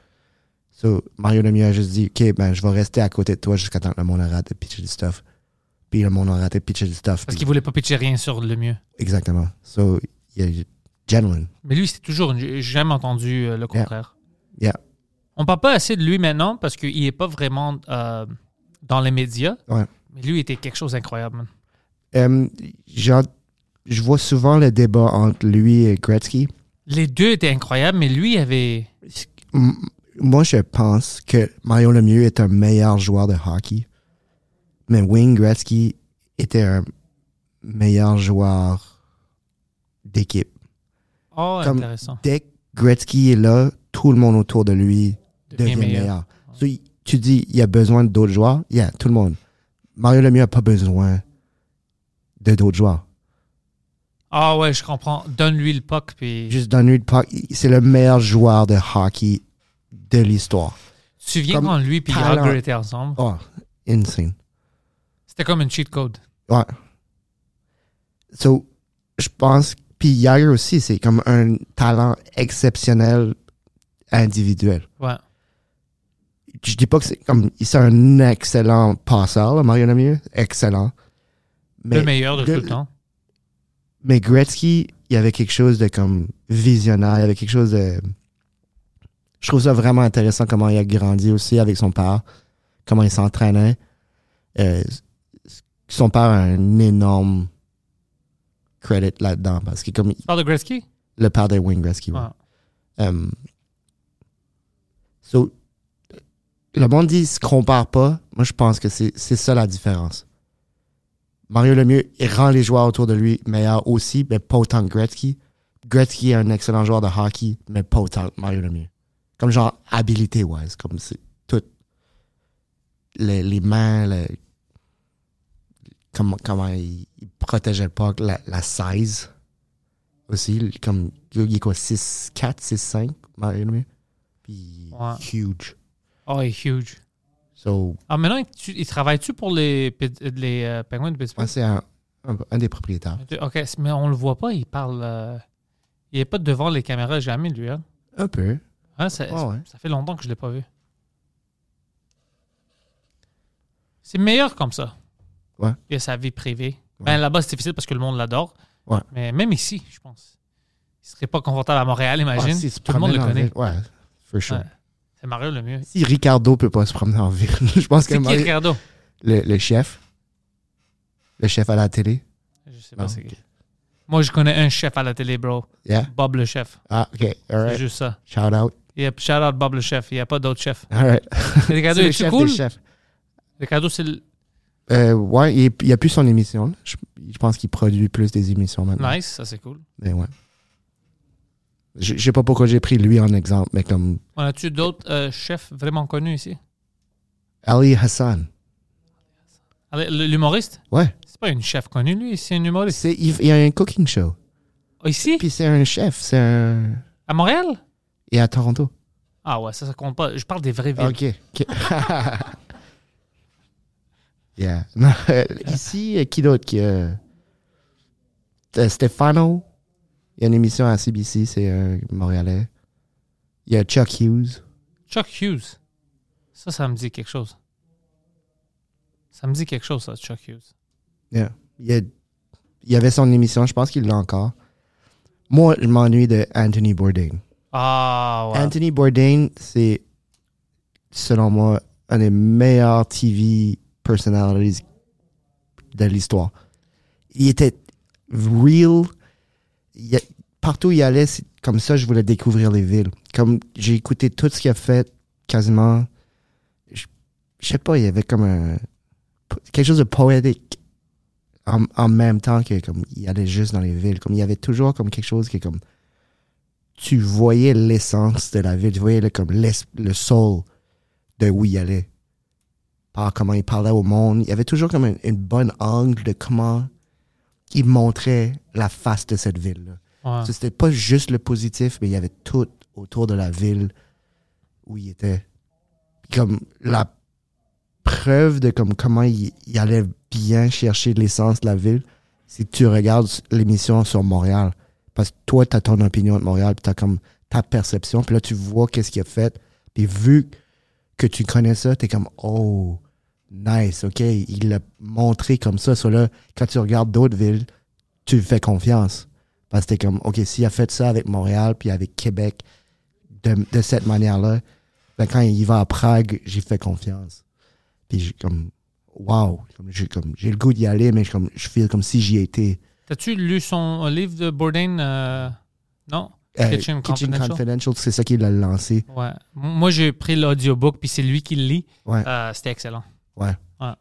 [0.71, 3.57] So, Mario Lemieux a juste dit ok, ben je vais rester à côté de toi
[3.57, 5.25] jusqu'à temps que le monde arrête de pitcher du stuff.
[5.91, 7.27] Puis le monde a arrêté de pitcher du stuff.
[7.27, 8.77] Parce qu'il voulait pas pitcher rien sur le mieux.
[9.01, 9.49] Exactement.
[9.65, 9.99] So,
[10.37, 10.65] il y a
[11.09, 11.49] genuine.
[11.65, 12.39] Mais lui, c'est toujours.
[12.39, 14.15] J'ai jamais entendu euh, le contraire.
[14.61, 14.79] Yeah.
[15.35, 18.27] On parle pas assez de lui maintenant parce qu'il est pas vraiment euh,
[18.83, 19.57] dans les médias.
[19.67, 19.87] Ouais.
[20.15, 21.37] Mais lui était quelque chose d'incroyable.
[21.39, 21.47] man.
[22.15, 22.47] Euh,
[23.87, 26.49] je vois souvent le débat entre lui et Gretzky.
[26.87, 28.87] Les deux étaient incroyables, mais lui avait.
[30.19, 33.87] Moi, je pense que Mario Lemieux est un meilleur joueur de hockey.
[34.89, 35.97] Mais Wayne Gretzky
[36.39, 36.85] était un
[37.63, 39.01] meilleur joueur
[40.05, 40.49] d'équipe.
[41.37, 42.19] Oh, Comme- intéressant.
[42.23, 45.17] Dès que Gretzky est là, tout le monde autour de lui
[45.51, 46.01] Devient devient meilleur.
[46.01, 46.25] meilleur.
[46.53, 48.63] So, y- tu dis, il y a besoin d'autres joueurs?
[48.71, 49.35] Yeah, tout le monde.
[50.03, 51.23] Mario Lemieux n'a pas besoin
[52.41, 53.07] de d'autres joueurs.
[54.33, 55.25] Ah ouais, je comprends.
[55.29, 56.51] Donne-lui le puck, puis.
[56.51, 57.29] Juste donne-lui le puck.
[57.53, 59.43] C'est le meilleur joueur de hockey
[59.93, 60.77] de l'histoire.
[61.25, 62.11] Tu comme quand lui et.
[62.11, 63.15] Yager étaient ensemble?
[63.17, 63.35] Oh,
[63.87, 64.33] insane.
[65.29, 66.19] C'était comme une cheat code.
[66.49, 66.65] Ouais.
[68.33, 68.67] So,
[69.19, 69.77] je pense.
[70.01, 73.37] Puis Jagger aussi, c'est comme un talent exceptionnel
[74.11, 74.83] individuel.
[74.99, 75.15] Ouais.
[76.65, 77.51] Je dis pas que c'est comme.
[77.61, 80.19] C'est un excellent passeur, là, Mario Lemieux.
[80.33, 80.93] Excellent.
[81.85, 82.87] Mais, le meilleur de de- tout le temps.
[84.05, 87.17] mais Gretzky, il y avait quelque chose de comme visionnaire.
[87.19, 88.01] Il y avait quelque chose de.
[89.41, 92.21] Je trouve ça vraiment intéressant comment il a grandi aussi avec son père.
[92.87, 93.77] Comment il s'entraînait.
[94.61, 94.83] Euh,
[95.89, 97.49] son père a un énorme
[98.81, 100.85] credit là-dedans parce que comme parles de Gretzky?
[101.17, 102.13] le père de Wayne Gretzky.
[102.13, 102.19] ouais.
[102.99, 103.07] Ouais.
[103.09, 103.31] Um,
[105.23, 105.51] so,
[106.75, 108.21] le monde dit se compare pas.
[108.37, 110.27] Moi, je pense que c'est c'est ça la différence.
[111.49, 114.89] Mario Lemieux, il rend les joueurs autour de lui meilleurs aussi, mais pas autant que
[114.89, 115.39] Gretzky.
[115.87, 118.89] Gretzky est un excellent joueur de hockey, mais pas autant que Mario Lemieux.
[119.37, 121.61] Comme genre habilité-wise, comme c'est tout.
[123.17, 124.29] Les, les mains, le-
[126.15, 129.29] comment, comment il, il protégeait le puck, la, la size
[130.29, 130.71] aussi.
[130.81, 133.85] Comme, il est quoi, 6'4, 6'5, Mario Lemieux?
[134.43, 135.15] Puis, Ouais.
[135.33, 135.77] huge.
[136.35, 136.97] Oh, il est huge.
[137.55, 141.43] So, Ah, maintenant, il, tu- il travaille-tu pour les, les euh, Penguins de Pittsburgh?
[141.45, 141.83] moi, c'est un,
[142.25, 143.19] un, un des propriétaires.
[143.41, 145.01] Ok, mais on le voit pas, il parle.
[145.03, 145.39] euh,
[146.13, 147.69] il est pas devant les caméras jamais, lui.
[147.71, 147.83] Hein?
[148.17, 148.59] Un peu.
[148.99, 149.57] Hein, ça, Ah ouais.
[149.65, 150.63] ça fait longtemps que je l'ai pas vu.
[154.03, 154.97] C'est meilleur comme ça.
[155.59, 155.73] Ouais.
[155.89, 156.77] Il a sa vie privée.
[156.99, 157.07] Ouais.
[157.07, 158.55] Ben, là-bas, c'est difficile parce que le monde l'adore.
[158.87, 158.99] Ouais.
[159.13, 160.39] Mais même ici, je pense.
[161.03, 162.51] Il serait pas confortable à Montréal, imagine.
[162.57, 163.43] Ah, si, Tout le monde le connaît.
[163.45, 163.73] ville, Ouais,
[164.25, 164.63] for sure.
[165.23, 165.81] C'est Mario le mieux.
[165.85, 168.77] Si Ricardo peut pas se promener en ville, je pense que C'est qui Ricardo?
[169.23, 170.01] le, le chef,
[171.39, 172.23] le chef à la télé.
[172.67, 173.37] Je sais pas c'est qui.
[174.09, 175.65] Moi, je connais un chef à la télé, bro.
[175.87, 176.07] Yeah?
[176.17, 176.79] Bob le chef.
[176.91, 177.35] Ah, ok.
[177.49, 178.19] All C'est juste ça.
[178.27, 178.75] Shout out.
[179.17, 180.09] Shout out Bob le chef.
[180.11, 180.85] Il n'y a pas d'autre chef.
[180.91, 181.23] All right.
[181.69, 182.51] Mais Ricardo, C'est le est-tu chef cool?
[183.61, 184.23] Ricardo, c'est le...
[184.91, 186.67] Euh, ouais, il, il a plus son émission.
[186.67, 186.73] là.
[186.85, 186.97] Je,
[187.33, 189.15] je pense qu'il produit plus des émissions maintenant.
[189.15, 189.79] nice, ça c'est cool.
[190.01, 190.27] Mais ouais.
[191.97, 195.11] Je je sais pas pourquoi j'ai pris lui en exemple, mais comme On a-tu d'autres
[195.11, 196.57] euh, chefs vraiment connus ici?
[197.65, 198.47] Ali Hassan.
[199.93, 200.81] L'humoriste?
[200.91, 201.15] Ouais.
[201.27, 203.05] C'est pas une chef connue, lui, c'est un humoriste.
[203.05, 204.35] Il, y a un cooking show.
[205.05, 205.37] Ah, Ici?
[205.39, 206.95] Puis c'est un chef, c'est un.
[207.29, 207.67] À Montréal?
[208.31, 208.91] Et à Toronto.
[209.45, 210.37] Ah ouais, ça, ça compte pas.
[210.37, 211.07] Je parle des vraies villes.
[211.07, 211.67] Ok.
[214.57, 214.87] yeah.
[214.95, 216.79] Non, euh, ici, euh, qui d'autre qui.
[216.81, 217.13] Euh,
[218.89, 219.63] Stefano?
[220.43, 222.69] Il y a une émission à CBC, c'est un Montréalais.
[223.69, 224.61] Il y a Chuck Hughes.
[225.09, 225.79] Chuck Hughes.
[226.53, 227.57] Ça, ça me dit quelque chose.
[229.31, 230.75] Ça me dit quelque chose, ça, Chuck Hughes.
[231.31, 231.53] Yeah.
[231.79, 234.51] Il, y a- il y avait son émission, je pense qu'il l'a encore.
[235.49, 237.29] Moi, je m'ennuie de Anthony Bourdain.
[237.71, 238.59] Ah ouais.
[238.59, 240.03] Anthony Bourdain, c'est,
[241.13, 244.83] selon moi, un des meilleurs TV personalities
[245.95, 246.51] de l'histoire.
[247.33, 247.77] Il était
[248.33, 249.05] real.
[250.61, 251.27] Partout où il allait,
[251.61, 253.11] comme ça, je voulais découvrir les villes.
[253.35, 255.13] Comme j'ai écouté tout ce qu'il a fait,
[255.49, 256.07] quasiment.
[256.93, 257.05] Je,
[257.61, 258.77] sais pas, il y avait comme un.
[259.73, 260.79] quelque chose de poétique.
[261.67, 264.19] En, même temps que comme il allait juste dans les villes.
[264.19, 265.79] Comme il y avait toujours comme quelque chose qui comme
[266.95, 270.63] tu voyais l'essence de la ville, tu voyais le, comme le soul
[271.39, 272.09] de où il allait.
[273.13, 274.43] Par comment il parlait au monde.
[274.43, 276.87] Il y avait toujours comme un- une bonne angle de comment
[277.75, 279.99] il montrait la face de cette ville-là.
[280.25, 280.47] Ouais.
[280.47, 283.93] C'était pas juste le positif, mais il y avait tout autour de la ville
[284.87, 285.45] où il était.
[286.33, 287.15] Comme la
[288.05, 292.03] preuve de comme comment il, il allait bien chercher l'essence de la ville,
[292.47, 294.73] c'est que tu regardes l'émission sur Montréal.
[295.15, 297.19] Parce que toi, tu as ton opinion de Montréal, tu as comme
[297.51, 299.61] ta perception, puis là, tu vois qu'est-ce qu'il a fait.
[299.93, 300.49] Puis vu
[301.19, 302.99] que tu connais ça, tu es comme, oh,
[303.51, 305.95] nice, OK, il l'a montré comme ça.
[305.95, 307.67] So là, quand tu regardes d'autres villes,
[308.25, 309.29] tu fais confiance.
[309.69, 312.61] Parce que t'es comme, OK, s'il a fait ça avec Montréal, puis avec Québec,
[313.43, 314.61] de, de cette manière-là,
[315.19, 317.45] ben quand il va à Prague, j'ai fait confiance.
[318.09, 318.71] Puis j'ai comme,
[319.15, 322.21] wow, j'ai comme, j'ai le goût d'y aller, mais je, comme, je feel comme si
[322.21, 322.79] j'y étais.
[323.07, 324.99] T'as-tu lu son livre de Bourdain?
[324.99, 325.49] euh,
[326.11, 326.31] Non?
[326.61, 327.49] Euh, Kitchen Confidential?
[327.49, 329.07] Confidential, c'est ça qui l'a lancé.
[329.17, 329.31] Ouais.
[329.55, 331.87] Moi, j'ai pris l'audiobook, puis c'est lui qui le lit.
[332.05, 332.23] Ouais.
[332.27, 333.03] Euh, C'était excellent.
[333.37, 333.57] Ouais.
[333.81, 333.93] Ouais.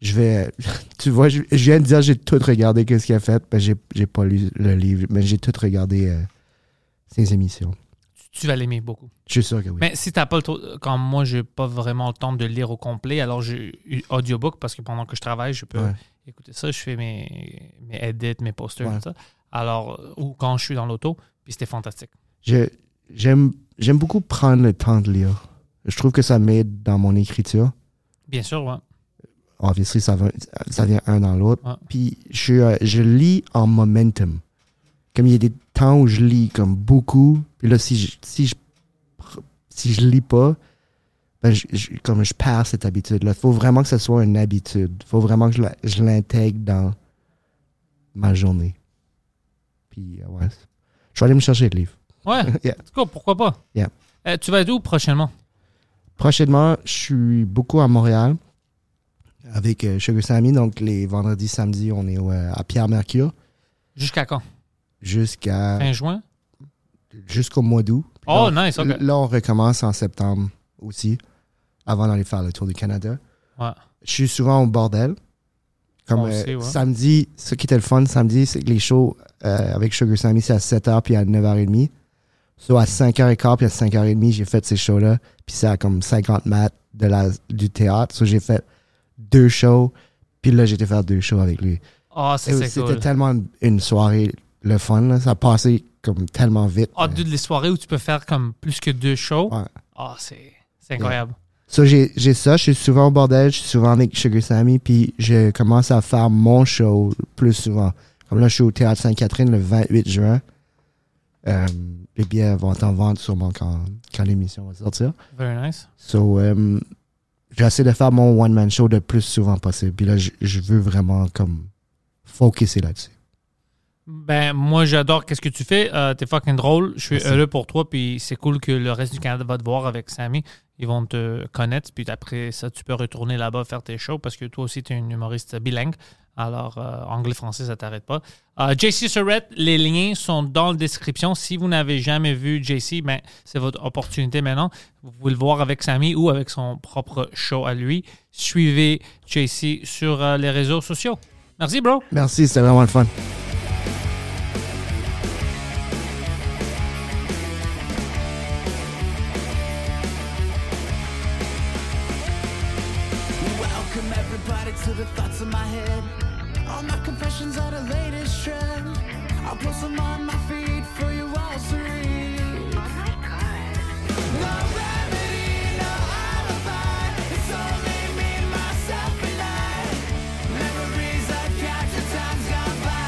[0.00, 0.52] Je vais.
[0.98, 3.58] Tu vois, je, je viens de dire j'ai tout regardé qu'est-ce qu'il a fait, mais
[3.58, 6.20] j'ai, j'ai pas lu le livre, mais j'ai tout regardé euh,
[7.06, 7.72] ses émissions.
[8.32, 9.08] Tu, tu vas l'aimer beaucoup.
[9.26, 9.78] Je suis sûr que oui.
[9.80, 12.70] Mais si t'as pas le temps, comme moi, j'ai pas vraiment le temps de lire
[12.70, 15.94] au complet, alors j'ai eu audiobook parce que pendant que je travaille, je peux Ouais.
[16.26, 16.70] écouter ça.
[16.70, 18.96] Je fais mes, mes edits, mes posters, Ouais.
[18.96, 19.14] tout ça.
[19.52, 22.10] Alors, euh, ou quand je suis dans l'auto, puis c'était fantastique.
[22.42, 22.68] Je-
[23.12, 25.46] j'aime, j'aime beaucoup prendre le temps de lire.
[25.86, 27.72] Je trouve que ça m'aide dans mon écriture.
[28.28, 28.74] Bien sûr, ouais.
[29.62, 30.30] Obviously, ça, va,
[30.70, 31.62] ça vient un dans l'autre.
[31.66, 31.74] Ouais.
[31.88, 34.40] Puis je, euh, je lis en momentum.
[35.14, 37.42] Comme il y a des temps où je lis comme beaucoup.
[37.58, 38.54] Puis là, si je, si je,
[39.68, 40.56] si je lis pas,
[41.42, 43.32] ben je, je- comme je perds cette habitude-là.
[43.32, 44.92] Il faut vraiment que ce soit une habitude.
[45.04, 46.94] Il faut vraiment que je l'intègre dans
[48.14, 48.74] ma journée.
[49.90, 50.48] Puis, euh, ouais.
[51.12, 51.92] Je vais aller me chercher le livre.
[52.24, 52.74] Ouais, Yeah.
[52.78, 53.62] en tout cas, pourquoi pas?
[53.74, 53.88] Yeah.
[54.26, 55.30] Euh, tu vas être où prochainement?
[56.16, 58.36] Prochainement, je suis beaucoup à Montréal
[59.52, 60.52] avec euh, Sugar Sammy.
[60.52, 63.32] Donc, les vendredis, samedis, on est au, euh, à Pierre-Mercure
[63.96, 64.42] Jusqu'à quand?
[65.02, 66.22] jusqu'à Fin juin?
[67.26, 68.04] jusqu'au mois d'août.
[68.26, 68.96] Oh, là, nice, ok.
[69.00, 70.48] Là, on recommence en septembre
[70.80, 71.18] aussi,
[71.86, 73.18] avant d'aller faire le tour du Canada.
[73.58, 73.70] Ouais.
[74.02, 75.14] Je suis souvent au bordel.
[76.06, 76.60] Comme euh, ouais.
[76.62, 80.40] samedi, ce qui était le fun samedi, c'est que les shows euh, avec Sugar Sammy,
[80.42, 81.88] c'est à 7h puis à 9h30.
[82.56, 85.18] Soit à 5h15 puis à 5h30, j'ai fait ces shows-là.
[85.46, 88.14] Puis c'est à comme 50 mètres de la, du théâtre.
[88.14, 88.64] So, j'ai fait
[89.30, 89.92] deux shows.
[90.42, 91.80] Puis là, j'étais faire deux shows avec lui.
[92.14, 92.98] Ah, ça, c'est C'était cool.
[93.00, 94.32] tellement une soirée,
[94.62, 95.02] le fun.
[95.02, 95.20] là.
[95.20, 96.90] Ça a passé comme tellement vite.
[96.96, 99.48] Ah, de les soirées où tu peux faire comme plus que deux shows?
[99.52, 99.64] Ouais.
[99.96, 101.34] Ah, c'est c'est incroyable.
[101.66, 104.78] So, j'ai j'ai ça, je suis souvent au bordel, je suis souvent avec Sugar Sammy,
[104.80, 107.92] puis je commence à faire mon show plus souvent.
[108.28, 110.40] Comme là, je suis au Théâtre Sainte-Catherine le 28 juin.
[111.46, 111.66] Euh,
[112.16, 113.78] les billets vont être en vente sûrement quand,
[114.14, 115.12] quand l'émission va sortir.
[115.38, 115.88] Very nice.
[115.96, 116.80] So, euh,
[117.56, 119.92] j'essaie de faire mon one-man show le plus souvent possible.
[119.92, 121.66] Puis là, je, je veux vraiment comme
[122.24, 123.10] focuser là-dessus.
[124.06, 125.90] Ben, moi, j'adore qu'est-ce que tu fais?
[125.94, 126.94] Euh, T'es fucking drôle.
[126.96, 127.28] Je suis Merci.
[127.28, 127.88] heureux pour toi.
[127.88, 130.42] Puis c'est cool que le reste du Canada va te voir avec Sammy.
[130.78, 131.90] Ils vont te connaître.
[131.94, 134.92] Puis après ça, tu peux retourner là-bas faire tes shows parce que toi aussi, tu
[134.92, 135.94] es un humoriste bilingue.
[136.36, 138.22] Alors, euh, anglais-français, ça t'arrête pas.
[138.60, 141.34] Euh, JC Surrett, les liens sont dans la description.
[141.34, 144.70] Si vous n'avez jamais vu JC, ben, c'est votre opportunité maintenant.
[145.02, 148.04] Vous pouvez le voir avec Sammy ou avec son propre show à lui.
[148.30, 151.18] Suivez JC sur euh, les réseaux sociaux.
[151.58, 152.02] Merci, bro.
[152.12, 153.06] Merci, c'était vraiment le fun.
[163.60, 165.89] Welcome everybody to the thoughts in my head.
[167.40, 168.98] All my confessions are the latest trend.
[169.44, 172.40] I'll post them on my feed for you all to read.
[172.74, 172.88] Oh
[174.40, 175.92] no remedy, no
[176.28, 177.06] alibi.
[177.34, 179.44] It's only me, myself, and I.
[180.58, 183.00] Memories I've captured, times gone by.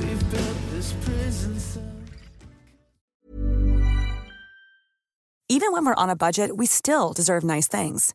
[0.00, 1.82] We've built this prison cell.
[5.48, 8.14] Even when we're on a budget, we still deserve nice things.